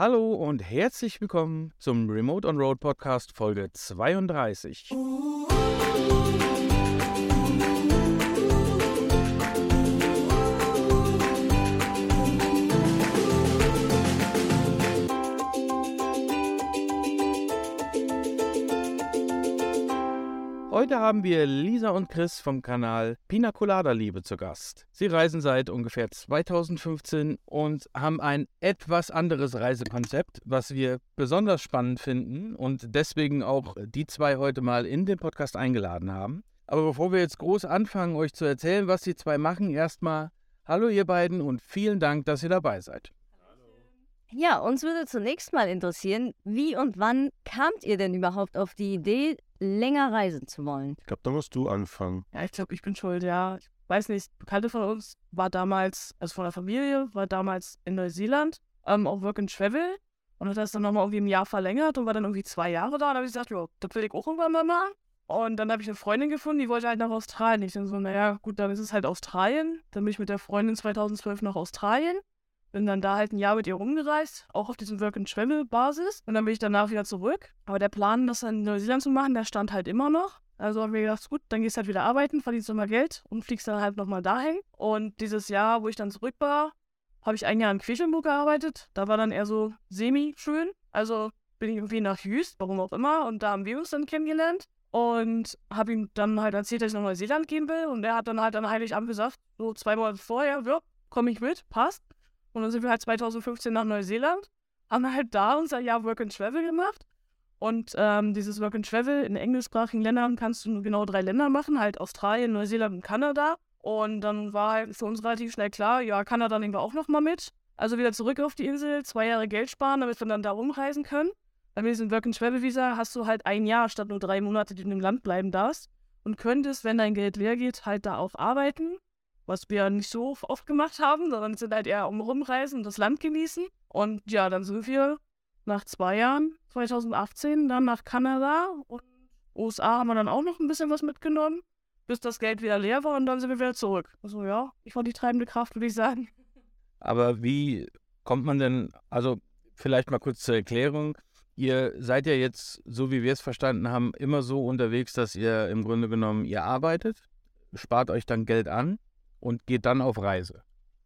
Hallo 0.00 0.32
und 0.32 0.62
herzlich 0.62 1.20
willkommen 1.20 1.74
zum 1.78 2.08
Remote 2.08 2.48
on 2.48 2.56
Road 2.56 2.80
Podcast 2.80 3.36
Folge 3.36 3.70
32. 3.70 4.94
Heute 20.90 21.02
haben 21.02 21.22
wir 21.22 21.46
Lisa 21.46 21.90
und 21.90 22.08
Chris 22.08 22.40
vom 22.40 22.62
Kanal 22.62 23.16
Pina 23.28 23.52
Colada 23.52 23.92
Liebe 23.92 24.24
zu 24.24 24.36
Gast. 24.36 24.88
Sie 24.90 25.06
reisen 25.06 25.40
seit 25.40 25.70
ungefähr 25.70 26.10
2015 26.10 27.38
und 27.44 27.88
haben 27.96 28.20
ein 28.20 28.48
etwas 28.58 29.12
anderes 29.12 29.54
Reisekonzept, 29.54 30.40
was 30.44 30.74
wir 30.74 30.98
besonders 31.14 31.62
spannend 31.62 32.00
finden 32.00 32.56
und 32.56 32.86
deswegen 32.88 33.44
auch 33.44 33.76
die 33.86 34.08
zwei 34.08 34.36
heute 34.36 34.62
mal 34.62 34.84
in 34.84 35.06
den 35.06 35.18
Podcast 35.18 35.54
eingeladen 35.54 36.10
haben. 36.10 36.42
Aber 36.66 36.82
bevor 36.82 37.12
wir 37.12 37.20
jetzt 37.20 37.38
groß 37.38 37.66
anfangen, 37.66 38.16
euch 38.16 38.32
zu 38.32 38.44
erzählen, 38.44 38.88
was 38.88 39.02
die 39.02 39.14
zwei 39.14 39.38
machen, 39.38 39.70
erstmal 39.70 40.30
Hallo 40.64 40.88
ihr 40.88 41.04
beiden 41.04 41.40
und 41.40 41.62
vielen 41.62 42.00
Dank, 42.00 42.24
dass 42.24 42.42
ihr 42.42 42.48
dabei 42.48 42.80
seid. 42.80 43.12
Ja, 44.32 44.58
uns 44.58 44.82
würde 44.82 45.06
zunächst 45.06 45.52
mal 45.52 45.68
interessieren, 45.68 46.32
wie 46.42 46.76
und 46.76 46.98
wann 46.98 47.30
kamt 47.44 47.84
ihr 47.84 47.96
denn 47.96 48.12
überhaupt 48.14 48.56
auf 48.56 48.74
die 48.74 48.94
Idee, 48.94 49.36
länger 49.60 50.12
reisen 50.12 50.46
zu 50.46 50.64
wollen? 50.64 50.96
Ich 50.98 51.06
glaube, 51.06 51.20
da 51.22 51.30
musst 51.30 51.54
du 51.54 51.68
anfangen. 51.68 52.24
Ja, 52.32 52.44
ich 52.44 52.52
glaube, 52.52 52.74
ich 52.74 52.82
bin 52.82 52.96
schuld, 52.96 53.22
ja. 53.22 53.56
Ich 53.56 53.68
weiß 53.88 54.08
nicht, 54.08 54.36
Bekannte 54.38 54.68
von 54.68 54.82
uns 54.82 55.16
war 55.30 55.50
damals, 55.50 56.14
also 56.18 56.34
von 56.34 56.44
der 56.44 56.52
Familie, 56.52 57.08
war 57.12 57.26
damals 57.26 57.78
in 57.84 57.94
Neuseeland, 57.94 58.60
ähm, 58.86 59.06
auf 59.06 59.22
Work 59.22 59.38
and 59.38 59.54
Travel 59.54 59.96
und 60.38 60.48
hat 60.48 60.56
das 60.56 60.72
dann 60.72 60.82
nochmal 60.82 61.04
irgendwie 61.04 61.18
im 61.18 61.26
Jahr 61.26 61.46
verlängert 61.46 61.98
und 61.98 62.06
war 62.06 62.14
dann 62.14 62.24
irgendwie 62.24 62.42
zwei 62.42 62.70
Jahre 62.70 62.98
da. 62.98 63.10
Und 63.10 63.16
habe 63.16 63.26
ich 63.26 63.32
gesagt, 63.32 63.50
ja, 63.50 63.66
das 63.78 63.94
will 63.94 64.04
ich 64.04 64.12
auch 64.12 64.26
irgendwann 64.26 64.52
mal 64.52 64.64
machen. 64.64 64.92
Und 65.26 65.56
dann 65.56 65.70
habe 65.70 65.80
ich 65.80 65.88
eine 65.88 65.94
Freundin 65.94 66.28
gefunden, 66.28 66.60
die 66.60 66.68
wollte 66.68 66.88
halt 66.88 66.98
nach 66.98 67.10
Australien. 67.10 67.62
Ich 67.62 67.72
dann 67.72 67.86
so, 67.86 68.00
naja, 68.00 68.38
gut, 68.42 68.58
dann 68.58 68.70
ist 68.70 68.80
es 68.80 68.92
halt 68.92 69.06
Australien. 69.06 69.80
Dann 69.92 70.04
bin 70.04 70.10
ich 70.10 70.18
mit 70.18 70.28
der 70.28 70.38
Freundin 70.38 70.74
2012 70.74 71.42
nach 71.42 71.54
Australien. 71.54 72.16
Bin 72.72 72.86
dann 72.86 73.00
da 73.00 73.16
halt 73.16 73.32
ein 73.32 73.38
Jahr 73.38 73.56
mit 73.56 73.66
ihr 73.66 73.74
rumgereist, 73.74 74.46
auch 74.52 74.68
auf 74.68 74.76
diesem 74.76 75.00
Work-and-Travel-Basis. 75.00 76.22
Und 76.26 76.34
dann 76.34 76.44
bin 76.44 76.52
ich 76.52 76.58
danach 76.58 76.90
wieder 76.90 77.04
zurück. 77.04 77.52
Aber 77.66 77.78
der 77.78 77.88
Plan, 77.88 78.26
das 78.26 78.42
in 78.42 78.62
Neuseeland 78.62 79.02
zu 79.02 79.10
machen, 79.10 79.34
der 79.34 79.44
stand 79.44 79.72
halt 79.72 79.88
immer 79.88 80.08
noch. 80.08 80.40
Also 80.56 80.82
haben 80.82 80.92
wir 80.92 81.00
gedacht, 81.00 81.28
gut, 81.30 81.40
dann 81.48 81.62
gehst 81.62 81.76
du 81.76 81.78
halt 81.78 81.88
wieder 81.88 82.02
arbeiten, 82.02 82.42
verdienst 82.42 82.68
nochmal 82.68 82.86
Geld 82.86 83.24
und 83.30 83.44
fliegst 83.44 83.66
dann 83.66 83.80
halt 83.80 83.96
nochmal 83.96 84.20
dahin. 84.20 84.60
Und 84.76 85.18
dieses 85.20 85.48
Jahr, 85.48 85.82
wo 85.82 85.88
ich 85.88 85.96
dann 85.96 86.10
zurück 86.10 86.34
war, 86.38 86.72
habe 87.22 87.34
ich 87.34 87.46
ein 87.46 87.60
Jahr 87.60 87.72
in 87.72 87.78
Quedlinburg 87.78 88.24
gearbeitet. 88.24 88.88
Da 88.94 89.08
war 89.08 89.16
dann 89.16 89.32
eher 89.32 89.46
so 89.46 89.72
semi-schön. 89.88 90.70
Also 90.92 91.30
bin 91.58 91.70
ich 91.70 91.76
irgendwie 91.76 92.00
nach 92.00 92.20
Jüst, 92.20 92.56
warum 92.58 92.78
auch 92.78 92.92
immer. 92.92 93.26
Und 93.26 93.42
da 93.42 93.52
haben 93.52 93.64
wir 93.64 93.78
uns 93.78 93.90
dann 93.90 94.06
kennengelernt. 94.06 94.66
Und 94.90 95.56
habe 95.72 95.92
ihm 95.92 96.10
dann 96.14 96.40
halt 96.40 96.54
erzählt, 96.54 96.82
dass 96.82 96.88
ich 96.88 96.94
nach 96.94 97.02
Neuseeland 97.02 97.48
gehen 97.48 97.68
will. 97.68 97.86
Und 97.86 98.04
er 98.04 98.16
hat 98.16 98.28
dann 98.28 98.40
halt 98.40 98.54
an 98.54 98.68
Heiligabend 98.68 99.08
gesagt, 99.08 99.36
so 99.56 99.72
zwei 99.72 99.96
Monate 99.96 100.18
vorher, 100.18 100.62
ja, 100.66 100.80
komme 101.08 101.30
ich 101.30 101.40
mit, 101.40 101.68
passt. 101.70 102.02
Und 102.52 102.62
dann 102.62 102.70
sind 102.70 102.82
wir 102.82 102.90
halt 102.90 103.02
2015 103.02 103.72
nach 103.72 103.84
Neuseeland, 103.84 104.50
haben 104.88 105.12
halt 105.12 105.34
da 105.34 105.54
unser 105.54 105.78
Jahr 105.78 106.04
Work 106.04 106.20
and 106.20 106.36
Travel 106.36 106.64
gemacht. 106.64 107.06
Und 107.58 107.94
ähm, 107.96 108.32
dieses 108.32 108.60
Work 108.60 108.74
and 108.74 108.88
Travel 108.88 109.22
in 109.24 109.36
englischsprachigen 109.36 110.02
Ländern 110.02 110.36
kannst 110.36 110.64
du 110.64 110.70
nur 110.70 110.82
genau 110.82 111.04
drei 111.04 111.20
Länder 111.20 111.50
machen, 111.50 111.78
halt 111.78 112.00
Australien, 112.00 112.52
Neuseeland 112.52 112.94
und 112.94 113.02
Kanada. 113.02 113.56
Und 113.78 114.22
dann 114.22 114.52
war 114.52 114.72
halt 114.72 114.96
für 114.96 115.04
uns 115.04 115.22
relativ 115.22 115.52
schnell 115.52 115.70
klar, 115.70 116.00
ja, 116.00 116.24
Kanada 116.24 116.58
nehmen 116.58 116.74
wir 116.74 116.80
auch 116.80 116.94
nochmal 116.94 117.20
mit. 117.20 117.50
Also 117.76 117.98
wieder 117.98 118.12
zurück 118.12 118.40
auf 118.40 118.54
die 118.54 118.66
Insel, 118.66 119.04
zwei 119.04 119.26
Jahre 119.26 119.48
Geld 119.48 119.70
sparen, 119.70 120.00
damit 120.00 120.18
wir 120.20 120.26
dann 120.26 120.42
da 120.42 120.50
rumreisen 120.50 121.02
können. 121.02 121.30
Bei 121.74 121.82
diesem 121.82 122.10
Work 122.10 122.26
and 122.26 122.36
Travel 122.36 122.62
Visa 122.62 122.96
hast 122.96 123.14
du 123.14 123.26
halt 123.26 123.46
ein 123.46 123.66
Jahr 123.66 123.88
statt 123.88 124.08
nur 124.08 124.18
drei 124.18 124.40
Monate, 124.40 124.74
die 124.74 124.84
du 124.84 124.90
im 124.90 125.00
Land 125.00 125.22
bleiben 125.22 125.50
darfst. 125.50 125.88
Und 126.24 126.36
könntest, 126.36 126.84
wenn 126.84 126.98
dein 126.98 127.14
Geld 127.14 127.36
leer 127.36 127.56
geht, 127.56 127.86
halt 127.86 128.04
da 128.04 128.18
auch 128.18 128.34
arbeiten 128.34 128.98
was 129.50 129.68
wir 129.68 129.90
nicht 129.90 130.08
so 130.08 130.36
oft 130.42 130.64
gemacht 130.64 131.00
haben, 131.00 131.28
sondern 131.28 131.56
sind 131.56 131.74
halt 131.74 131.88
eher 131.88 132.08
um 132.08 132.20
rumreisen 132.20 132.78
und 132.78 132.84
das 132.84 132.98
Land 132.98 133.18
genießen. 133.18 133.66
Und 133.88 134.22
ja, 134.30 134.48
dann 134.48 134.62
sind 134.62 134.86
wir 134.86 135.18
nach 135.64 135.84
zwei 135.84 136.16
Jahren, 136.16 136.56
2018, 136.68 137.68
dann 137.68 137.84
nach 137.84 138.04
Kanada 138.04 138.68
und 138.86 139.02
USA 139.56 139.98
haben 139.98 140.06
wir 140.06 140.14
dann 140.14 140.28
auch 140.28 140.42
noch 140.42 140.60
ein 140.60 140.68
bisschen 140.68 140.88
was 140.88 141.02
mitgenommen, 141.02 141.62
bis 142.06 142.20
das 142.20 142.38
Geld 142.38 142.62
wieder 142.62 142.78
leer 142.78 143.02
war 143.02 143.16
und 143.16 143.26
dann 143.26 143.40
sind 143.40 143.50
wir 143.50 143.58
wieder 143.58 143.74
zurück. 143.74 144.14
Also 144.22 144.44
ja, 144.44 144.72
ich 144.84 144.94
war 144.94 145.02
die 145.02 145.12
treibende 145.12 145.46
Kraft, 145.46 145.74
würde 145.74 145.86
ich 145.86 145.94
sagen. 145.94 146.28
Aber 147.00 147.42
wie 147.42 147.88
kommt 148.22 148.44
man 148.44 148.58
denn, 148.58 148.92
also 149.10 149.40
vielleicht 149.74 150.12
mal 150.12 150.20
kurz 150.20 150.40
zur 150.40 150.54
Erklärung, 150.54 151.18
ihr 151.56 151.92
seid 151.98 152.26
ja 152.26 152.34
jetzt, 152.34 152.82
so 152.84 153.10
wie 153.10 153.24
wir 153.24 153.32
es 153.32 153.40
verstanden 153.40 153.88
haben, 153.88 154.12
immer 154.16 154.42
so 154.42 154.64
unterwegs, 154.64 155.12
dass 155.12 155.34
ihr 155.34 155.68
im 155.70 155.82
Grunde 155.82 156.08
genommen, 156.08 156.44
ihr 156.44 156.62
arbeitet, 156.62 157.24
spart 157.74 158.10
euch 158.10 158.26
dann 158.26 158.46
Geld 158.46 158.68
an 158.68 159.00
und 159.40 159.66
geht 159.66 159.86
dann 159.86 160.00
auf 160.00 160.18
Reise. 160.18 160.62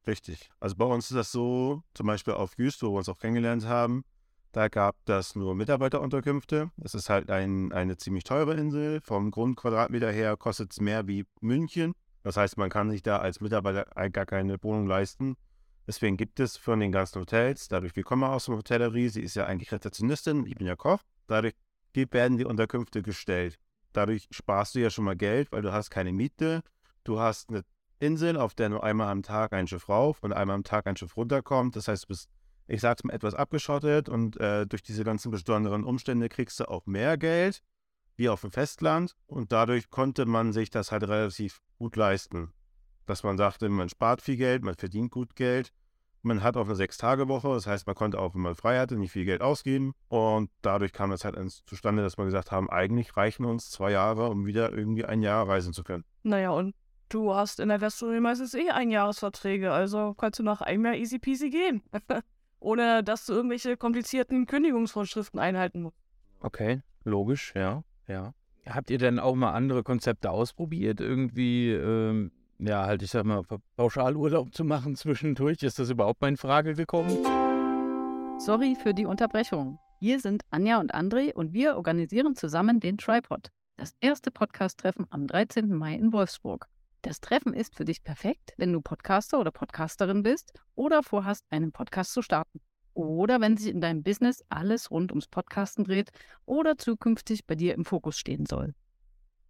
Richtig. 0.07 0.51
Also 0.61 0.77
bei 0.77 0.85
uns 0.85 1.11
ist 1.11 1.17
das 1.17 1.33
so, 1.33 1.83
zum 1.95 2.07
Beispiel 2.07 2.35
auf 2.35 2.59
Jüst, 2.59 2.83
wo 2.83 2.93
wir 2.93 2.99
uns 2.99 3.09
auch 3.09 3.19
kennengelernt 3.19 3.67
haben, 3.67 4.05
da 4.53 4.69
gab 4.69 4.97
das 5.07 5.35
nur 5.35 5.55
Mitarbeiterunterkünfte. 5.55 6.71
Es 6.81 6.95
ist 6.95 7.11
halt 7.11 7.31
ein, 7.31 7.73
eine 7.73 7.97
ziemlich 7.97 8.23
teure 8.23 8.55
Insel. 8.55 9.01
Vom 9.01 9.33
Grundquadratmeter 9.33 10.13
her 10.13 10.37
kostet 10.37 10.73
es 10.73 10.81
mehr 10.81 11.09
wie 11.09 11.25
München. 11.41 11.93
Das 12.23 12.37
heißt, 12.37 12.57
man 12.57 12.71
kann 12.71 12.91
sich 12.91 13.03
da 13.03 13.19
als 13.19 13.41
Mitarbeiter 13.41 13.85
gar 14.11 14.27
keine 14.27 14.63
Wohnung 14.63 14.87
leisten. 14.87 15.37
Deswegen 15.87 16.17
gibt 16.17 16.41
es 16.41 16.57
von 16.57 16.81
den 16.81 16.93
ganzen 16.93 17.21
Hotels, 17.21 17.69
dadurch, 17.69 17.95
wir 17.95 18.05
kommen 18.05 18.25
aus 18.25 18.47
dem 18.47 18.57
Hotellerie, 18.57 19.09
sie 19.09 19.21
ist 19.21 19.35
ja 19.35 19.45
eigentlich 19.45 19.71
Rezeptionistin, 19.71 20.47
ich 20.47 20.55
bin 20.55 20.67
ja 20.67 20.77
Koch, 20.77 21.01
dadurch 21.27 21.55
werden 21.93 22.39
die 22.39 22.47
Unterkünfte 22.47 23.03
gestellt. 23.03 23.59
Dadurch 23.93 24.27
sparst 24.31 24.75
du 24.75 24.81
ja 24.81 24.89
schon 24.89 25.05
mal 25.05 25.15
Geld, 25.15 25.53
weil 25.53 25.63
du 25.63 25.73
hast 25.73 25.91
keine 25.91 26.13
Miete, 26.13 26.63
du 27.05 27.21
hast 27.21 27.51
eine 27.51 27.65
Insel, 27.99 28.37
auf 28.37 28.55
der 28.55 28.69
nur 28.69 28.85
einmal 28.85 29.09
am 29.09 29.23
Tag 29.23 29.53
ein 29.53 29.67
Schiff 29.67 29.89
rauf 29.89 30.23
und 30.23 30.33
einmal 30.33 30.57
am 30.57 30.65
Tag 30.65 30.87
ein 30.87 30.97
Schiff 30.97 31.17
runterkommt. 31.17 31.77
Das 31.77 31.89
heißt, 31.89 32.05
du 32.05 32.09
bist, 32.09 32.29
ich 32.67 32.81
sag's 32.81 33.05
mal, 33.05 33.13
etwas 33.13 33.35
abgeschottet 33.35 34.09
und 34.09 34.39
äh, 34.39 34.67
durch 34.67 34.83
diese 34.83 35.05
ganzen 35.05 35.31
besonderen 35.31 35.85
Umstände 35.85 36.29
kriegst 36.29 36.61
du 36.61 36.69
auch 36.69 36.87
mehr 36.87 37.17
Geld, 37.17 37.63
wie 38.17 38.29
auf 38.29 38.43
dem 38.43 38.51
Festland. 38.51 39.15
Und 39.27 39.53
dadurch 39.53 39.91
konnte 39.91 40.27
man 40.27 40.53
sich 40.53 40.71
das 40.71 40.93
halt 40.93 41.05
relativ 41.05 41.61
gut 41.79 41.97
leisten. 41.97 42.53
Dass 43.07 43.23
man 43.23 43.37
sagte, 43.37 43.69
man 43.69 43.89
spart 43.89 44.23
viel 44.23 44.37
Geld, 44.37 44.65
man 44.65 44.75
verdient 44.75 45.11
gut 45.11 45.37
Geld. 45.37 45.73
Man 46.23 46.43
hat 46.43 46.57
auch 46.57 46.65
eine 46.65 46.75
Sechs-Tage-Woche, 46.75 47.49
das 47.49 47.67
heißt, 47.67 47.87
man 47.87 47.95
konnte 47.95 48.19
auch, 48.19 48.35
wenn 48.35 48.41
man 48.41 48.55
frei 48.55 48.79
hatte, 48.79 48.97
nicht 48.97 49.13
viel 49.13 49.27
Geld 49.27 49.43
ausgeben. 49.43 49.93
Und 50.09 50.51
dadurch 50.63 50.95
kam 50.95 51.13
es 51.13 51.23
halt 51.23 51.37
zustande, 51.67 52.03
dass 52.03 52.17
wir 52.17 52.25
gesagt 52.25 52.51
haben, 52.51 52.71
eigentlich 52.71 53.15
reichen 53.15 53.45
uns 53.45 53.69
zwei 53.69 53.91
Jahre, 53.91 54.31
um 54.31 54.47
wieder 54.47 54.73
irgendwie 54.73 55.05
ein 55.05 55.21
Jahr 55.21 55.47
reisen 55.47 55.75
zu 55.75 55.85
können. 55.85 56.05
Naja, 56.23 56.53
und 56.53 56.75
du 57.09 57.35
hast 57.35 57.61
in 57.61 57.69
der 57.69 57.79
Gastronomie 57.79 58.21
meistens 58.21 58.55
eh 58.55 58.71
Einjahresverträge, 58.71 59.73
also 59.73 60.15
kannst 60.15 60.39
du 60.39 60.43
nach 60.43 60.61
einem 60.61 60.85
Jahr 60.87 60.95
easy 60.95 61.19
peasy 61.19 61.51
gehen. 61.51 61.83
Ohne 62.61 63.05
dass 63.05 63.27
du 63.27 63.35
irgendwelche 63.35 63.77
komplizierten 63.77 64.47
Kündigungsvorschriften 64.47 65.39
einhalten 65.39 65.83
musst. 65.83 65.99
Okay, 66.41 66.81
logisch, 67.05 67.53
ja, 67.55 67.85
ja. 68.09 68.33
Habt 68.67 68.89
ihr 68.91 68.99
denn 68.99 69.19
auch 69.19 69.35
mal 69.35 69.53
andere 69.53 69.83
Konzepte 69.83 70.31
ausprobiert? 70.31 71.01
Irgendwie, 71.01 71.71
ähm, 71.71 72.33
ja, 72.59 72.87
halt, 72.87 73.03
ich 73.03 73.11
sag 73.11 73.25
mal, 73.25 73.43
Pauschalurlaub 73.77 74.55
zu 74.55 74.65
machen 74.65 74.97
zwischendurch? 74.97 75.63
Ist 75.63 75.79
das 75.79 75.91
überhaupt 75.91 76.23
mal 76.23 76.29
in 76.29 76.37
Frage 76.39 76.75
gekommen? 76.75 77.11
Sorry 78.39 78.75
für 78.75 78.95
die 78.95 79.07
Unterbrechung. 79.07 79.79
Hier 80.01 80.21
sind 80.21 80.43
Anja 80.51 80.81
und 80.81 80.95
André 80.95 81.33
und 81.33 81.53
wir 81.53 81.77
organisieren 81.77 82.35
zusammen 82.35 82.81
den 82.81 82.99
Tripod. 82.99 83.51
Das 83.77 83.95
erste 84.01 84.31
Podcast-Treffen 84.31 85.07
am 85.11 85.27
13. 85.27 85.75
Mai 85.75 85.95
in 85.95 86.13
Wolfsburg. 86.13 86.67
Das 87.05 87.21
Treffen 87.21 87.53
ist 87.53 87.77
für 87.77 87.85
dich 87.85 88.03
perfekt, 88.03 88.55
wenn 88.57 88.73
du 88.73 88.81
Podcaster 88.81 89.39
oder 89.39 89.51
Podcasterin 89.51 90.23
bist 90.23 90.55
oder 90.75 91.03
vorhast, 91.03 91.45
einen 91.51 91.71
Podcast 91.71 92.15
zu 92.15 92.23
starten. 92.23 92.63
Oder 92.95 93.43
wenn 93.43 93.59
sich 93.59 93.69
in 93.69 93.83
deinem 93.83 94.03
Business 94.03 94.43
alles 94.49 94.91
rund 94.91 95.13
ums 95.13 95.27
Podcasten 95.27 95.85
dreht 95.85 96.13
oder 96.47 96.79
zukünftig 96.79 97.45
bei 97.45 97.57
dir 97.57 97.75
im 97.75 97.85
Fokus 97.85 98.19
stehen 98.19 98.47
soll. 98.47 98.75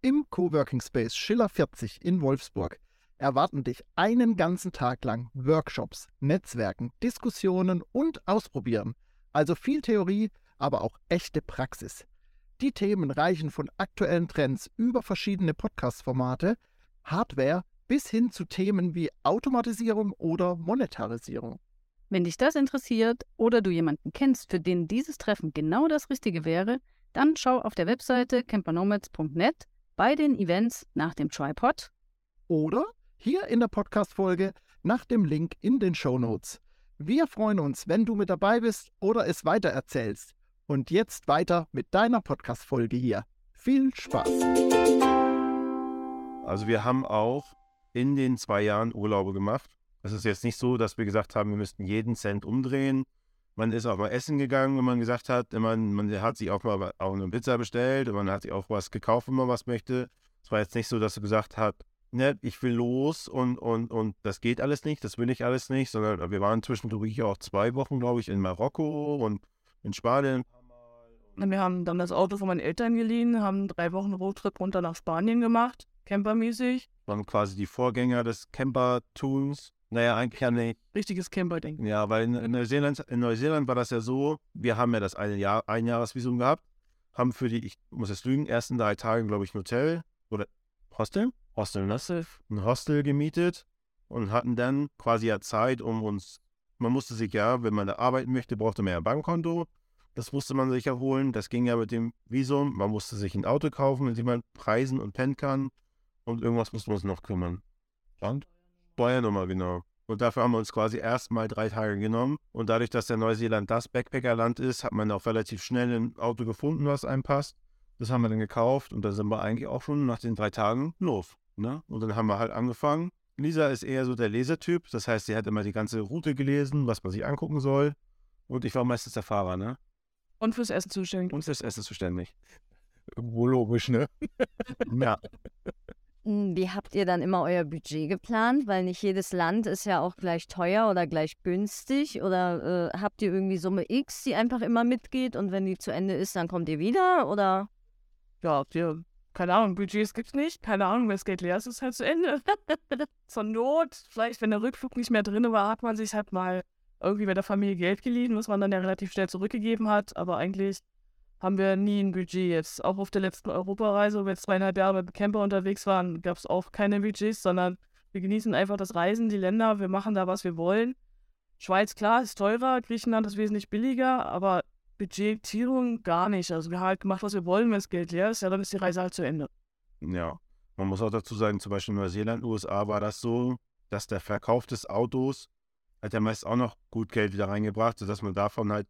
Im 0.01 0.25
Coworking 0.29 0.81
Space 0.81 1.15
Schiller 1.15 1.47
40 1.47 2.03
in 2.03 2.21
Wolfsburg 2.21 2.77
erwarten 3.19 3.63
dich 3.63 3.85
einen 3.95 4.35
ganzen 4.35 4.73
Tag 4.73 5.05
lang 5.05 5.29
Workshops, 5.33 6.09
Netzwerken, 6.19 6.91
Diskussionen 7.01 7.83
und 7.93 8.27
Ausprobieren. 8.27 8.95
Also 9.31 9.55
viel 9.55 9.79
Theorie, 9.79 10.29
aber 10.57 10.81
auch 10.81 10.97
echte 11.07 11.41
Praxis. 11.41 12.05
Die 12.59 12.73
Themen 12.73 13.11
reichen 13.11 13.49
von 13.49 13.69
aktuellen 13.77 14.27
Trends 14.27 14.69
über 14.75 15.01
verschiedene 15.01 15.53
Podcast-Formate 15.53 16.57
Hardware 17.05 17.63
bis 17.87 18.09
hin 18.09 18.31
zu 18.31 18.45
Themen 18.45 18.95
wie 18.95 19.09
Automatisierung 19.23 20.11
oder 20.13 20.55
Monetarisierung. 20.55 21.59
Wenn 22.09 22.23
dich 22.23 22.37
das 22.37 22.55
interessiert 22.55 23.23
oder 23.37 23.61
du 23.61 23.71
jemanden 23.71 24.11
kennst, 24.13 24.51
für 24.51 24.59
den 24.59 24.87
dieses 24.87 25.17
Treffen 25.17 25.53
genau 25.53 25.87
das 25.87 26.09
Richtige 26.09 26.45
wäre, 26.45 26.79
dann 27.13 27.35
schau 27.37 27.59
auf 27.59 27.75
der 27.75 27.87
Webseite 27.87 28.43
campernomads.net 28.43 29.65
bei 29.95 30.15
den 30.15 30.37
Events 30.37 30.85
nach 30.93 31.13
dem 31.13 31.29
Tripod 31.29 31.91
oder 32.47 32.85
hier 33.17 33.47
in 33.47 33.59
der 33.59 33.67
Podcast-Folge 33.67 34.51
nach 34.83 35.05
dem 35.05 35.25
Link 35.25 35.53
in 35.61 35.79
den 35.79 35.95
Show 35.95 36.19
Notes. 36.19 36.59
Wir 36.97 37.27
freuen 37.27 37.59
uns, 37.59 37.87
wenn 37.87 38.05
du 38.05 38.15
mit 38.15 38.29
dabei 38.29 38.59
bist 38.59 38.91
oder 38.99 39.27
es 39.27 39.45
weitererzählst. 39.45 40.33
Und 40.67 40.91
jetzt 40.91 41.27
weiter 41.27 41.67
mit 41.71 41.87
deiner 41.91 42.21
Podcast-Folge 42.21 42.97
hier. 42.97 43.23
Viel 43.51 43.93
Spaß! 43.93 44.29
Also 46.45 46.67
wir 46.67 46.83
haben 46.83 47.05
auch 47.05 47.55
in 47.93 48.15
den 48.15 48.37
zwei 48.37 48.61
Jahren 48.61 48.93
Urlaube 48.93 49.33
gemacht. 49.33 49.69
Es 50.03 50.11
ist 50.11 50.25
jetzt 50.25 50.43
nicht 50.43 50.57
so, 50.57 50.77
dass 50.77 50.97
wir 50.97 51.05
gesagt 51.05 51.35
haben, 51.35 51.49
wir 51.49 51.57
müssten 51.57 51.85
jeden 51.85 52.15
Cent 52.15 52.45
umdrehen. 52.45 53.05
Man 53.55 53.71
ist 53.71 53.87
auch 53.87 53.97
mal 53.97 54.09
essen 54.09 54.37
gegangen, 54.37 54.77
wenn 54.77 54.85
man 54.85 54.99
gesagt 54.99 55.29
hat, 55.29 55.53
man, 55.53 55.93
man 55.93 56.21
hat 56.21 56.37
sich 56.37 56.51
auch 56.51 56.63
mal 56.63 56.91
auch 56.99 57.13
eine 57.13 57.29
Pizza 57.29 57.57
bestellt 57.57 58.09
und 58.09 58.15
man 58.15 58.29
hat 58.29 58.43
sich 58.43 58.51
auch 58.51 58.69
was 58.69 58.91
gekauft, 58.91 59.27
wenn 59.27 59.35
man 59.35 59.47
was 59.47 59.65
möchte. 59.65 60.09
Es 60.43 60.51
war 60.51 60.59
jetzt 60.59 60.75
nicht 60.75 60.87
so, 60.87 60.99
dass 60.99 61.15
du 61.15 61.21
gesagt 61.21 61.57
hast, 61.57 61.83
ne, 62.11 62.37
ich 62.41 62.61
will 62.61 62.73
los 62.73 63.27
und, 63.27 63.57
und, 63.57 63.89
und 63.89 64.15
das 64.21 64.39
geht 64.39 64.61
alles 64.61 64.85
nicht, 64.85 65.03
das 65.03 65.17
will 65.17 65.29
ich 65.31 65.43
alles 65.43 65.69
nicht, 65.69 65.89
sondern 65.89 66.29
wir 66.29 66.41
waren 66.41 66.61
zwischendurch 66.61 67.21
auch 67.23 67.37
zwei 67.37 67.73
Wochen, 67.73 67.99
glaube 67.99 68.19
ich, 68.19 68.29
in 68.29 68.39
Marokko 68.39 69.15
und 69.15 69.41
in 69.81 69.93
Spanien. 69.93 70.43
Wir 71.37 71.59
haben 71.59 71.85
dann 71.85 71.97
das 71.97 72.11
Auto 72.11 72.37
von 72.37 72.47
meinen 72.47 72.59
Eltern 72.59 72.95
geliehen, 72.95 73.41
haben 73.41 73.67
drei 73.67 73.91
Wochen 73.93 74.13
Roadtrip 74.13 74.59
runter 74.59 74.81
nach 74.81 74.95
Spanien 74.95 75.41
gemacht, 75.41 75.87
campermäßig. 76.05 76.89
Waren 77.05 77.25
quasi 77.25 77.55
die 77.55 77.65
Vorgänger 77.65 78.23
des 78.23 78.51
Camper-Tuns. 78.51 79.71
Naja, 79.89 80.15
eigentlich 80.15 80.41
ja 80.41 80.51
nicht. 80.51 80.79
Richtiges 80.93 81.29
Camper-Ding. 81.29 81.85
Ja, 81.85 82.09
weil 82.09 82.23
in, 82.23 82.35
in, 82.35 82.51
Neuseeland, 82.51 82.99
in 83.01 83.19
Neuseeland 83.19 83.67
war 83.67 83.75
das 83.75 83.89
ja 83.89 84.01
so, 84.01 84.37
wir 84.53 84.77
haben 84.77 84.93
ja 84.93 84.99
das 84.99 85.15
eine 85.15 85.35
Jahr, 85.35 85.63
Einjahresvisum 85.67 86.39
gehabt, 86.39 86.63
haben 87.13 87.33
für 87.33 87.49
die, 87.49 87.65
ich 87.65 87.77
muss 87.89 88.09
jetzt 88.09 88.25
lügen, 88.25 88.47
ersten 88.47 88.77
drei 88.77 88.95
Tage, 88.95 89.25
glaube 89.25 89.45
ich, 89.45 89.53
ein 89.53 89.59
Hotel 89.59 90.01
oder 90.29 90.47
Hostel? 90.97 91.31
Hostel, 91.55 91.85
ne? 91.85 91.97
Ein 92.49 92.63
Hostel 92.63 93.03
gemietet 93.03 93.65
und 94.07 94.31
hatten 94.31 94.55
dann 94.55 94.89
quasi 94.97 95.27
ja 95.27 95.39
Zeit, 95.39 95.81
um 95.81 96.03
uns, 96.03 96.41
man 96.77 96.91
musste 96.91 97.15
sich 97.15 97.31
ja, 97.33 97.63
wenn 97.63 97.73
man 97.73 97.87
da 97.87 97.95
arbeiten 97.97 98.33
möchte, 98.33 98.57
brauchte 98.57 98.81
man 98.83 98.91
ja 98.91 98.97
ein 98.97 99.03
Bankkonto. 99.03 99.65
Das 100.15 100.31
musste 100.31 100.53
man 100.53 100.71
sich 100.71 100.85
ja 100.85 100.97
holen. 100.97 101.33
Das 101.33 101.49
ging 101.49 101.65
ja 101.65 101.75
mit 101.75 101.91
dem 101.91 102.13
Visum. 102.25 102.75
Man 102.75 102.89
musste 102.89 103.17
sich 103.17 103.35
ein 103.35 103.45
Auto 103.45 103.69
kaufen, 103.69 104.05
mit 104.05 104.17
dem 104.17 104.25
man 104.25 104.41
preisen 104.53 104.99
und 104.99 105.11
pennen 105.11 105.35
kann. 105.35 105.69
Und 106.25 106.41
irgendwas 106.41 106.73
musste 106.73 106.89
man 106.89 106.95
uns 106.95 107.03
noch 107.03 107.23
kümmern. 107.23 107.61
Und? 108.19 108.47
Steuernummer, 108.93 109.47
genau. 109.47 109.83
Und 110.07 110.21
dafür 110.21 110.43
haben 110.43 110.51
wir 110.51 110.59
uns 110.59 110.71
quasi 110.71 110.97
erstmal 110.97 111.47
drei 111.47 111.69
Tage 111.69 111.97
genommen. 111.99 112.37
Und 112.51 112.69
dadurch, 112.69 112.89
dass 112.89 113.07
der 113.07 113.17
Neuseeland 113.17 113.69
das 113.71 113.87
Backpackerland 113.87 114.59
ist, 114.59 114.83
hat 114.83 114.91
man 114.91 115.11
auch 115.11 115.25
relativ 115.25 115.63
schnell 115.63 115.91
ein 115.91 116.17
Auto 116.17 116.45
gefunden, 116.45 116.85
was 116.85 117.05
einem 117.05 117.23
passt. 117.23 117.55
Das 117.97 118.09
haben 118.09 118.21
wir 118.21 118.29
dann 118.29 118.39
gekauft 118.39 118.91
und 118.91 119.03
da 119.03 119.11
sind 119.11 119.27
wir 119.27 119.41
eigentlich 119.41 119.67
auch 119.67 119.81
schon 119.81 120.05
nach 120.05 120.19
den 120.19 120.35
drei 120.35 120.49
Tagen 120.49 120.93
los. 120.99 121.35
Ne? 121.55 121.81
Und 121.87 122.01
dann 122.01 122.15
haben 122.15 122.27
wir 122.27 122.39
halt 122.39 122.51
angefangen. 122.51 123.11
Lisa 123.37 123.69
ist 123.69 123.83
eher 123.83 124.05
so 124.05 124.15
der 124.15 124.29
Lesetyp, 124.29 124.89
das 124.91 125.07
heißt, 125.07 125.25
sie 125.25 125.35
hat 125.35 125.47
immer 125.47 125.63
die 125.63 125.71
ganze 125.71 126.01
Route 126.01 126.35
gelesen, 126.35 126.87
was 126.87 127.03
man 127.03 127.11
sich 127.11 127.25
angucken 127.25 127.59
soll. 127.59 127.93
Und 128.47 128.65
ich 128.65 128.75
war 128.75 128.83
meistens 128.83 129.13
der 129.13 129.23
Fahrer, 129.23 129.57
ne? 129.57 129.77
Und 130.39 130.55
fürs 130.55 130.69
Essen 130.69 130.89
zuständig. 130.89 131.33
Und 131.33 131.43
fürs 131.43 131.61
Essen 131.61 131.83
zuständig. 131.83 132.35
Irgendwo 133.15 133.47
logisch, 133.47 133.89
ne? 133.89 134.07
ja. 134.99 135.17
Wie 136.27 136.71
habt 136.71 136.95
ihr 136.95 137.05
dann 137.05 137.21
immer 137.21 137.43
euer 137.43 137.63
Budget 137.63 138.09
geplant? 138.09 138.65
Weil 138.65 138.83
nicht 138.83 139.03
jedes 139.03 139.31
Land 139.31 139.67
ist 139.67 139.85
ja 139.85 139.99
auch 139.99 140.17
gleich 140.17 140.47
teuer 140.47 140.89
oder 140.89 141.05
gleich 141.05 141.41
günstig. 141.43 142.23
Oder 142.23 142.91
äh, 142.91 142.97
habt 142.97 143.21
ihr 143.21 143.31
irgendwie 143.31 143.57
Summe 143.57 143.85
X, 143.87 144.23
die 144.23 144.33
einfach 144.33 144.61
immer 144.61 144.83
mitgeht 144.83 145.35
und 145.35 145.51
wenn 145.51 145.67
die 145.67 145.77
zu 145.77 145.91
Ende 145.91 146.15
ist, 146.15 146.35
dann 146.35 146.47
kommt 146.47 146.67
ihr 146.67 146.79
wieder? 146.79 147.29
Oder 147.29 147.69
Ja, 148.41 148.63
wir, 148.71 149.03
keine 149.33 149.53
Ahnung, 149.53 149.75
Budgets 149.75 150.15
gibt's 150.15 150.33
nicht. 150.33 150.63
Keine 150.63 150.87
Ahnung, 150.87 151.07
wenn 151.07 151.13
das 151.13 151.25
Geld 151.25 151.41
leer 151.41 151.57
ist, 151.57 151.67
ist 151.67 151.75
es 151.75 151.81
halt 151.83 151.93
zu 151.93 152.03
Ende. 152.03 152.41
Zur 153.27 153.43
Not, 153.43 153.95
vielleicht, 154.09 154.41
wenn 154.41 154.49
der 154.49 154.63
Rückflug 154.63 154.97
nicht 154.97 155.11
mehr 155.11 155.21
drin 155.21 155.51
war, 155.51 155.69
hat 155.69 155.83
man 155.83 155.95
sich 155.95 156.15
halt 156.15 156.31
mal 156.31 156.63
irgendwie 156.99 157.27
bei 157.27 157.35
der 157.35 157.43
Familie 157.43 157.75
Geld 157.75 158.01
geliehen, 158.01 158.35
was 158.35 158.47
man 158.47 158.59
dann 158.59 158.71
ja 158.71 158.79
relativ 158.79 159.11
schnell 159.11 159.29
zurückgegeben 159.29 159.89
hat. 159.89 160.17
Aber 160.17 160.37
eigentlich 160.37 160.79
haben 161.39 161.57
wir 161.57 161.75
nie 161.75 162.01
ein 162.01 162.11
Budget 162.11 162.49
jetzt. 162.49 162.83
Auch 162.83 162.97
auf 162.97 163.11
der 163.11 163.21
letzten 163.21 163.49
Europareise, 163.49 164.21
wo 164.21 164.25
wir 164.25 164.35
zweieinhalb 164.35 164.77
Jahre 164.77 165.03
mit 165.03 165.13
Camper 165.13 165.41
unterwegs 165.41 165.85
waren, 165.85 166.21
gab 166.21 166.37
es 166.37 166.45
auch 166.45 166.71
keine 166.71 167.01
Budgets, 167.01 167.41
sondern 167.41 167.77
wir 168.11 168.21
genießen 168.21 168.53
einfach 168.53 168.77
das 168.77 168.95
Reisen, 168.95 169.29
die 169.29 169.37
Länder, 169.37 169.79
wir 169.79 169.89
machen 169.89 170.13
da, 170.13 170.27
was 170.27 170.43
wir 170.43 170.57
wollen. 170.57 170.95
Schweiz, 171.57 171.95
klar, 171.95 172.21
ist 172.21 172.37
teurer, 172.37 172.81
Griechenland 172.81 173.27
ist 173.27 173.37
wesentlich 173.37 173.69
billiger, 173.69 174.25
aber 174.25 174.63
Budgetierung 174.97 176.03
gar 176.03 176.29
nicht. 176.29 176.51
Also 176.51 176.71
wir 176.71 176.79
haben 176.79 176.87
halt 176.87 177.01
gemacht, 177.01 177.23
was 177.23 177.33
wir 177.33 177.45
wollen, 177.45 177.65
wenn 177.65 177.77
das 177.77 177.89
Geld 177.89 178.11
leer 178.11 178.29
ist, 178.29 178.41
ja, 178.41 178.49
dann 178.49 178.61
ist 178.61 178.73
die 178.73 178.77
Reise 178.77 179.01
halt 179.01 179.13
zu 179.13 179.23
Ende. 179.23 179.49
Ja. 180.01 180.39
Man 180.77 180.87
muss 180.89 181.01
auch 181.01 181.09
dazu 181.09 181.35
sagen, 181.35 181.59
zum 181.61 181.69
Beispiel 181.69 181.93
in 181.93 182.01
Neuseeland, 182.01 182.43
USA 182.43 182.87
war 182.87 182.99
das 182.99 183.21
so, 183.21 183.55
dass 183.89 184.07
der 184.07 184.19
Verkauf 184.19 184.65
des 184.65 184.85
Autos 184.89 185.47
hat 186.01 186.13
ja 186.13 186.19
meist 186.19 186.45
auch 186.45 186.55
noch 186.55 186.75
gut 186.91 187.11
Geld 187.11 187.33
wieder 187.33 187.47
reingebracht, 187.47 187.97
sodass 187.97 188.21
man 188.21 188.33
davon 188.33 188.71
halt 188.71 188.87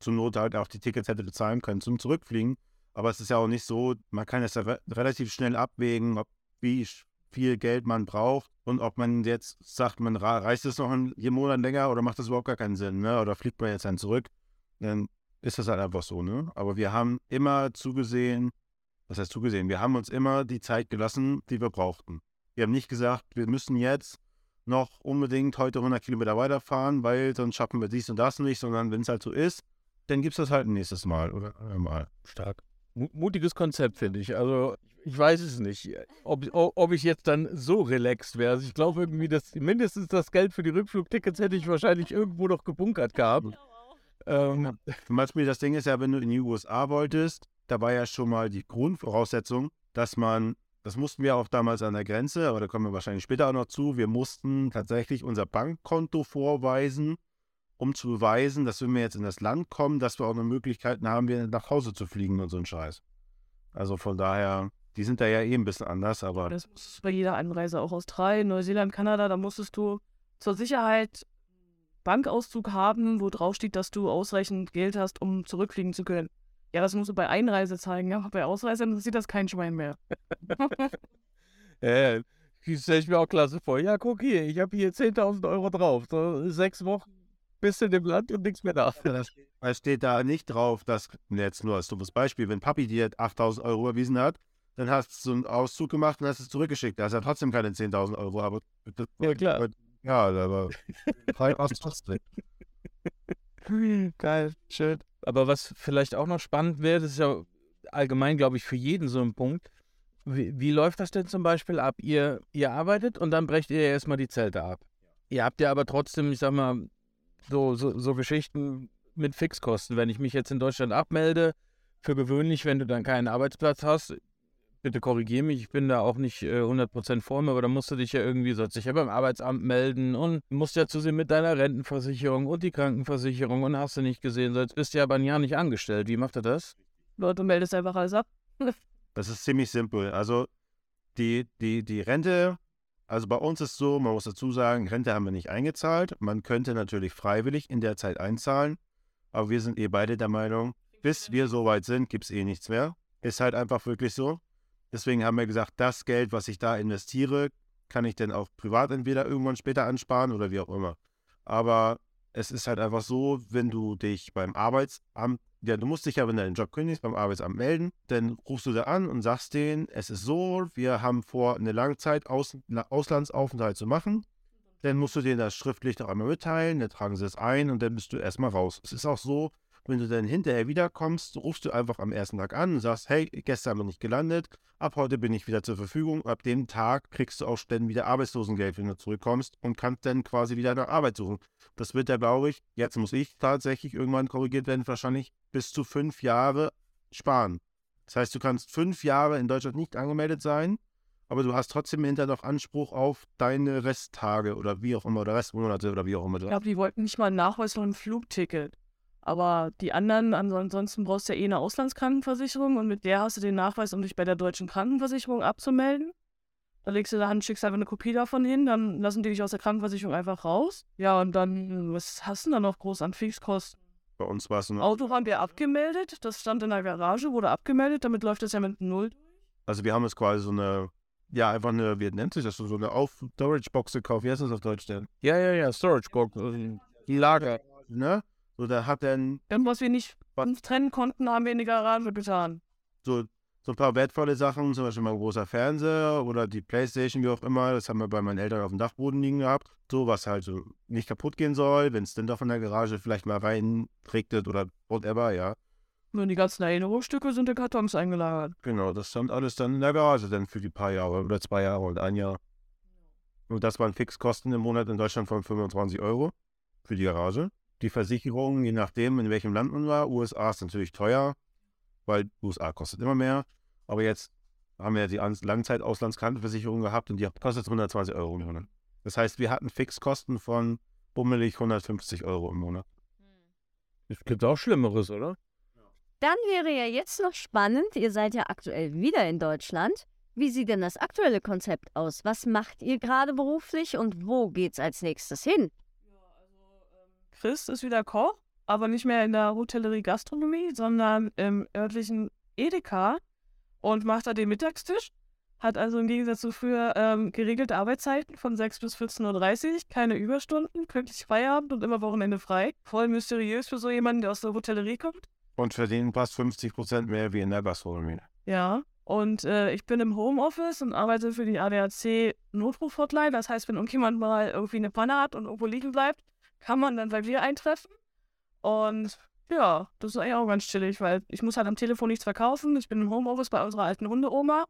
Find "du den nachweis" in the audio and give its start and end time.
213.36-213.92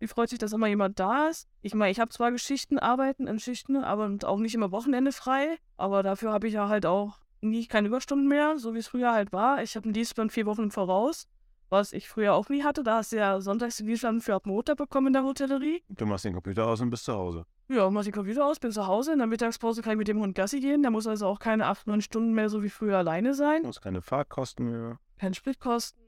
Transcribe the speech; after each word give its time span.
Die 0.00 0.08
freut 0.08 0.28
sich, 0.28 0.38
dass 0.38 0.52
immer 0.52 0.66
jemand 0.66 0.98
da 0.98 1.28
ist. 1.28 1.48
Ich 1.62 1.74
meine, 1.74 1.90
ich 1.90 2.00
habe 2.00 2.10
zwar 2.10 2.32
Geschichten, 2.32 2.78
arbeiten 2.78 3.26
in 3.26 3.38
Schichten, 3.38 3.76
aber 3.76 4.10
auch 4.24 4.38
nicht 4.38 4.54
immer 4.54 4.72
Wochenende 4.72 5.12
frei. 5.12 5.56
Aber 5.76 6.02
dafür 6.02 6.32
habe 6.32 6.48
ich 6.48 6.54
ja 6.54 6.68
halt 6.68 6.84
auch 6.84 7.20
nie 7.40 7.66
keine 7.66 7.88
Überstunden 7.88 8.26
mehr, 8.26 8.58
so 8.58 8.74
wie 8.74 8.78
es 8.78 8.88
früher 8.88 9.12
halt 9.12 9.32
war. 9.32 9.62
Ich 9.62 9.76
habe 9.76 9.84
einen 9.84 9.92
Dienstplan 9.92 10.30
vier 10.30 10.46
Wochen 10.46 10.64
im 10.64 10.70
Voraus, 10.70 11.28
was 11.74 11.92
ich 11.92 12.08
früher 12.08 12.34
auch 12.34 12.48
nie 12.48 12.62
hatte. 12.62 12.82
Da 12.82 12.98
hast 12.98 13.12
du 13.12 13.16
ja 13.16 13.40
sonntags 13.40 13.76
den 13.76 14.20
für 14.20 14.34
ab 14.34 14.46
Montag 14.46 14.78
bekommen 14.78 15.08
in 15.08 15.12
der 15.12 15.24
Hotellerie. 15.24 15.82
Du 15.88 16.06
machst 16.06 16.24
den 16.24 16.32
Computer 16.32 16.66
aus 16.66 16.80
und 16.80 16.90
bist 16.90 17.04
zu 17.04 17.12
Hause. 17.12 17.44
Ja, 17.68 17.90
mach 17.90 18.04
die 18.04 18.12
Computer 18.12 18.46
aus, 18.46 18.58
bin 18.58 18.70
zu 18.70 18.86
Hause. 18.86 19.12
In 19.12 19.18
der 19.18 19.26
Mittagspause 19.26 19.82
kann 19.82 19.92
ich 19.92 19.98
mit 19.98 20.08
dem 20.08 20.20
Hund 20.20 20.34
Gassi 20.34 20.60
gehen. 20.60 20.82
Der 20.82 20.90
muss 20.90 21.06
also 21.06 21.26
auch 21.26 21.38
keine 21.38 21.66
acht, 21.66 21.86
neun 21.86 22.00
Stunden 22.00 22.32
mehr 22.32 22.48
so 22.48 22.62
wie 22.62 22.68
früher 22.68 22.98
alleine 22.98 23.34
sein. 23.34 23.62
Du 23.62 23.68
hast 23.68 23.80
keine 23.80 24.02
Fahrtkosten 24.02 24.70
mehr. 24.70 24.98
Kein 25.18 25.34
Spritkosten. 25.34 26.00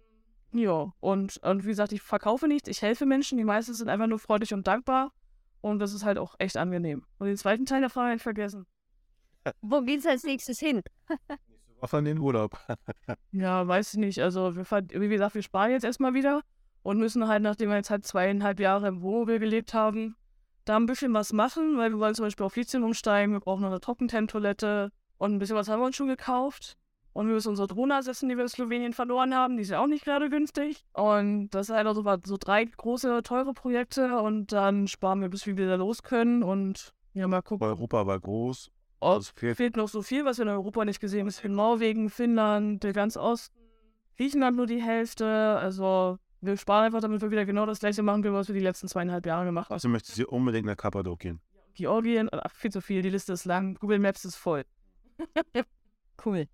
Ja, 0.53 0.93
und, 1.01 1.39
und 1.39 1.65
wie 1.65 1.69
gesagt, 1.69 1.93
ich 1.93 2.03
verkaufe 2.03 2.47
nichts, 2.47 2.69
ich 2.69 2.81
helfe 2.81 3.05
Menschen. 3.05 3.37
Die 3.37 3.45
meisten 3.45 3.75
sind 3.75 3.89
einfach 3.89 4.07
nur 4.07 4.19
freudig 4.19 4.55
und 4.55 4.67
dankbar. 4.67 5.13
Und 5.61 5.81
das 5.81 5.93
ist 5.93 6.05
halt 6.05 6.19
auch 6.19 6.37
echt 6.39 6.57
angenehm. 6.57 7.05
Und 7.19 7.27
den 7.27 7.37
zweiten 7.37 7.67
Teil 7.67 7.81
der 7.81 7.91
Frage 7.91 8.09
habe 8.09 8.17
ich 8.17 8.23
vergessen. 8.23 8.67
Wo 9.61 9.83
geht's 9.83 10.07
als 10.07 10.25
nächstes 10.25 10.59
hin? 10.59 10.83
Auf 11.81 11.95
an 11.95 12.05
den 12.05 12.19
Urlaub. 12.19 12.59
Ja, 13.33 13.67
weiß 13.67 13.95
ich 13.95 13.99
nicht. 13.99 14.23
Also, 14.23 14.57
wir, 14.57 14.65
verd- 14.65 14.93
wie 14.99 15.09
gesagt, 15.09 15.35
wir 15.35 15.43
sparen 15.43 15.71
jetzt 15.71 15.85
erstmal 15.85 16.15
wieder 16.15 16.41
und 16.83 16.99
müssen 16.99 17.29
halt, 17.29 17.43
nachdem 17.43 17.69
wir 17.69 17.77
jetzt 17.77 17.91
halt 17.91 18.07
zweieinhalb 18.07 18.61
Jahre 18.61 18.89
im 18.89 19.03
Wohnmobil 19.03 19.39
gelebt 19.39 19.75
haben, 19.75 20.17
da 20.65 20.77
ein 20.77 20.87
bisschen 20.87 21.13
was 21.15 21.33
machen, 21.33 21.77
weil 21.79 21.91
wir 21.91 21.99
wollen 21.99 22.15
zum 22.15 22.25
Beispiel 22.25 22.47
auf 22.47 22.57
Lithium 22.57 22.83
umsteigen. 22.85 23.33
Wir 23.33 23.41
brauchen 23.41 23.63
noch 23.63 23.71
eine 23.71 23.81
Trockentent-Toilette 23.81 24.91
und 25.19 25.35
ein 25.35 25.39
bisschen 25.39 25.57
was 25.57 25.69
haben 25.69 25.81
wir 25.81 25.87
uns 25.87 25.97
schon 25.97 26.09
gekauft. 26.09 26.77
Und 27.13 27.29
wir 27.29 27.35
müssen 27.35 27.49
unsere 27.49 27.69
Drohne 27.69 27.95
ersetzen, 27.95 28.29
die 28.29 28.37
wir 28.37 28.43
in 28.43 28.49
Slowenien 28.49 28.93
verloren 28.93 29.35
haben. 29.35 29.57
Die 29.57 29.63
ist 29.63 29.71
ja 29.71 29.81
auch 29.83 29.87
nicht 29.87 30.05
gerade 30.05 30.29
günstig. 30.29 30.85
Und 30.93 31.49
das 31.51 31.69
sind 31.69 31.77
halt 31.77 31.87
auch 31.87 31.95
so, 31.95 32.05
so 32.25 32.37
drei 32.39 32.65
große, 32.67 33.23
teure 33.23 33.55
Projekte. 33.55 34.19
Und 34.21 34.53
dann 34.53 34.87
sparen 34.87 35.23
wir, 35.23 35.31
bis 35.31 35.47
wir 35.47 35.57
wieder 35.57 35.79
los 35.79 36.03
können. 36.03 36.43
Und 36.43 36.93
ja, 37.15 37.27
mal 37.27 37.41
gucken. 37.41 37.67
Europa 37.67 38.07
war 38.07 38.21
groß. 38.21 38.71
Oh, 39.01 39.17
Es 39.19 39.31
fehlt 39.31 39.77
noch 39.77 39.89
so 39.89 40.03
viel, 40.03 40.25
was 40.25 40.39
wir 40.39 40.45
in 40.45 40.49
Europa 40.49 40.85
nicht 40.85 41.01
gesehen 41.01 41.21
haben. 41.21 41.29
Es 41.29 41.39
fehlt 41.39 41.53
Norwegen, 41.53 42.09
Finnland, 42.09 42.83
der 42.83 42.93
ganz 42.93 43.17
Osten, 43.17 43.55
Griechenland 44.17 44.57
nur 44.57 44.67
die 44.67 44.83
Hälfte. 44.83 45.27
Also 45.27 46.19
wir 46.41 46.57
sparen 46.57 46.87
einfach, 46.87 47.01
damit 47.01 47.21
wir 47.21 47.31
wieder 47.31 47.45
genau 47.45 47.67
das 47.67 47.81
gleiche 47.81 48.03
machen 48.03 48.23
können, 48.23 48.35
was 48.35 48.49
wir 48.49 48.55
die 48.55 48.61
letzten 48.61 48.89
zweieinhalb 48.89 49.27
Jahre 49.27 49.45
gemacht 49.45 49.69
haben. 49.69 49.75
Also 49.75 49.89
möchtest 49.89 50.19
du 50.19 50.27
unbedingt 50.29 50.67
nach 50.67 50.77
Kappadokien. 50.77 51.41
Georgien, 51.75 52.31
ach, 52.33 52.55
viel 52.55 52.73
zu 52.73 52.81
viel, 52.81 53.03
die 53.03 53.11
Liste 53.11 53.35
ist 53.35 53.45
lang. 53.45 53.75
Google 53.79 53.99
Maps 53.99 54.25
ist 54.25 54.37
voll. 54.37 54.65
Cool. 56.25 56.47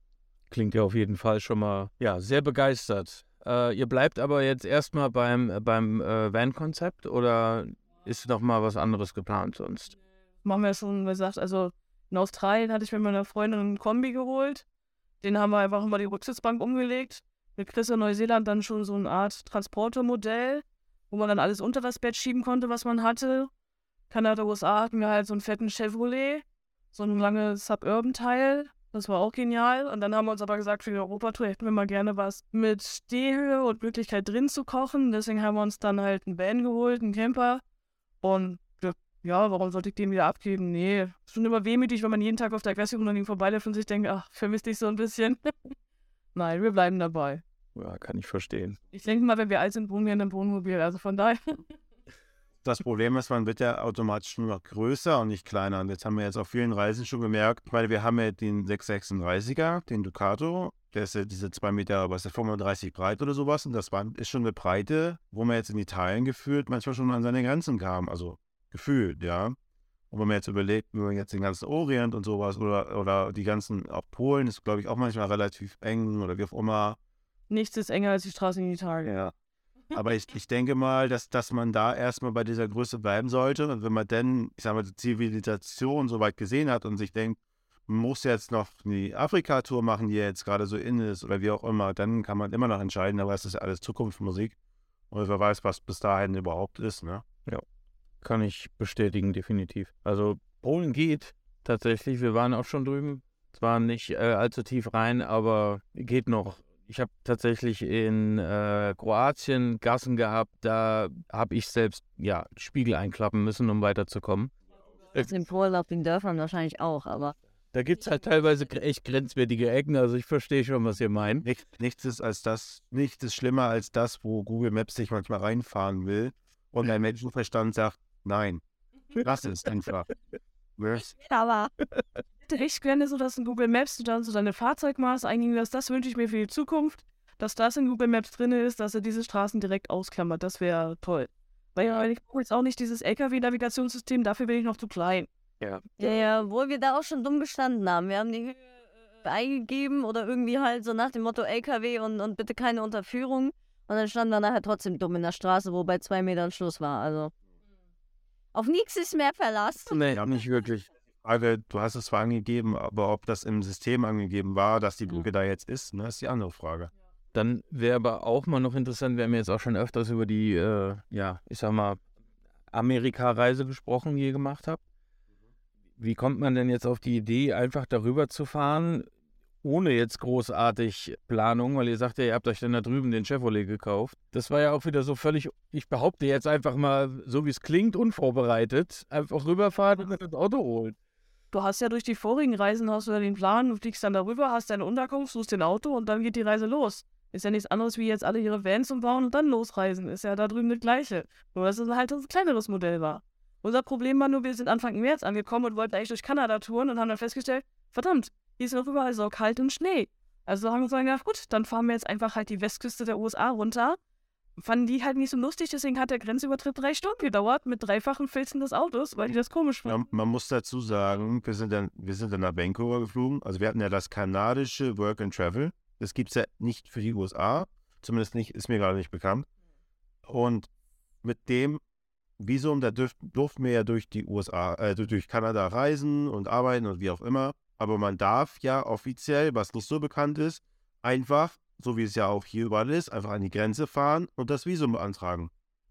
Klingt 0.50 0.75
ja 0.75 0.82
auf 0.82 0.94
jeden 0.94 1.16
Fall 1.16 1.38
schon 1.38 1.61
mal 1.61 1.90
ja, 2.00 2.20
sehr 2.20 2.42
begeistert. 2.42 3.25
Äh, 3.46 3.76
ihr 3.76 3.87
bleibt 3.87 4.18
aber 4.18 4.42
jetzt 4.42 4.64
erstmal 4.64 5.08
beim, 5.08 5.52
beim 5.62 6.00
äh, 6.00 6.32
Van-Konzept 6.32 7.06
oder 7.06 7.64
ist 8.04 8.28
noch 8.28 8.40
mal 8.40 8.61
was 8.61 8.76
anderes 8.76 9.14
geplant 9.14 9.56
sonst? 9.56 9.99
Machen 10.42 10.64
wir 10.64 10.75
schon, 10.75 11.04
wie 11.04 11.11
gesagt, 11.11 11.38
also 11.38 11.70
in 12.12 12.19
Australien 12.19 12.71
hatte 12.71 12.85
ich 12.85 12.92
mit 12.92 13.00
meiner 13.00 13.25
Freundin 13.25 13.59
einen 13.59 13.78
Kombi 13.78 14.12
geholt. 14.12 14.66
Den 15.25 15.38
haben 15.38 15.49
wir 15.49 15.59
einfach 15.59 15.83
über 15.83 15.97
die 15.97 16.04
Rücksitzbank 16.04 16.61
umgelegt. 16.61 17.21
Mit 17.57 17.69
Chris 17.69 17.88
in 17.88 18.00
Neuseeland 18.00 18.47
dann 18.47 18.62
schon 18.62 18.85
so 18.85 18.95
eine 18.95 19.11
Art 19.11 19.47
Transportermodell, 19.47 20.62
wo 21.11 21.16
man 21.16 21.28
dann 21.28 21.38
alles 21.38 21.62
unter 21.62 21.81
das 21.81 21.99
Bett 21.99 22.14
schieben 22.14 22.42
konnte, 22.42 22.69
was 22.69 22.85
man 22.85 23.02
hatte. 23.02 23.49
Kanada, 24.11 24.45
USA 24.45 24.83
hatten 24.83 25.00
wir 25.00 25.09
halt 25.09 25.26
so 25.26 25.33
einen 25.33 25.40
fetten 25.40 25.71
Chevrolet, 25.71 26.42
so 26.90 27.02
ein 27.04 27.19
langes 27.19 27.64
Suburban-Teil. 27.64 28.69
Das 28.92 29.09
war 29.09 29.19
auch 29.19 29.33
genial. 29.33 29.87
Und 29.87 30.02
dann 30.02 30.14
haben 30.14 30.26
wir 30.26 30.33
uns 30.33 30.42
aber 30.42 30.59
gesagt, 30.59 30.85
für 30.85 30.90
die 30.90 30.99
Europatour 30.99 31.47
hätten 31.47 31.64
wir 31.64 31.73
mal 31.73 31.87
gerne 31.87 32.19
was 32.19 32.45
mit 32.52 32.83
Stehhöhe 32.83 33.64
und 33.64 33.83
Möglichkeit 33.83 34.28
drin 34.28 34.50
zu 34.50 34.64
kochen. 34.64 35.12
Deswegen 35.12 35.40
haben 35.40 35.54
wir 35.54 35.62
uns 35.62 35.78
dann 35.78 35.99
halt 35.99 36.26
einen 36.26 36.37
Van 36.37 36.62
geholt, 36.62 37.00
einen 37.00 37.12
Camper. 37.14 37.61
Und 38.21 38.59
ja, 39.23 39.50
warum 39.50 39.71
sollte 39.71 39.88
ich 39.88 39.95
den 39.95 40.11
wieder 40.11 40.26
abgeben? 40.26 40.73
Nee, 40.73 41.02
ist 41.02 41.35
schon 41.35 41.45
immer 41.45 41.64
wehmütig, 41.64 42.02
wenn 42.02 42.11
man 42.11 42.21
jeden 42.21 42.37
Tag 42.37 42.52
auf 42.52 42.62
der 42.62 42.73
Aggressivum 42.73 43.07
an 43.09 43.17
ihm 43.17 43.26
vorbeiläuft 43.26 43.67
und 43.67 43.75
sich 43.75 43.87
denkt, 43.87 44.09
ach, 44.09 44.29
vermisst 44.33 44.67
dich 44.67 44.79
so 44.79 44.87
ein 44.87 44.97
bisschen. 44.97 45.38
Nein, 46.35 46.62
wir 46.62 46.73
bleiben 46.73 46.99
dabei. 46.99 47.43
Ja, 47.75 47.97
kann 47.99 48.19
ich 48.19 48.26
verstehen. 48.26 48.79
Ich 48.91 49.02
denke 49.02 49.25
mal, 49.25 49.38
wenn 49.38 49.49
wir 49.49 49.61
alt 49.61 49.73
sind, 49.73 49.91
wohnen 49.91 50.07
wir 50.07 50.12
in 50.12 50.21
einem 50.21 50.33
Wohnmobil. 50.33 50.81
Also 50.81 50.99
von 50.99 51.17
daher. 51.17 51.38
Das 52.64 52.79
Problem 52.81 53.17
ist, 53.17 53.29
man 53.29 53.45
wird 53.45 53.59
ja 53.59 53.83
automatisch 53.83 54.38
nur 54.38 54.47
noch 54.47 54.62
größer 54.62 55.21
und 55.21 55.26
nicht 55.26 55.45
kleiner. 55.45 55.81
Und 55.81 55.88
jetzt 55.88 56.05
haben 56.05 56.17
wir 56.17 56.25
jetzt 56.25 56.37
auf 56.37 56.47
vielen 56.47 56.73
Reisen 56.73 57.05
schon 57.05 57.21
gemerkt, 57.21 57.73
weil 57.73 57.91
wir 57.91 58.05
haben 58.05 58.21
ja 58.21 58.31
den 58.31 58.67
636er, 58.67 59.85
den 59.87 60.05
Ducato, 60.05 60.73
der 60.95 61.02
ist 61.02 61.17
ja 61.17 61.25
diese 61.25 61.50
2 61.50 61.73
Meter, 61.73 62.09
was 62.09 62.19
ist 62.19 62.26
der, 62.26 62.45
35 62.45 62.93
breit 62.93 63.21
oder 63.21 63.35
sowas. 63.35 63.67
Und 63.67 63.73
das 63.73 63.91
war, 63.91 64.07
ist 64.17 64.29
schon 64.29 64.43
eine 64.43 64.52
Breite, 64.52 65.19
wo 65.33 65.45
man 65.45 65.57
jetzt 65.57 65.71
in 65.71 65.79
Italien 65.79 66.25
gefühlt 66.25 66.69
manchmal 66.69 66.95
schon 66.95 67.11
an 67.11 67.25
seine 67.25 67.43
Grenzen 67.43 67.79
kam. 67.79 68.09
Also 68.09 68.38
gefühlt, 68.73 69.23
ja. 69.23 69.47
Und 70.12 70.21
wenn 70.21 70.29
man 70.29 70.37
jetzt 70.37 70.49
überlegt, 70.49 70.88
wenn 70.93 71.05
man 71.05 71.17
jetzt 71.17 71.33
den 71.33 71.41
ganzen 71.41 71.67
Orient 71.67 72.14
und 72.14 72.25
sowas 72.25 72.59
oder, 72.59 72.99
oder 72.99 73.33
die 73.33 73.45
ganzen, 73.45 73.88
auch 73.88 74.02
Polen 74.11 74.47
ist, 74.47 74.62
glaube 74.64 74.81
ich, 74.81 74.88
auch 74.88 74.97
manchmal 74.97 75.26
relativ 75.26 75.79
eng 75.81 76.21
oder 76.21 76.37
wie 76.37 76.45
auch 76.45 76.52
immer. 76.52 76.99
Nichts 77.49 77.76
ist 77.76 77.88
enger 77.88 78.11
als 78.11 78.25
die 78.25 78.31
Straße 78.31 78.61
in 78.61 78.73
Italien. 78.73 79.14
Ja. 79.14 79.33
Aber 79.97 80.14
ich, 80.14 80.26
ich 80.35 80.47
denke 80.47 80.75
mal, 80.75 81.09
dass, 81.09 81.31
dass 81.31 81.52
man 81.52 81.73
da 81.73 81.95
erstmal 81.95 82.33
bei 82.33 82.45
dieser 82.45 82.69
Größe 82.69 82.99
bleiben 82.99 83.29
sollte. 83.29 83.69
Und 83.69 83.83
wenn 83.83 83.93
man 83.93 84.07
dann, 84.07 84.50
ich 84.57 84.64
sage 84.64 84.75
mal, 84.75 84.83
die 84.83 84.97
Zivilisation 84.97 86.09
so 86.09 86.21
weit 86.21 86.37
gesehen 86.37 86.71
hat 86.71 86.85
und 86.85 86.99
sich 86.99 87.12
denkt, 87.12 87.41
man 87.87 87.99
muss 87.99 88.23
jetzt 88.25 88.52
noch 88.52 88.69
die 88.85 89.14
Afrika-Tour 89.14 89.83
machen, 89.83 90.09
die 90.09 90.14
jetzt 90.14 90.45
gerade 90.45 90.67
so 90.67 90.76
in 90.76 91.00
ist 91.00 91.25
oder 91.25 91.41
wie 91.41 91.50
auch 91.50 91.64
immer, 91.64 91.95
dann 91.95 92.23
kann 92.23 92.38
man 92.38 92.52
immer 92.52 92.69
noch 92.69 92.81
entscheiden, 92.81 93.21
aber 93.21 93.35
es 93.35 93.45
ist 93.45 93.55
ja 93.55 93.61
alles 93.61 93.81
Zukunftsmusik. 93.81 94.57
Und 95.09 95.29
wer 95.29 95.41
weiß, 95.41 95.64
was 95.64 95.81
bis 95.81 95.99
dahin 95.99 96.35
überhaupt 96.35 96.79
ist, 96.79 97.02
ne? 97.02 97.23
Ja, 97.50 97.59
kann 98.23 98.43
ich 98.43 98.69
bestätigen, 98.79 99.33
definitiv. 99.33 99.93
Also 100.05 100.38
Polen 100.62 100.93
geht 100.93 101.35
tatsächlich. 101.64 102.21
Wir 102.21 102.35
waren 102.35 102.55
auch 102.55 102.64
schon 102.64 102.85
drüben. 102.85 103.23
Zwar 103.52 103.81
nicht 103.81 104.11
äh, 104.11 104.17
allzu 104.17 104.62
tief 104.62 104.93
rein, 104.95 105.21
aber 105.21 105.81
geht 105.95 106.29
noch. 106.29 106.59
Ich 106.88 107.00
habe 107.00 107.11
tatsächlich 107.25 107.83
in 107.83 108.38
äh, 108.38 108.95
Kroatien 108.97 109.79
Gassen 109.81 110.17
gehabt, 110.17 110.52
da 110.61 111.09
habe 111.33 111.55
ich 111.55 111.67
selbst 111.67 112.05
ja, 112.17 112.47
Spiegel 112.57 112.95
einklappen 112.95 113.45
müssen, 113.45 113.71
um 113.71 113.81
weiterzukommen. 113.83 114.50
Das 115.14 115.33
in 115.33 115.45
Polen 115.45 115.75
auf 115.75 115.87
den 115.87 116.05
Dörfern 116.05 116.38
wahrscheinlich 116.38 116.81
auch, 116.81 117.07
aber. 117.07 117.35
Da 117.73 117.83
gibt 117.83 118.02
es 118.02 118.11
halt 118.11 118.25
teilweise 118.25 118.69
echt 118.71 119.05
grenzwertige 119.05 119.71
Ecken, 119.71 119.97
also 119.97 120.17
ich 120.17 120.26
verstehe 120.26 120.64
schon, 120.64 120.85
was 120.85 121.00
ihr 121.00 121.09
meint. 121.09 121.47
Nicht, 121.47 121.67
nichts 121.81 122.05
ist 122.05 122.21
als 122.21 122.43
das, 122.43 122.83
nichts 122.91 123.25
ist 123.25 123.35
schlimmer 123.35 123.64
als 123.64 123.91
das, 123.91 124.23
wo 124.23 124.43
Google 124.43 124.71
Maps 124.71 124.95
sich 124.95 125.11
manchmal 125.11 125.41
reinfahren 125.41 126.07
will 126.07 126.33
und 126.71 126.91
ein 126.91 127.00
Menschenverstand 127.00 127.75
sagt, 127.75 127.99
nein, 128.25 128.61
lass 129.14 129.45
es 129.45 129.64
einfach. 129.64 130.07
Aber. 131.31 131.69
hätte 132.52 132.64
echt 132.64 132.83
gerne 132.83 133.09
so, 133.09 133.17
dass 133.17 133.38
in 133.38 133.45
Google 133.45 133.69
Maps 133.69 133.97
du 133.97 134.02
dann 134.02 134.23
so 134.23 134.33
deine 134.33 134.52
Fahrzeugmaß 134.52 135.25
eingehen 135.25 135.55
lässt. 135.55 135.75
Das 135.75 135.91
wünsche 135.91 136.09
ich 136.09 136.17
mir 136.17 136.29
für 136.29 136.38
die 136.38 136.47
Zukunft, 136.47 137.05
dass 137.38 137.55
das 137.55 137.76
in 137.76 137.88
Google 137.88 138.09
Maps 138.09 138.31
drin 138.31 138.52
ist, 138.52 138.81
dass 138.81 138.95
er 138.95 139.00
diese 139.00 139.25
Straßen 139.25 139.61
direkt 139.61 139.91
ausklammert. 139.91 140.43
Das 140.43 140.61
wäre 140.61 140.97
toll. 141.00 141.29
Weil 141.75 141.87
ja, 141.87 142.05
ich 142.05 142.23
brauche 142.23 142.41
jetzt 142.41 142.52
auch 142.52 142.62
nicht 142.62 142.79
dieses 142.79 143.00
LKW-Navigationssystem, 143.00 144.23
dafür 144.23 144.47
bin 144.47 144.59
ich 144.59 144.64
noch 144.64 144.76
zu 144.76 144.88
klein. 144.88 145.26
Ja. 145.61 145.81
Ja, 145.99 146.11
ja, 146.11 146.50
wo 146.50 146.69
wir 146.69 146.79
da 146.79 146.99
auch 146.99 147.02
schon 147.02 147.25
dumm 147.25 147.41
gestanden 147.41 147.88
haben. 147.88 148.09
Wir 148.09 148.19
haben 148.19 148.33
die 148.33 148.47
Höhe 148.47 148.55
äh, 149.25 149.29
eingegeben 149.29 150.05
oder 150.05 150.26
irgendwie 150.26 150.59
halt 150.59 150.85
so 150.85 150.93
nach 150.93 151.11
dem 151.11 151.23
Motto 151.23 151.43
LKW 151.43 152.00
und, 152.00 152.21
und 152.21 152.37
bitte 152.37 152.55
keine 152.55 152.83
Unterführung. 152.83 153.52
Und 153.87 153.97
dann 153.97 154.09
standen 154.09 154.33
wir 154.33 154.41
nachher 154.41 154.62
trotzdem 154.62 154.99
dumm 154.99 155.17
in 155.17 155.23
der 155.23 155.33
Straße, 155.33 155.73
wo 155.73 155.85
bei 155.85 155.99
zwei 155.99 156.23
Metern 156.23 156.51
Schluss 156.51 156.81
war. 156.81 157.03
Also. 157.03 157.33
Auf 158.53 158.67
nichts 158.67 158.97
ist 158.97 159.17
mehr 159.17 159.33
Verlass. 159.35 159.85
Nee, 159.93 160.15
nicht 160.27 160.49
wirklich. 160.49 160.91
Frage, 161.23 161.59
du 161.69 161.81
hast 161.81 161.95
es 161.95 162.07
zwar 162.07 162.21
angegeben, 162.23 162.77
aber 162.77 163.12
ob 163.12 163.27
das 163.27 163.45
im 163.45 163.62
System 163.62 164.05
angegeben 164.05 164.57
war, 164.57 164.81
dass 164.81 164.97
die 164.97 165.07
Brücke 165.07 165.31
da 165.31 165.43
jetzt 165.43 165.69
ist, 165.69 165.95
ne, 165.95 166.09
ist 166.09 166.21
die 166.21 166.29
andere 166.29 166.51
Frage. 166.51 166.91
Dann 167.33 167.62
wäre 167.71 167.97
aber 167.97 168.27
auch 168.27 168.47
mal 168.47 168.61
noch 168.61 168.75
interessant, 168.75 169.17
wir 169.17 169.25
haben 169.25 169.35
jetzt 169.35 169.49
auch 169.49 169.61
schon 169.61 169.77
öfters 169.77 170.11
über 170.11 170.27
die, 170.27 170.55
äh, 170.55 170.97
ja, 171.11 171.41
ich 171.49 171.59
sag 171.59 171.73
mal, 171.73 171.95
Amerika-Reise 172.73 173.67
gesprochen, 173.67 174.17
die 174.17 174.27
ihr 174.27 174.33
gemacht 174.33 174.67
habt. 174.67 174.83
Wie 175.97 176.15
kommt 176.15 176.41
man 176.41 176.55
denn 176.55 176.69
jetzt 176.69 176.87
auf 176.87 176.99
die 176.99 177.17
Idee, 177.17 177.53
einfach 177.53 177.87
darüber 177.87 178.29
zu 178.29 178.45
fahren, 178.45 179.05
ohne 179.62 179.90
jetzt 179.90 180.18
großartig 180.20 181.16
Planung, 181.29 181.77
weil 181.77 181.88
ihr 181.88 181.96
sagt 181.96 182.18
ja, 182.18 182.25
ihr 182.25 182.35
habt 182.35 182.48
euch 182.48 182.61
dann 182.61 182.72
da 182.72 182.81
drüben 182.81 183.11
den 183.11 183.25
Chevrolet 183.25 183.66
gekauft. 183.66 184.18
Das 184.33 184.51
war 184.51 184.61
ja 184.61 184.72
auch 184.72 184.85
wieder 184.85 185.03
so 185.03 185.14
völlig, 185.14 185.48
ich 185.70 185.88
behaupte 185.88 186.27
jetzt 186.27 186.46
einfach 186.46 186.75
mal, 186.75 187.22
so 187.27 187.44
wie 187.46 187.51
es 187.51 187.61
klingt, 187.61 187.96
unvorbereitet, 187.96 189.05
einfach 189.09 189.46
rüberfahren 189.46 190.11
und 190.11 190.22
das 190.22 190.35
Auto 190.35 190.59
holen. 190.59 190.96
Du 191.51 191.62
hast 191.62 191.81
ja 191.81 191.88
durch 191.88 192.03
die 192.03 192.14
vorigen 192.14 192.55
Reisen 192.55 192.90
hast 192.90 193.09
du 193.09 193.12
ja 193.12 193.20
den 193.20 193.35
Plan, 193.35 193.68
du 193.68 193.77
fliegst 193.77 194.03
dann 194.03 194.14
darüber, 194.14 194.51
hast 194.51 194.70
deine 194.70 194.85
Unterkunft, 194.85 195.33
suchst 195.33 195.53
den 195.53 195.62
Auto 195.62 195.94
und 195.94 196.09
dann 196.09 196.22
geht 196.22 196.37
die 196.37 196.42
Reise 196.42 196.66
los. 196.66 197.05
Ist 197.33 197.44
ja 197.44 197.51
nichts 197.51 197.66
anderes 197.66 197.96
wie 197.98 198.09
jetzt 198.09 198.25
alle 198.25 198.40
ihre 198.40 198.64
Vans 198.64 198.90
umbauen 198.90 199.25
und 199.25 199.35
dann 199.35 199.46
losreisen. 199.46 200.09
Ist 200.09 200.25
ja 200.25 200.37
da 200.37 200.48
drüben 200.48 200.68
das 200.68 200.81
Gleiche. 200.81 201.27
Nur 201.55 201.64
dass 201.64 201.79
es 201.79 201.88
halt 201.88 202.12
ein 202.12 202.27
kleineres 202.29 202.68
Modell 202.68 203.01
war. 203.01 203.22
Unser 203.62 203.83
Problem 203.83 204.18
war 204.20 204.29
nur, 204.29 204.44
wir 204.44 204.55
sind 204.55 204.68
Anfang 204.68 205.01
März 205.01 205.22
angekommen 205.22 205.66
und 205.66 205.77
wollten 205.77 205.94
eigentlich 205.94 206.09
durch 206.09 206.22
Kanada 206.22 206.59
touren 206.59 206.90
und 206.90 206.98
haben 206.98 207.09
dann 207.09 207.16
festgestellt, 207.16 207.64
verdammt, 207.90 208.29
hier 208.62 208.66
ist 208.66 208.75
noch 208.75 208.87
überall 208.87 209.12
so 209.12 209.29
kalt 209.29 209.59
und 209.59 209.72
Schnee. 209.72 210.09
Also 210.44 210.70
haben 210.70 210.81
wir 210.81 210.85
uns 210.85 210.92
gedacht, 210.92 211.25
gut, 211.25 211.44
dann 211.48 211.64
fahren 211.64 211.87
wir 211.87 211.94
jetzt 211.94 212.09
einfach 212.09 212.37
halt 212.37 212.48
die 212.48 212.61
Westküste 212.61 213.05
der 213.05 213.18
USA 213.18 213.51
runter 213.51 213.96
fanden 214.59 214.87
die 214.87 215.03
halt 215.03 215.16
nicht 215.16 215.31
so 215.31 215.37
lustig, 215.37 215.70
deswegen 215.70 215.98
hat 215.98 216.11
der 216.11 216.18
Grenzübertritt 216.18 216.79
drei 216.79 216.94
Stunden 216.94 217.25
gedauert 217.25 217.66
mit 217.66 217.83
dreifachen 217.83 218.29
Filzen 218.29 218.61
des 218.61 218.72
Autos, 218.72 219.16
weil 219.16 219.29
die 219.29 219.35
das 219.35 219.51
komisch 219.51 219.83
fanden. 219.83 220.03
Ja, 220.03 220.07
man 220.11 220.29
muss 220.29 220.48
dazu 220.48 220.81
sagen, 220.81 221.44
wir 221.44 221.55
sind, 221.55 221.72
dann, 221.72 221.90
wir 221.94 222.14
sind 222.14 222.33
dann 222.33 222.40
nach 222.40 222.57
Vancouver 222.57 223.01
geflogen. 223.01 223.42
Also 223.42 223.61
wir 223.61 223.68
hatten 223.68 223.81
ja 223.81 223.88
das 223.88 224.11
kanadische 224.11 224.98
Work 224.98 225.20
and 225.20 225.35
Travel. 225.35 225.70
Das 225.98 226.14
gibt 226.14 226.31
es 226.31 226.35
ja 226.35 226.44
nicht 226.59 226.88
für 226.88 227.01
die 227.01 227.14
USA. 227.14 227.66
Zumindest 228.03 228.35
nicht, 228.35 228.51
ist 228.51 228.68
mir 228.68 228.79
gerade 228.79 228.98
nicht 228.98 229.11
bekannt. 229.11 229.46
Und 230.27 230.66
mit 231.22 231.38
dem 231.48 231.79
Visum, 232.38 232.81
da 232.81 232.90
dürf, 232.90 233.12
durften 233.22 233.64
wir 233.64 233.72
ja 233.72 233.85
durch 233.85 234.09
die 234.09 234.27
USA, 234.27 234.75
äh, 234.75 234.94
durch 234.94 235.29
Kanada 235.29 235.68
reisen 235.68 236.29
und 236.29 236.48
arbeiten 236.48 236.87
und 236.87 237.01
wie 237.01 237.11
auch 237.11 237.22
immer. 237.22 237.53
Aber 237.83 237.99
man 237.99 238.16
darf 238.16 238.61
ja 238.61 238.87
offiziell, 238.87 239.57
was 239.57 239.75
nicht 239.75 239.88
so 239.88 239.99
bekannt 239.99 240.38
ist, 240.38 240.62
einfach 241.03 241.59
so 241.83 241.97
wie 241.97 242.05
es 242.05 242.14
ja 242.14 242.29
auch 242.29 242.45
hier 242.45 242.66
überall 242.66 242.88
ist, 242.90 243.11
einfach 243.11 243.31
an 243.31 243.42
die 243.42 243.51
Grenze 243.51 243.88
fahren 243.88 244.29
und 244.37 244.51
das 244.51 244.66
Visum 244.66 244.92
beantragen. 244.92 245.51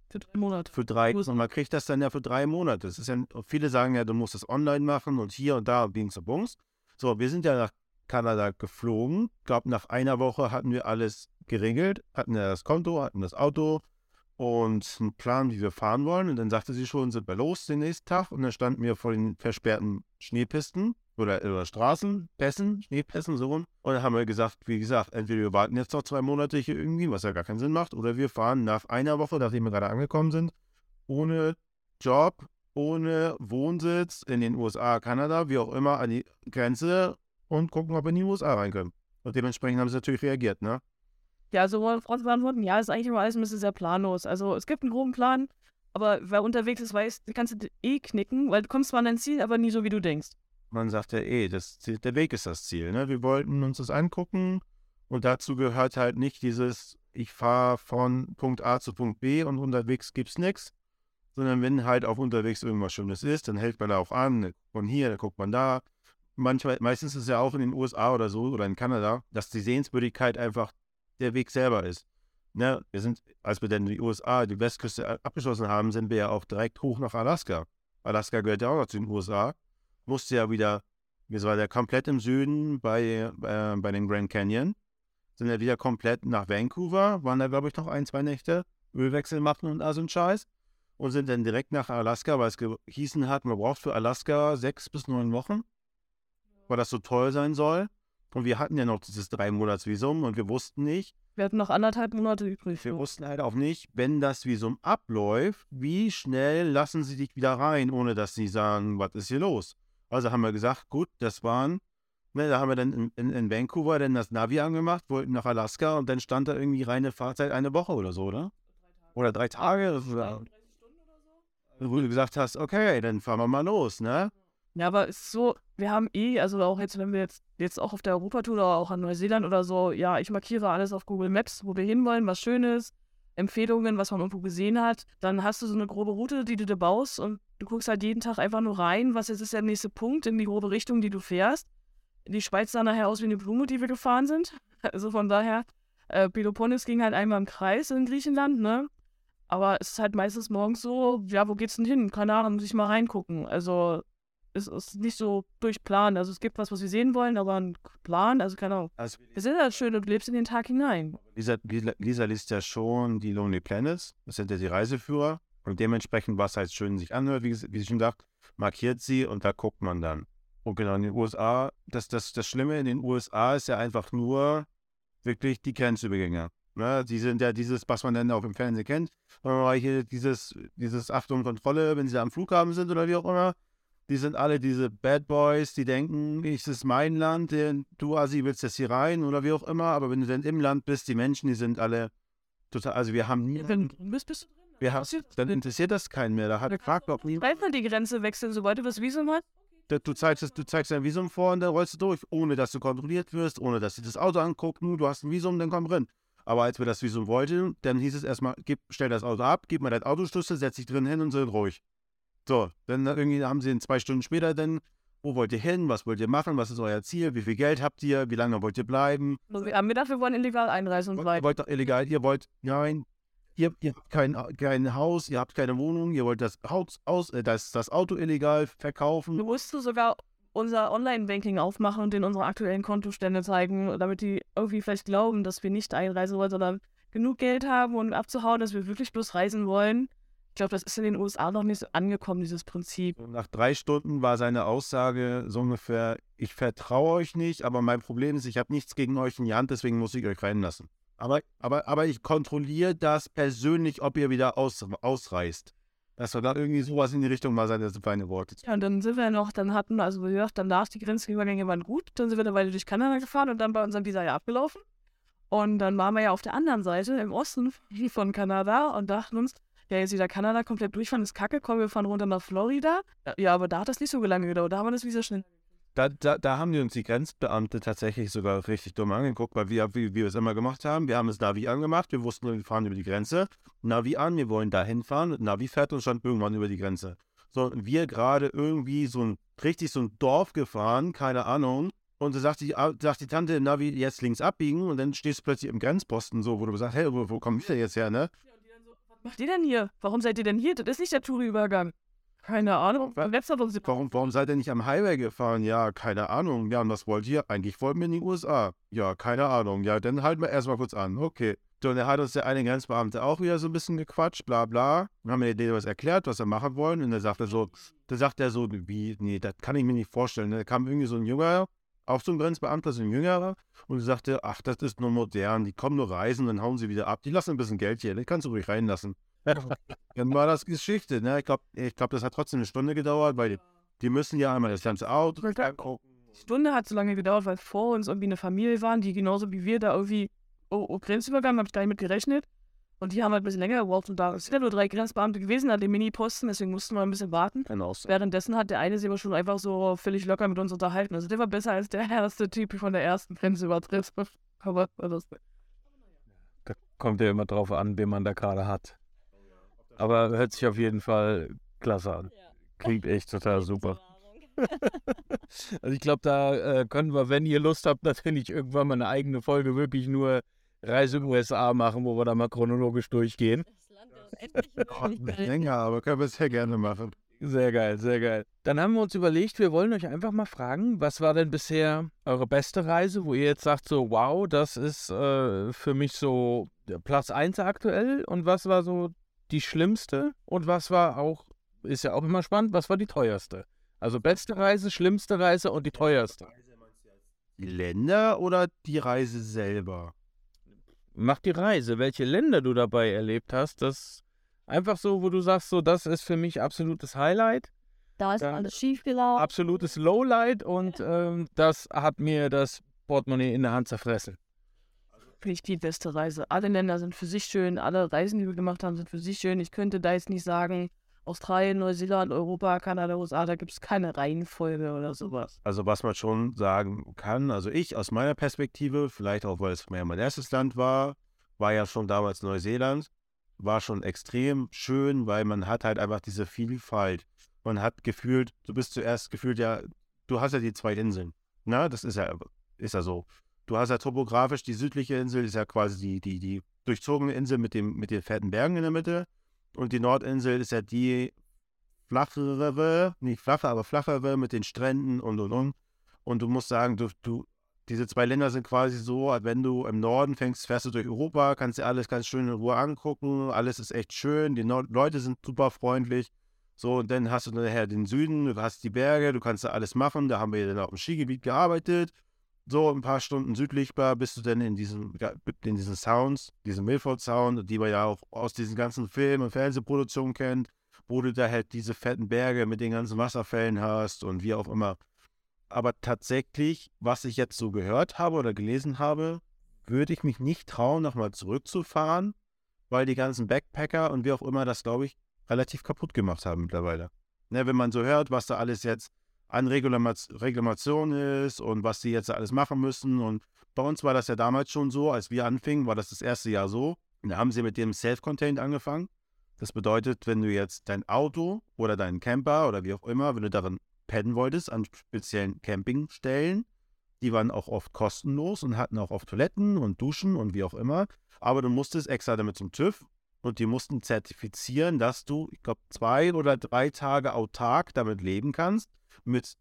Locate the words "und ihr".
221.12-221.24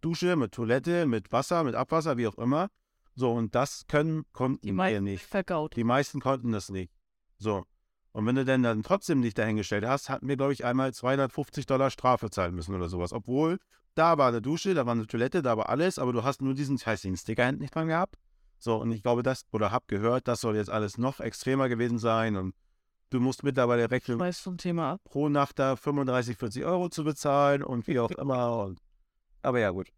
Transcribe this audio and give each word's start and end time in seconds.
Dusche, 0.00 0.36
mit 0.36 0.52
Toilette, 0.52 1.06
mit 1.06 1.32
Wasser, 1.32 1.64
mit 1.64 1.74
Abwasser, 1.74 2.16
wie 2.16 2.26
auch 2.26 2.38
immer. 2.38 2.68
So, 3.14 3.32
und 3.32 3.54
das 3.54 3.84
können, 3.88 4.24
konnten 4.32 4.60
Die 4.62 4.68
wir 4.68 4.74
meisten 4.74 5.04
nicht. 5.04 5.24
vergaut. 5.24 5.74
Die 5.76 5.84
meisten 5.84 6.20
konnten 6.20 6.52
das 6.52 6.68
nicht. 6.68 6.92
So. 7.38 7.64
Und 8.12 8.26
wenn 8.26 8.36
du 8.36 8.44
denn 8.44 8.62
dann 8.62 8.82
trotzdem 8.82 9.20
nicht 9.20 9.38
dahingestellt 9.38 9.84
hast, 9.84 10.08
hatten 10.08 10.28
wir, 10.28 10.36
glaube 10.36 10.52
ich, 10.52 10.64
einmal 10.64 10.94
250 10.94 11.66
Dollar 11.66 11.90
Strafe 11.90 12.30
zahlen 12.30 12.54
müssen 12.54 12.74
oder 12.74 12.88
sowas. 12.88 13.12
Obwohl, 13.12 13.58
da 13.94 14.18
war 14.18 14.28
eine 14.28 14.40
Dusche, 14.40 14.74
da 14.74 14.86
war 14.86 14.92
eine 14.94 15.06
Toilette, 15.06 15.42
da 15.42 15.56
war 15.56 15.68
alles, 15.68 15.98
aber 15.98 16.12
du 16.12 16.22
hast 16.22 16.40
nur 16.42 16.54
diesen 16.54 16.78
scheißigen 16.78 17.16
Sticker 17.16 17.50
nicht 17.52 17.74
dran 17.74 17.88
gehabt. 17.88 18.16
So, 18.58 18.76
und 18.76 18.90
ich 18.92 19.02
glaube, 19.02 19.22
das, 19.22 19.44
oder 19.52 19.70
hab 19.70 19.88
gehört, 19.88 20.26
das 20.26 20.40
soll 20.40 20.56
jetzt 20.56 20.70
alles 20.70 20.98
noch 20.98 21.20
extremer 21.20 21.68
gewesen 21.68 21.98
sein 21.98 22.36
und 22.36 22.54
du 23.10 23.20
musst 23.20 23.42
mittlerweile 23.42 23.90
rechnen, 23.90 24.18
Schmeiß 24.18 24.40
vom 24.40 24.56
Thema 24.56 24.92
ab. 24.92 25.00
pro 25.04 25.28
Nacht 25.28 25.58
da 25.58 25.76
35, 25.76 26.36
40 26.36 26.64
Euro 26.64 26.88
zu 26.88 27.04
bezahlen 27.04 27.62
und 27.62 27.86
wie 27.86 27.98
auch 27.98 28.10
immer. 28.10 28.64
Und, 28.64 28.78
aber 29.42 29.60
ja, 29.60 29.70
gut. 29.70 29.88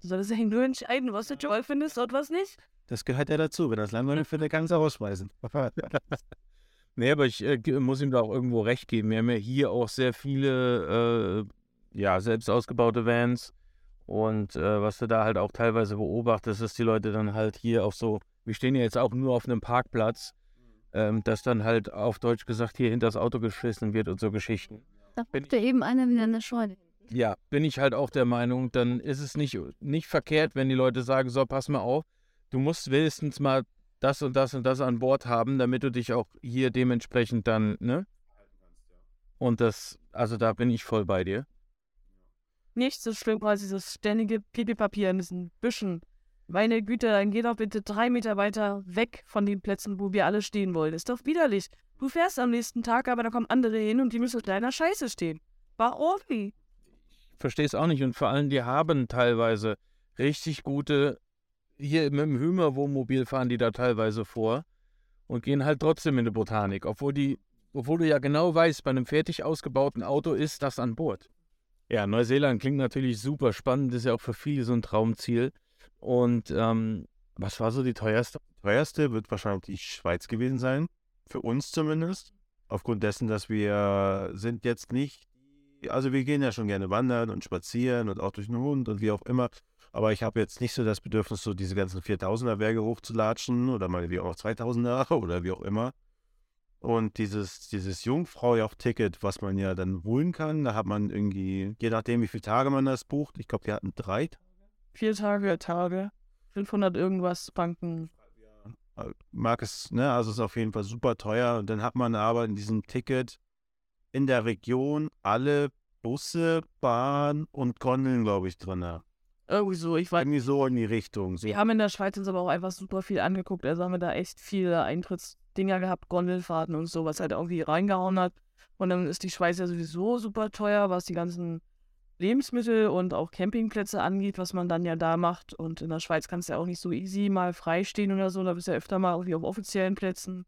Du 0.00 0.08
solltest 0.08 0.30
ja 0.30 0.36
nur 0.36 0.64
entscheiden, 0.64 1.12
was 1.12 1.28
du 1.28 1.36
toll 1.36 1.62
findest 1.62 1.98
und 1.98 2.12
was 2.12 2.30
nicht. 2.30 2.56
Das 2.86 3.04
gehört 3.04 3.28
ja 3.28 3.36
dazu. 3.36 3.70
Wenn 3.70 3.78
das 3.78 3.92
langweilig 3.92 4.26
findet, 4.28 4.50
kannst 4.50 4.70
du 4.70 4.76
rausschmeißen. 4.76 5.30
Nee, 6.98 7.12
aber 7.12 7.26
ich 7.26 7.44
äh, 7.44 7.58
muss 7.78 8.00
ihm 8.02 8.10
da 8.10 8.22
auch 8.22 8.32
irgendwo 8.32 8.60
recht 8.60 8.88
geben. 8.88 9.10
Wir 9.10 9.18
haben 9.18 9.30
ja 9.30 9.36
hier 9.36 9.70
auch 9.70 9.88
sehr 9.88 10.12
viele, 10.12 11.46
äh, 11.94 12.00
ja, 12.00 12.20
selbst 12.20 12.50
ausgebaute 12.50 13.06
Vans. 13.06 13.54
Und 14.04 14.56
äh, 14.56 14.82
was 14.82 14.98
du 14.98 15.06
da 15.06 15.22
halt 15.22 15.38
auch 15.38 15.52
teilweise 15.52 15.94
beobachtest, 15.94 16.60
ist 16.60 16.76
die 16.76 16.82
Leute 16.82 17.12
dann 17.12 17.34
halt 17.34 17.56
hier 17.56 17.84
auf 17.84 17.94
so, 17.94 18.18
wir 18.44 18.52
stehen 18.52 18.74
ja 18.74 18.82
jetzt 18.82 18.98
auch 18.98 19.12
nur 19.12 19.32
auf 19.32 19.44
einem 19.44 19.60
Parkplatz, 19.60 20.32
ähm, 20.98 21.22
dass 21.22 21.42
dann 21.42 21.62
halt 21.62 21.92
auf 21.92 22.18
Deutsch 22.18 22.44
gesagt 22.44 22.76
hier 22.76 22.90
hinter 22.90 23.06
das 23.06 23.14
Auto 23.14 23.38
geschissen 23.38 23.92
wird 23.92 24.08
und 24.08 24.18
so 24.18 24.32
Geschichten. 24.32 24.82
Da 25.14 25.22
guckte 25.30 25.56
eben 25.56 25.84
einer 25.84 26.08
wieder 26.08 26.24
in 26.24 26.32
der 26.32 26.40
Scheune. 26.40 26.76
Ja, 27.10 27.36
bin 27.50 27.64
ich 27.64 27.78
halt 27.78 27.94
auch 27.94 28.10
der 28.10 28.24
Meinung, 28.24 28.72
dann 28.72 28.98
ist 28.98 29.20
es 29.20 29.36
nicht, 29.36 29.56
nicht 29.78 30.08
verkehrt, 30.08 30.56
wenn 30.56 30.68
die 30.68 30.74
Leute 30.74 31.02
sagen, 31.02 31.30
so, 31.30 31.46
pass 31.46 31.68
mal 31.68 31.78
auf, 31.78 32.04
du 32.50 32.58
musst 32.58 32.90
wenigstens 32.90 33.38
mal 33.38 33.62
das 34.00 34.22
und 34.22 34.34
das 34.34 34.54
und 34.54 34.64
das 34.64 34.80
an 34.80 34.98
Bord 34.98 35.26
haben, 35.26 35.58
damit 35.58 35.84
du 35.84 35.90
dich 35.90 36.12
auch 36.12 36.26
hier 36.42 36.70
dementsprechend 36.70 37.46
dann, 37.46 37.76
ne? 37.78 38.04
Und 39.38 39.60
das, 39.60 40.00
also 40.10 40.36
da 40.36 40.52
bin 40.52 40.68
ich 40.68 40.82
voll 40.82 41.04
bei 41.04 41.22
dir. 41.22 41.46
Nicht 42.74 43.00
so 43.00 43.12
schlimm 43.14 43.42
als 43.44 43.60
dieses 43.60 43.94
ständige 43.94 44.40
Pipi-Papier 44.40 45.10
in 45.10 45.18
diesen 45.18 45.52
Büschen. 45.60 46.00
Meine 46.50 46.82
Güte, 46.82 47.08
dann 47.08 47.30
geh 47.30 47.42
doch 47.42 47.56
bitte 47.56 47.82
drei 47.82 48.08
Meter 48.08 48.38
weiter 48.38 48.82
weg 48.86 49.22
von 49.26 49.44
den 49.44 49.60
Plätzen, 49.60 50.00
wo 50.00 50.14
wir 50.14 50.24
alle 50.24 50.40
stehen 50.40 50.74
wollen. 50.74 50.94
Ist 50.94 51.10
doch 51.10 51.26
widerlich. 51.26 51.66
Du 51.98 52.08
fährst 52.08 52.38
am 52.38 52.50
nächsten 52.50 52.82
Tag, 52.82 53.06
aber 53.08 53.22
da 53.22 53.28
kommen 53.28 53.44
andere 53.50 53.76
hin 53.76 54.00
und 54.00 54.14
die 54.14 54.18
müssen 54.18 54.40
in 54.40 54.46
deiner 54.46 54.72
Scheiße 54.72 55.10
stehen. 55.10 55.40
Warum? 55.76 56.52
Verstehe 57.38 57.66
es 57.66 57.74
auch 57.74 57.86
nicht. 57.86 58.02
Und 58.02 58.14
vor 58.14 58.28
allem, 58.28 58.48
die 58.48 58.62
haben 58.62 59.08
teilweise 59.08 59.76
richtig 60.18 60.62
gute, 60.62 61.20
hier 61.76 62.10
mit 62.10 62.20
dem 62.20 62.38
Hümer-Wohnmobil 62.38 63.26
fahren 63.26 63.50
die 63.50 63.58
da 63.58 63.70
teilweise 63.70 64.24
vor 64.24 64.64
und 65.26 65.44
gehen 65.44 65.66
halt 65.66 65.80
trotzdem 65.80 66.18
in 66.18 66.24
die 66.24 66.30
Botanik, 66.30 66.86
obwohl 66.86 67.12
die, 67.12 67.38
obwohl 67.74 67.98
du 67.98 68.08
ja 68.08 68.18
genau 68.20 68.54
weißt, 68.54 68.82
bei 68.84 68.90
einem 68.90 69.04
fertig 69.04 69.44
ausgebauten 69.44 70.02
Auto 70.02 70.32
ist 70.32 70.62
das 70.62 70.78
an 70.78 70.96
Bord. 70.96 71.28
Ja, 71.90 72.06
Neuseeland 72.06 72.60
klingt 72.60 72.78
natürlich 72.78 73.20
super 73.20 73.52
spannend, 73.52 73.92
ist 73.92 74.06
ja 74.06 74.14
auch 74.14 74.20
für 74.20 74.34
viele 74.34 74.64
so 74.64 74.72
ein 74.72 74.82
Traumziel. 74.82 75.52
Und 75.98 76.50
ähm, 76.50 77.06
was 77.36 77.60
war 77.60 77.70
so 77.70 77.82
die 77.82 77.94
teuerste? 77.94 78.38
teuerste 78.62 79.12
wird 79.12 79.30
wahrscheinlich 79.30 79.62
die 79.62 79.78
Schweiz 79.78 80.28
gewesen 80.28 80.58
sein. 80.58 80.88
Für 81.26 81.40
uns 81.40 81.70
zumindest. 81.70 82.32
Aufgrund 82.68 83.02
dessen, 83.02 83.28
dass 83.28 83.48
wir 83.48 84.30
sind 84.34 84.64
jetzt 84.64 84.92
nicht, 84.92 85.26
also 85.88 86.12
wir 86.12 86.24
gehen 86.24 86.42
ja 86.42 86.52
schon 86.52 86.68
gerne 86.68 86.90
wandern 86.90 87.30
und 87.30 87.44
spazieren 87.44 88.10
und 88.10 88.20
auch 88.20 88.30
durch 88.30 88.48
den 88.48 88.58
Hund 88.58 88.88
und 88.88 89.00
wie 89.00 89.10
auch 89.10 89.22
immer. 89.22 89.48
Aber 89.90 90.12
ich 90.12 90.22
habe 90.22 90.38
jetzt 90.40 90.60
nicht 90.60 90.74
so 90.74 90.84
das 90.84 91.00
Bedürfnis, 91.00 91.42
so 91.42 91.54
diese 91.54 91.74
ganzen 91.74 92.02
4000er 92.02 92.56
Berge 92.56 92.82
hochzulatschen 92.82 93.70
oder 93.70 93.88
mal 93.88 94.10
wie 94.10 94.20
auch 94.20 94.34
2000er 94.34 95.14
oder 95.14 95.42
wie 95.44 95.52
auch 95.52 95.62
immer. 95.62 95.92
Und 96.80 97.18
dieses, 97.18 97.68
dieses 97.68 98.04
Jungfrau-Ticket, 98.04 99.22
was 99.22 99.40
man 99.40 99.58
ja 99.58 99.74
dann 99.74 100.04
holen 100.04 100.32
kann, 100.32 100.62
da 100.62 100.74
hat 100.74 100.86
man 100.86 101.10
irgendwie, 101.10 101.74
je 101.80 101.90
nachdem, 101.90 102.22
wie 102.22 102.28
viele 102.28 102.42
Tage 102.42 102.70
man 102.70 102.84
das 102.84 103.04
bucht, 103.04 103.38
ich 103.38 103.48
glaube, 103.48 103.66
wir 103.66 103.74
hatten 103.74 103.92
drei 103.96 104.28
Vier 104.98 105.14
Tage, 105.14 105.60
Tage, 105.60 106.10
500 106.54 106.96
irgendwas 106.96 107.52
Banken. 107.52 108.10
mag 109.30 109.62
es, 109.62 109.92
ne, 109.92 110.10
also 110.10 110.32
ist 110.32 110.40
auf 110.40 110.56
jeden 110.56 110.72
Fall 110.72 110.82
super 110.82 111.16
teuer. 111.16 111.60
Und 111.60 111.70
dann 111.70 111.82
hat 111.82 111.94
man 111.94 112.16
aber 112.16 112.44
in 112.44 112.56
diesem 112.56 112.82
Ticket 112.82 113.38
in 114.10 114.26
der 114.26 114.44
Region 114.44 115.08
alle 115.22 115.68
Busse, 116.02 116.62
Bahn 116.80 117.46
und 117.52 117.78
Gondeln, 117.78 118.24
glaube 118.24 118.48
ich, 118.48 118.58
drin. 118.58 118.84
Irgendwie 119.46 119.76
so, 119.76 119.96
ich 119.96 120.10
weiß. 120.10 120.22
Irgendwie 120.22 120.40
so 120.40 120.66
in 120.66 120.74
die 120.74 120.84
Richtung. 120.84 121.36
So. 121.38 121.46
Wir 121.46 121.56
haben 121.56 121.70
in 121.70 121.78
der 121.78 121.90
Schweiz 121.90 122.16
uns 122.16 122.26
aber 122.26 122.40
auch 122.40 122.48
einfach 122.48 122.72
super 122.72 123.00
viel 123.00 123.20
angeguckt. 123.20 123.64
Also 123.66 123.84
haben 123.84 123.92
wir 123.92 123.98
da 124.00 124.14
echt 124.14 124.40
viele 124.40 124.82
Eintrittsdinger 124.82 125.78
gehabt, 125.78 126.08
Gondelfahrten 126.08 126.74
und 126.74 126.86
so, 126.86 127.04
was 127.04 127.20
halt 127.20 127.30
irgendwie 127.30 127.62
reingehauen 127.62 128.18
hat. 128.18 128.32
Und 128.78 128.88
dann 128.88 129.06
ist 129.06 129.22
die 129.22 129.30
Schweiz 129.30 129.60
ja 129.60 129.68
sowieso 129.68 130.18
super 130.18 130.50
teuer, 130.50 130.90
was 130.90 131.04
die 131.04 131.14
ganzen 131.14 131.60
Lebensmittel 132.18 132.88
und 132.88 133.14
auch 133.14 133.30
Campingplätze 133.30 134.02
angeht, 134.02 134.38
was 134.38 134.52
man 134.52 134.68
dann 134.68 134.84
ja 134.84 134.96
da 134.96 135.16
macht. 135.16 135.54
Und 135.54 135.82
in 135.82 135.90
der 135.90 136.00
Schweiz 136.00 136.28
kannst 136.28 136.48
du 136.48 136.54
ja 136.54 136.58
auch 136.58 136.66
nicht 136.66 136.80
so 136.80 136.90
easy 136.90 137.28
mal 137.28 137.52
freistehen 137.52 138.12
oder 138.12 138.30
so. 138.30 138.42
Da 138.44 138.54
bist 138.54 138.66
du 138.66 138.72
ja 138.72 138.76
öfter 138.76 138.98
mal 138.98 139.12
irgendwie 139.12 139.34
auf 139.34 139.44
offiziellen 139.44 139.94
Plätzen. 139.94 140.44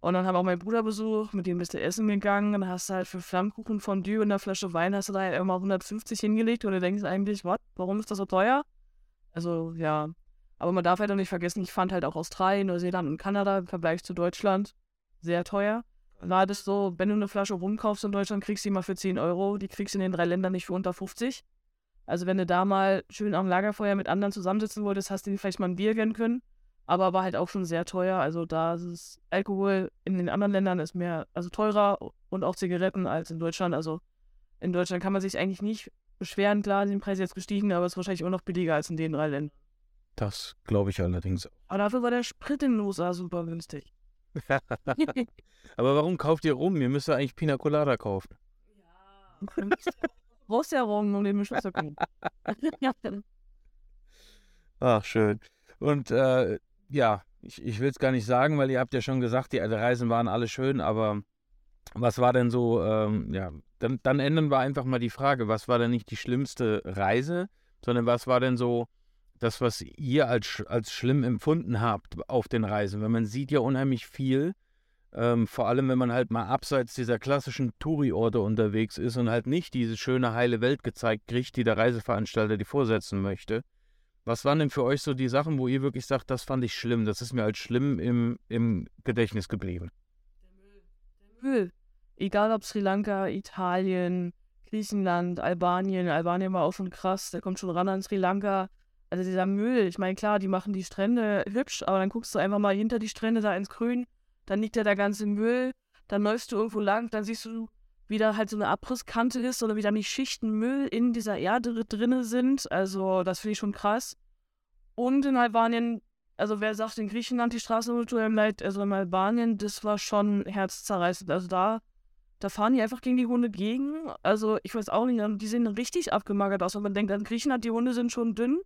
Und 0.00 0.14
dann 0.14 0.26
haben 0.26 0.36
auch 0.36 0.44
meinen 0.44 0.60
Bruder 0.60 0.82
besucht, 0.82 1.34
mit 1.34 1.46
dem 1.46 1.58
bist 1.58 1.74
du 1.74 1.80
essen 1.80 2.06
gegangen. 2.06 2.52
Dann 2.52 2.68
hast 2.68 2.88
du 2.90 2.94
halt 2.94 3.08
für 3.08 3.20
Flammkuchen, 3.20 3.80
Fondue 3.80 4.18
und 4.18 4.30
eine 4.30 4.38
Flasche 4.38 4.72
Wein 4.72 4.94
hast 4.94 5.08
du 5.08 5.12
da 5.12 5.20
halt 5.20 5.38
immer 5.38 5.54
150 5.54 6.18
hingelegt. 6.20 6.64
Und 6.64 6.72
du 6.72 6.80
denkst 6.80 7.04
eigentlich, 7.04 7.44
was, 7.44 7.58
warum 7.76 7.98
ist 7.98 8.10
das 8.10 8.18
so 8.18 8.24
teuer? 8.24 8.62
Also, 9.32 9.72
ja. 9.76 10.08
Aber 10.58 10.72
man 10.72 10.84
darf 10.84 10.98
halt 10.98 11.10
auch 11.10 11.16
nicht 11.16 11.28
vergessen, 11.28 11.62
ich 11.62 11.72
fand 11.72 11.92
halt 11.92 12.04
auch 12.04 12.16
Australien, 12.16 12.66
Neuseeland 12.66 13.08
und 13.08 13.18
Kanada 13.18 13.58
im 13.58 13.66
Vergleich 13.66 14.02
zu 14.02 14.14
Deutschland 14.14 14.74
sehr 15.20 15.44
teuer. 15.44 15.84
War 16.20 16.46
das 16.46 16.64
so, 16.64 16.94
wenn 16.96 17.08
du 17.08 17.14
eine 17.14 17.28
Flasche 17.28 17.54
rumkaufst 17.54 18.04
in 18.04 18.12
Deutschland, 18.12 18.42
kriegst 18.42 18.64
du 18.64 18.68
die 18.68 18.72
mal 18.72 18.82
für 18.82 18.96
10 18.96 19.18
Euro. 19.18 19.56
Die 19.56 19.68
kriegst 19.68 19.94
du 19.94 19.98
in 19.98 20.02
den 20.02 20.12
drei 20.12 20.24
Ländern 20.24 20.52
nicht 20.52 20.66
für 20.66 20.72
unter 20.72 20.92
50. 20.92 21.44
Also 22.06 22.26
wenn 22.26 22.38
du 22.38 22.46
da 22.46 22.64
mal 22.64 23.04
schön 23.10 23.34
am 23.34 23.46
Lagerfeuer 23.46 23.94
mit 23.94 24.08
anderen 24.08 24.32
zusammensitzen 24.32 24.82
wolltest, 24.84 25.10
hast 25.10 25.26
du 25.26 25.30
dir 25.30 25.38
vielleicht 25.38 25.60
mal 25.60 25.68
ein 25.68 25.76
Bier 25.76 25.94
gönnen 25.94 26.14
können 26.14 26.42
aber 26.88 27.12
war 27.12 27.22
halt 27.22 27.36
auch 27.36 27.48
schon 27.48 27.66
sehr 27.66 27.84
teuer. 27.84 28.16
Also 28.16 28.46
da 28.46 28.74
ist 28.74 28.82
es 28.82 29.20
Alkohol 29.28 29.92
in 30.04 30.16
den 30.16 30.30
anderen 30.30 30.52
Ländern 30.52 30.78
ist 30.78 30.94
mehr, 30.94 31.28
also 31.34 31.50
teurer 31.50 31.98
und 32.30 32.44
auch 32.44 32.56
Zigaretten 32.56 33.06
als 33.06 33.30
in 33.30 33.38
Deutschland. 33.38 33.74
Also 33.74 34.00
in 34.58 34.72
Deutschland 34.72 35.02
kann 35.02 35.12
man 35.12 35.20
sich 35.20 35.36
eigentlich 35.36 35.60
nicht 35.60 35.92
beschweren. 36.18 36.62
Klar, 36.62 36.86
sind 36.86 36.94
die 36.94 37.00
Preise 37.00 37.22
jetzt 37.22 37.34
gestiegen, 37.34 37.72
aber 37.72 37.84
es 37.84 37.92
ist 37.92 37.98
wahrscheinlich 37.98 38.24
auch 38.24 38.30
noch 38.30 38.40
billiger 38.40 38.74
als 38.74 38.88
in 38.88 38.96
den 38.96 39.12
drei 39.12 39.28
Ländern. 39.28 39.52
Das 40.16 40.56
glaube 40.64 40.88
ich 40.88 41.00
allerdings. 41.00 41.48
Aber 41.68 41.78
dafür 41.78 42.02
war 42.02 42.10
der 42.10 42.22
Sprit 42.22 42.62
in 42.62 42.72
den 42.72 42.80
USA 42.80 43.12
super 43.12 43.44
günstig. 43.44 43.92
Aber 45.76 45.96
warum 45.96 46.16
kauft 46.16 46.44
ihr 46.44 46.54
rum? 46.54 46.80
Ihr 46.80 46.88
müsst 46.88 47.08
ja 47.08 47.14
eigentlich 47.14 47.36
Pina 47.36 47.56
Colada 47.56 47.96
kaufen. 47.96 48.36
Ja. 49.56 49.66
Brauchst 50.46 50.72
ja 50.72 50.82
rum, 50.82 51.14
um 51.14 51.24
den 51.24 51.38
Beschluss 51.38 51.62
zu 51.62 51.70
ja. 52.80 52.92
Ach, 54.80 55.04
schön. 55.04 55.40
Und 55.78 56.10
äh, 56.10 56.58
ja, 56.88 57.22
ich, 57.42 57.62
ich 57.62 57.80
will 57.80 57.90
es 57.90 57.98
gar 57.98 58.12
nicht 58.12 58.26
sagen, 58.26 58.58
weil 58.58 58.70
ihr 58.70 58.80
habt 58.80 58.94
ja 58.94 59.02
schon 59.02 59.20
gesagt, 59.20 59.52
die 59.52 59.58
Reisen 59.58 60.08
waren 60.08 60.28
alle 60.28 60.48
schön, 60.48 60.80
aber 60.80 61.22
was 61.94 62.18
war 62.18 62.32
denn 62.32 62.50
so, 62.50 62.82
ähm, 62.82 63.32
ja, 63.32 63.52
dann, 63.78 64.00
dann 64.02 64.20
ändern 64.20 64.50
wir 64.50 64.58
einfach 64.58 64.84
mal 64.84 64.98
die 64.98 65.10
Frage, 65.10 65.48
was 65.48 65.68
war 65.68 65.78
denn 65.78 65.90
nicht 65.90 66.10
die 66.10 66.16
schlimmste 66.16 66.82
Reise, 66.84 67.48
sondern 67.84 68.06
was 68.06 68.26
war 68.26 68.40
denn 68.40 68.56
so 68.56 68.86
das, 69.38 69.60
was 69.60 69.80
ihr 69.80 70.28
als, 70.28 70.62
als 70.66 70.92
schlimm 70.92 71.24
empfunden 71.24 71.80
habt 71.80 72.28
auf 72.28 72.48
den 72.48 72.64
Reisen? 72.64 73.00
Weil 73.00 73.08
man 73.08 73.26
sieht 73.26 73.50
ja 73.50 73.60
unheimlich 73.60 74.06
viel, 74.06 74.54
ähm, 75.12 75.46
vor 75.46 75.68
allem 75.68 75.88
wenn 75.88 75.98
man 75.98 76.12
halt 76.12 76.30
mal 76.30 76.46
abseits 76.46 76.94
dieser 76.94 77.18
klassischen 77.18 77.72
Touri-Orte 77.78 78.40
unterwegs 78.40 78.98
ist 78.98 79.16
und 79.16 79.30
halt 79.30 79.46
nicht 79.46 79.74
diese 79.74 79.96
schöne 79.96 80.34
heile 80.34 80.60
Welt 80.60 80.82
gezeigt 80.82 81.28
kriegt, 81.28 81.56
die 81.56 81.64
der 81.64 81.76
Reiseveranstalter 81.76 82.56
die 82.56 82.64
vorsetzen 82.64 83.22
möchte. 83.22 83.62
Was 84.24 84.44
waren 84.44 84.58
denn 84.58 84.70
für 84.70 84.84
euch 84.84 85.00
so 85.00 85.14
die 85.14 85.28
Sachen, 85.28 85.58
wo 85.58 85.68
ihr 85.68 85.80
wirklich 85.80 86.04
sagt, 86.04 86.30
das 86.30 86.44
fand 86.44 86.62
ich 86.62 86.74
schlimm, 86.74 87.06
das 87.06 87.22
ist 87.22 87.32
mir 87.32 87.44
als 87.44 87.56
schlimm 87.56 87.98
im, 87.98 88.38
im 88.48 88.86
Gedächtnis 89.04 89.48
geblieben? 89.48 89.90
Der 91.20 91.50
Müll. 91.50 91.72
Egal 92.16 92.52
ob 92.52 92.64
Sri 92.64 92.80
Lanka, 92.80 93.28
Italien, 93.28 94.34
Griechenland, 94.68 95.40
Albanien. 95.40 96.08
Albanien 96.08 96.52
war 96.52 96.64
auch 96.64 96.72
schon 96.72 96.90
krass, 96.90 97.30
der 97.30 97.40
kommt 97.40 97.58
schon 97.58 97.70
ran 97.70 97.88
an 97.88 98.02
Sri 98.02 98.16
Lanka. 98.16 98.68
Also 99.10 99.24
dieser 99.24 99.46
Müll, 99.46 99.86
ich 99.86 99.98
meine, 99.98 100.14
klar, 100.14 100.38
die 100.38 100.48
machen 100.48 100.72
die 100.72 100.84
Strände 100.84 101.44
hübsch, 101.50 101.82
aber 101.86 101.98
dann 101.98 102.10
guckst 102.10 102.34
du 102.34 102.38
einfach 102.38 102.58
mal 102.58 102.74
hinter 102.74 102.98
die 102.98 103.08
Strände 103.08 103.40
da 103.40 103.56
ins 103.56 103.70
Grün, 103.70 104.06
dann 104.46 104.60
liegt 104.60 104.76
da 104.76 104.84
der 104.84 104.96
ganze 104.96 105.26
Müll, 105.26 105.72
dann 106.08 106.22
läufst 106.22 106.52
du 106.52 106.56
irgendwo 106.56 106.80
lang, 106.80 107.10
dann 107.10 107.24
siehst 107.24 107.44
du 107.44 107.68
wie 108.08 108.18
da 108.18 108.36
halt 108.36 108.50
so 108.50 108.56
eine 108.56 108.68
Abrisskante 108.68 109.38
ist 109.40 109.62
oder 109.62 109.76
wie 109.76 109.82
da 109.82 109.90
nicht 109.90 110.08
Schichten 110.08 110.50
Müll 110.50 110.88
in 110.90 111.12
dieser 111.12 111.36
Erde 111.36 111.84
drinne 111.84 112.24
sind. 112.24 112.70
Also 112.72 113.22
das 113.22 113.40
finde 113.40 113.52
ich 113.52 113.58
schon 113.58 113.72
krass. 113.72 114.16
Und 114.94 115.24
in 115.26 115.36
Albanien, 115.36 116.00
also 116.36 116.60
wer 116.60 116.74
sagt 116.74 116.98
in 116.98 117.08
Griechenland 117.08 117.52
die 117.52 117.60
Straßenkultur 117.60 118.24
im 118.24 118.34
Leid, 118.34 118.62
also 118.62 118.82
in 118.82 118.92
Albanien, 118.92 119.58
das 119.58 119.84
war 119.84 119.98
schon 119.98 120.44
herzzerreißend. 120.46 121.30
Also 121.30 121.48
da, 121.48 121.80
da 122.38 122.48
fahren 122.48 122.72
die 122.72 122.80
einfach 122.80 123.02
gegen 123.02 123.18
die 123.18 123.26
Hunde 123.26 123.50
gegen. 123.50 124.10
Also 124.22 124.58
ich 124.62 124.74
weiß 124.74 124.88
auch 124.88 125.04
nicht, 125.04 125.22
die 125.42 125.46
sehen 125.46 125.66
richtig 125.66 126.12
abgemagert 126.12 126.62
aus. 126.62 126.74
Und 126.74 126.84
man 126.84 126.94
denkt, 126.94 127.12
in 127.12 127.24
Griechenland, 127.24 127.64
die 127.64 127.70
Hunde 127.70 127.92
sind 127.92 128.10
schon 128.10 128.34
dünn. 128.34 128.58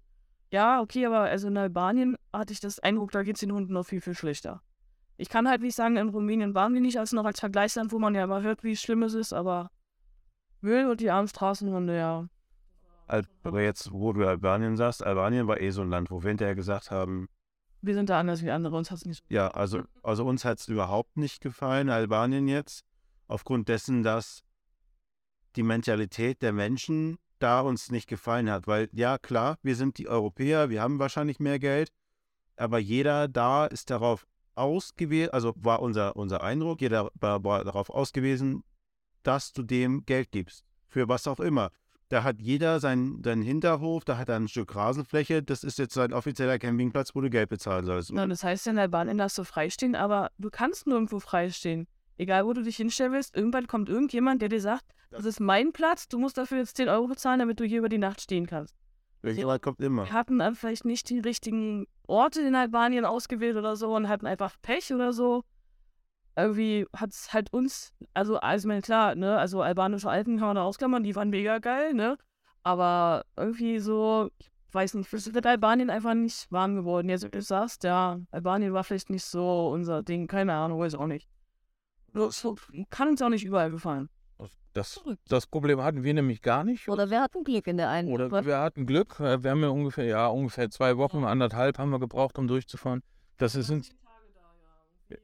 Ja, 0.53 0.83
okay, 0.83 1.07
aber 1.07 1.21
also 1.21 1.49
in 1.49 1.57
Albanien 1.57 2.17
hatte 2.31 2.53
ich 2.53 2.61
das 2.61 2.79
Eindruck, 2.79 3.11
da 3.11 3.23
geht 3.23 3.37
es 3.37 3.41
den 3.41 3.53
Hunden 3.53 3.73
noch 3.73 3.87
viel, 3.87 4.03
viel 4.03 4.15
schlechter. 4.15 4.63
Ich 5.17 5.31
kann 5.31 5.49
halt 5.49 5.63
nicht 5.63 5.75
sagen, 5.75 5.97
in 5.97 6.11
Rumänien 6.11 6.55
waren 6.55 6.75
wir 6.75 6.81
nicht, 6.83 6.99
als 6.99 7.13
noch 7.13 7.25
als 7.25 7.41
Vergleichsland, 7.41 7.91
wo 7.91 7.99
man 7.99 8.15
ja 8.15 8.25
immer 8.25 8.43
hört, 8.43 8.63
wie 8.63 8.77
schlimm 8.77 9.03
es 9.03 9.15
ist, 9.15 9.33
aber 9.33 9.71
Müll 10.61 10.91
und 10.91 11.01
die 11.01 11.11
armen 11.11 11.27
Straßenhunde, 11.27 11.97
ja. 11.97 12.29
Aber 13.07 13.63
jetzt, 13.63 13.93
wo 13.93 14.13
du 14.13 14.27
Albanien 14.27 14.77
sagst, 14.77 15.03
Albanien 15.03 15.47
war 15.47 15.59
eh 15.59 15.71
so 15.71 15.81
ein 15.83 15.91
Land, 15.91 16.11
wo 16.11 16.23
wir 16.23 16.29
hinterher 16.29 16.55
gesagt 16.55 16.91
haben, 16.91 17.29
wir 17.81 17.95
sind 17.95 18.11
da 18.11 18.21
anders 18.21 18.43
wie 18.43 18.51
andere, 18.51 18.77
uns 18.77 18.91
hat 18.91 18.99
es 18.99 19.07
nicht. 19.07 19.25
Ja, 19.29 19.49
also, 19.49 19.83
also 20.03 20.25
uns 20.27 20.45
hat 20.45 20.59
es 20.59 20.69
überhaupt 20.69 21.17
nicht 21.17 21.41
gefallen, 21.41 21.89
Albanien 21.89 22.47
jetzt, 22.47 22.85
aufgrund 23.27 23.69
dessen, 23.69 24.03
dass 24.03 24.45
die 25.57 25.63
Mentalität 25.63 26.43
der 26.43 26.53
Menschen 26.53 27.19
da 27.43 27.61
uns 27.61 27.91
nicht 27.91 28.09
gefallen 28.09 28.51
hat. 28.51 28.67
Weil, 28.67 28.89
ja, 28.93 29.19
klar, 29.19 29.59
wir 29.63 29.77
sind 29.77 29.99
die 29.99 30.09
Europäer, 30.09 30.71
wir 30.71 30.81
haben 30.81 30.99
wahrscheinlich 30.99 31.41
mehr 31.41 31.59
Geld, 31.59 31.93
aber 32.57 32.79
jeder 32.79 33.29
da 33.29 33.67
ist 33.67 33.91
darauf 33.91 34.27
ausgewiesen, 34.55 35.31
also 35.31 35.55
war 35.57 35.81
unser, 35.81 36.17
unser 36.17 36.43
Eindruck, 36.43 36.81
jeder 36.81 37.11
war, 37.15 37.43
war 37.45 37.65
darauf 37.65 37.91
ausgewiesen, 37.91 38.63
dass 39.23 39.53
du 39.53 39.63
dem 39.63 40.05
Geld 40.05 40.31
gibst. 40.31 40.65
Für 40.89 41.09
was 41.09 41.27
auch 41.27 41.41
immer. 41.41 41.71
Da 42.09 42.23
hat 42.25 42.43
jeder 42.43 42.79
seinen, 42.79 43.23
seinen 43.25 43.41
Hinterhof, 43.41 44.05
da 44.05 44.19
hat 44.19 44.29
er 44.29 44.37
ein 44.37 44.47
Stück 44.47 44.75
Rasenfläche, 44.75 45.43
das 45.43 45.65
ist 45.65 45.79
jetzt 45.79 45.95
sein 45.95 46.13
offizieller 46.13 46.59
Campingplatz, 46.59 47.15
wo 47.15 47.23
du 47.23 47.31
Geld 47.31 47.49
bezahlen 47.49 47.87
sollst. 47.87 48.13
Na, 48.13 48.27
das 48.27 48.45
heißt 48.45 48.67
in 48.67 48.79
Albanien 48.79 49.17
darfst 49.17 49.39
du 49.39 49.45
freistehen, 49.45 49.95
aber 49.95 50.31
du 50.37 50.51
kannst 50.51 50.87
nirgendwo 50.87 51.21
freistehen. 51.21 51.89
Egal, 52.19 52.47
wo 52.47 52.53
du 52.53 52.63
dich 52.63 52.77
hinstellen 52.77 53.13
willst, 53.13 53.37
irgendwann 53.37 53.67
kommt 53.67 53.89
irgendjemand, 53.89 54.43
der 54.43 54.49
dir 54.49 54.61
sagt, 54.61 54.85
das 55.11 55.25
ist 55.25 55.41
mein 55.41 55.73
Platz, 55.73 56.09
du 56.09 56.19
musst 56.19 56.39
dafür 56.39 56.59
jetzt 56.59 56.77
10 56.77 56.89
Euro 56.89 57.07
bezahlen, 57.07 57.39
damit 57.39 57.61
du 57.61 57.65
hier 57.65 57.79
über 57.79 57.89
die 57.89 57.99
Nacht 57.99 58.21
stehen 58.21 58.47
kannst. 58.47 58.75
Jemand 59.23 59.63
kommt 59.63 59.81
immer. 59.81 60.05
Wir 60.05 60.13
hatten 60.13 60.39
dann 60.39 60.55
vielleicht 60.55 60.85
nicht 60.85 61.09
die 61.09 61.21
richtigen 61.21 61.87
Orte 62.07 62.41
in 62.41 62.55
Albanien 62.55 63.05
ausgewählt 63.05 63.57
oder 63.57 63.77
so 63.77 63.95
und 63.95 64.09
hatten 64.09 64.27
einfach 64.27 64.57
Pech 64.63 64.93
oder 64.93 65.13
so. 65.13 65.45
Irgendwie 66.37 66.87
hat 66.97 67.11
es 67.11 67.33
halt 67.33 67.53
uns, 67.53 67.93
also, 68.15 68.39
also 68.39 68.65
ich 68.65 68.69
meine, 68.69 68.83
klar, 68.83 69.15
ne, 69.15 69.39
also 69.39 69.61
albanische 69.61 70.09
Alpen 70.09 70.39
kann 70.39 70.49
man 70.49 70.57
da 70.57 70.63
ausklammern, 70.63 71.03
die 71.03 71.15
waren 71.15 71.31
mega 71.31 71.59
geil, 71.59 71.93
ne? 71.93 72.17
Aber 72.63 73.25
irgendwie 73.37 73.79
so, 73.79 74.31
ich 74.39 74.51
weiß 74.73 74.95
nicht, 74.95 75.13
wir 75.13 75.19
sind 75.19 75.35
mit 75.35 75.47
Albanien 75.47 75.91
einfach 75.91 76.15
nicht 76.15 76.51
warm 76.51 76.75
geworden. 76.75 77.09
Jetzt, 77.09 77.29
du 77.31 77.43
sagst, 77.43 77.85
ja, 77.85 78.19
Albanien 78.31 78.73
war 78.73 78.83
vielleicht 78.83 79.11
nicht 79.11 79.25
so 79.25 79.69
unser 79.69 80.03
Ding, 80.03 80.27
keine 80.27 80.55
Ahnung, 80.55 80.81
weiß 80.81 80.95
auch 80.95 81.07
nicht. 81.07 81.29
So, 82.13 82.57
kann 82.91 83.09
uns 83.09 83.23
auch 83.23 83.29
nicht 83.29 83.45
überall 83.45 83.71
gefallen. 83.71 84.09
Das, 84.73 85.03
das 85.29 85.47
Problem 85.47 85.83
hatten 85.83 86.03
wir 86.03 86.15
nämlich 86.15 86.41
gar 86.41 86.65
nicht. 86.65 86.89
Oder 86.89 87.11
wir 87.11 87.21
hatten 87.21 87.45
Glück 87.45 87.67
in 87.67 87.77
der 87.77 87.91
einen. 87.91 88.11
Oder 88.11 88.45
wir 88.45 88.59
hatten 88.59 88.87
Glück. 88.87 89.21
Äh, 89.21 89.43
wir 89.43 89.51
haben 89.51 89.61
ja 89.61 89.69
ungefähr, 89.69 90.05
ja, 90.05 90.27
ungefähr 90.29 90.71
zwei 90.71 90.97
Wochen, 90.97 91.25
anderthalb 91.25 91.79
haben 91.79 91.91
wir 91.91 91.99
gebraucht, 91.99 92.39
um 92.39 92.49
durchzufahren. 92.49 93.03
Das 93.37 93.55
ist 93.55 93.71
uns, 93.71 93.91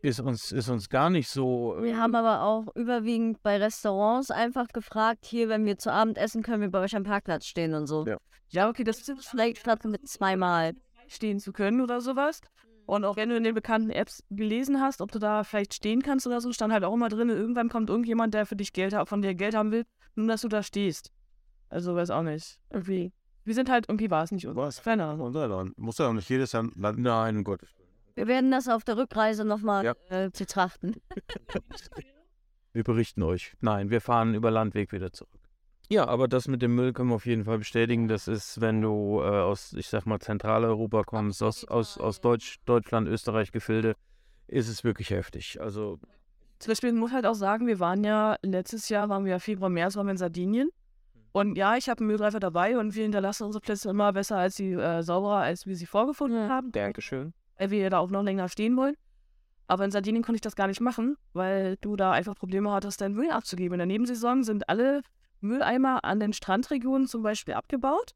ist 0.03 0.21
uns, 0.21 0.53
ist 0.53 0.69
uns 0.69 0.91
gar 0.91 1.09
nicht 1.09 1.29
so. 1.31 1.77
Wir 1.81 1.99
haben 1.99 2.15
aber 2.15 2.43
auch 2.43 2.75
überwiegend 2.75 3.43
bei 3.43 3.57
Restaurants 3.57 4.31
einfach 4.31 4.69
gefragt, 4.69 5.25
hier, 5.25 5.49
wenn 5.49 5.65
wir 5.65 5.79
zu 5.79 5.91
Abend 5.91 6.19
essen, 6.19 6.43
können 6.43 6.61
wir 6.61 6.71
bei 6.71 6.81
euch 6.81 6.95
am 6.95 7.05
Parkplatz 7.05 7.47
stehen 7.47 7.73
und 7.73 7.87
so. 7.87 8.05
Ja, 8.07 8.19
ja 8.51 8.69
okay, 8.69 8.85
das 8.85 9.09
ist 9.09 9.27
vielleicht 9.27 9.59
statt 9.59 9.83
mit 9.85 10.07
zweimal 10.07 10.75
stehen 11.07 11.41
zu 11.41 11.53
können 11.53 11.81
oder 11.81 12.03
sowas. 12.03 12.43
Und 12.89 13.05
auch 13.05 13.17
wenn 13.17 13.29
du 13.29 13.37
in 13.37 13.45
den 13.45 13.55
bekannten 13.55 13.91
Apps 13.91 14.25
gelesen 14.31 14.81
hast, 14.81 15.03
ob 15.03 15.13
du 15.13 15.19
da 15.19 15.45
vielleicht 15.45 15.75
stehen 15.75 16.01
kannst 16.01 16.27
oder 16.27 16.41
so, 16.41 16.51
stand 16.55 16.73
halt 16.73 16.85
auch 16.85 16.95
immer 16.95 17.11
drin, 17.11 17.29
irgendwann 17.29 17.69
kommt 17.69 17.91
irgendjemand, 17.91 18.33
der 18.33 18.47
für 18.47 18.57
dich 18.57 18.73
Geld 18.73 18.95
von 19.05 19.21
dir 19.21 19.35
Geld 19.35 19.55
haben 19.55 19.73
will, 19.73 19.85
nur 20.15 20.27
dass 20.27 20.41
du 20.41 20.49
da 20.49 20.63
stehst. 20.63 21.13
Also 21.69 21.95
weiß 21.95 22.09
auch 22.09 22.23
nicht. 22.23 22.59
Irgendwie. 22.71 23.13
Wir 23.45 23.53
sind 23.53 23.69
halt, 23.69 23.91
irgendwie 23.91 24.11
war 24.11 24.23
es 24.23 24.33
nicht 24.33 24.47
unser. 24.47 24.71
Keine 24.83 25.05
Ahnung. 25.05 25.75
Muss 25.77 25.99
ja 25.99 26.09
auch 26.09 26.15
nicht 26.15 26.31
jedes 26.31 26.55
Land. 26.55 26.73
Nein, 26.77 27.37
um 27.37 27.45
Gottes 27.45 27.69
Wir 28.15 28.27
werden 28.27 28.51
das 28.51 28.69
auf 28.69 28.85
der 28.85 28.97
Rückreise 28.97 29.45
nochmal 29.45 29.85
ja. 29.85 29.95
äh, 30.09 30.31
betrachten. 30.31 30.95
wir 32.73 32.85
berichten 32.85 33.23
euch. 33.23 33.53
Nein, 33.61 33.91
wir 33.91 34.01
fahren 34.01 34.35
über 34.35 34.51
Landweg 34.51 34.93
wieder 34.93 35.13
zurück. 35.13 35.38
Ja, 35.91 36.07
aber 36.07 36.29
das 36.29 36.49
mit 36.49 36.61
dem 36.61 36.75
Müll 36.75 36.93
können 36.93 37.09
wir 37.09 37.15
auf 37.15 37.25
jeden 37.25 37.45
Fall 37.45 37.59
bestätigen. 37.59 38.09
Das 38.09 38.29
ist, 38.29 38.61
wenn 38.61 38.83
du 38.83 39.21
äh, 39.23 39.25
aus, 39.25 39.73
ich 39.73 39.89
sag 39.89 40.05
mal, 40.05 40.19
Zentraleuropa 40.19 41.03
kommst, 41.03 41.43
aus, 41.43 41.65
aus, 41.65 41.97
aus 41.97 42.21
Deutsch, 42.21 42.59
Deutschland, 42.67 43.09
Österreich, 43.09 43.53
Gefilde, 43.53 43.95
ist 44.49 44.69
es 44.69 44.85
wirklich 44.85 45.11
heftig. 45.11 45.61
Also 45.61 45.99
zum 46.59 46.73
Beispiel 46.73 46.93
muss 46.93 47.13
halt 47.13 47.25
auch 47.25 47.35
sagen, 47.35 47.67
wir 47.67 47.79
waren 47.79 48.03
ja 48.03 48.37
letztes 48.43 48.89
Jahr, 48.89 49.09
waren 49.09 49.25
wir 49.25 49.33
ja 49.33 49.39
Februar, 49.39 49.71
März, 49.71 49.97
waren 49.97 50.07
wir 50.07 50.13
in 50.13 50.19
Sardinien. 50.19 50.71
Und 51.33 51.57
ja, 51.57 51.77
ich 51.77 51.89
habe 51.89 52.01
einen 52.01 52.09
Müllgreifer 52.09 52.41
dabei 52.41 52.79
und 52.79 52.95
wir 52.95 53.05
hinterlassen 53.05 53.45
unsere 53.45 53.61
Plätze 53.61 53.91
immer 53.91 54.13
besser 54.13 54.39
als 54.39 54.57
sie, 54.57 54.73
äh, 54.73 55.03
sauberer, 55.03 55.39
als 55.39 55.67
wir 55.67 55.77
sie 55.77 55.87
vorgefunden 55.87 56.49
haben, 56.49 56.73
Dankeschön. 56.73 57.33
weil 57.59 57.71
wir 57.71 57.89
da 57.91 57.99
auch 57.99 58.11
noch 58.11 58.23
länger 58.23 58.49
stehen 58.49 58.77
wollen. 58.77 58.97
Aber 59.69 59.85
in 59.85 59.91
Sardinien 59.91 60.25
konnte 60.25 60.37
ich 60.37 60.41
das 60.41 60.57
gar 60.57 60.67
nicht 60.67 60.81
machen, 60.81 61.17
weil 61.35 61.77
du 61.81 61.95
da 61.95 62.13
einfach 62.13 62.35
Probleme 62.35 62.73
hattest, 62.73 63.01
deinen 63.01 63.15
Müll 63.15 63.31
abzugeben. 63.31 63.75
In 63.75 63.79
der 63.79 63.87
Nebensaison 63.87 64.43
sind 64.43 64.69
alle 64.69 65.03
Mülleimer 65.41 66.05
an 66.05 66.21
den 66.21 66.33
Strandregionen 66.33 67.07
zum 67.07 67.23
Beispiel 67.23 67.55
abgebaut. 67.55 68.15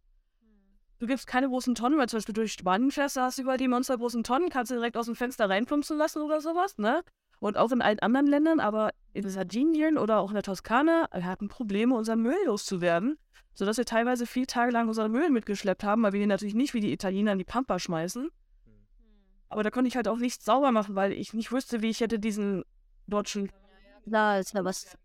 Du 0.99 1.07
gibst 1.07 1.27
keine 1.27 1.49
großen 1.49 1.75
Tonnen, 1.75 1.99
weil 1.99 2.09
zum 2.09 2.18
Beispiel 2.18 2.35
durch 2.35 2.53
Spanien 2.53 2.93
fährst, 2.93 3.16
da 3.16 3.25
hast 3.25 3.39
du 3.39 3.43
überall 3.43 3.59
die 3.59 3.66
monstergroßen 3.66 4.23
Tonnen, 4.23 4.51
kannst 4.51 4.70
du 4.70 4.77
direkt 4.77 4.97
aus 4.97 5.07
dem 5.07 5.16
Fenster 5.16 5.51
reinplumpsen 5.51 5.99
lassen 5.99 6.23
oder 6.23 6.41
sowas, 6.41 6.79
ne? 6.79 7.03
Und 7.41 7.57
auch 7.57 7.73
in 7.73 7.83
allen 7.83 7.99
anderen 7.99 8.29
Ländern, 8.29 8.61
aber 8.61 8.91
in 9.12 9.29
Sardinien 9.29 9.99
oder 9.99 10.20
auch 10.20 10.31
in 10.31 10.35
der 10.35 10.45
Toskana, 10.45 11.09
wir 11.12 11.25
hatten 11.25 11.49
Probleme, 11.49 11.97
unseren 11.97 12.20
Müll 12.23 12.37
loszuwerden, 12.47 13.18
sodass 13.53 13.79
wir 13.79 13.85
teilweise 13.85 14.27
vier 14.27 14.47
Tage 14.47 14.70
lang 14.70 14.87
unseren 14.87 15.11
Müll 15.11 15.29
mitgeschleppt 15.29 15.83
haben, 15.83 16.05
weil 16.05 16.12
wir 16.12 16.20
ihn 16.20 16.29
natürlich 16.29 16.55
nicht 16.55 16.73
wie 16.73 16.81
die 16.81 16.93
Italiener 16.93 17.33
in 17.33 17.39
die 17.39 17.45
Pampa 17.45 17.81
schmeißen. 17.81 18.31
Aber 19.49 19.64
da 19.64 19.70
konnte 19.70 19.89
ich 19.89 19.97
halt 19.97 20.07
auch 20.07 20.18
nichts 20.18 20.45
sauber 20.45 20.70
machen, 20.70 20.95
weil 20.95 21.12
ich 21.12 21.35
nicht 21.35 21.51
wüsste, 21.51 21.83
wie 21.83 21.91
ich 21.91 22.01
hätte 22.01 22.18
diesen 22.18 22.64
deutschen 23.09 23.51
Da 24.07 24.39
ist 24.39 24.55
ja 24.55 24.64
was. 24.64 24.97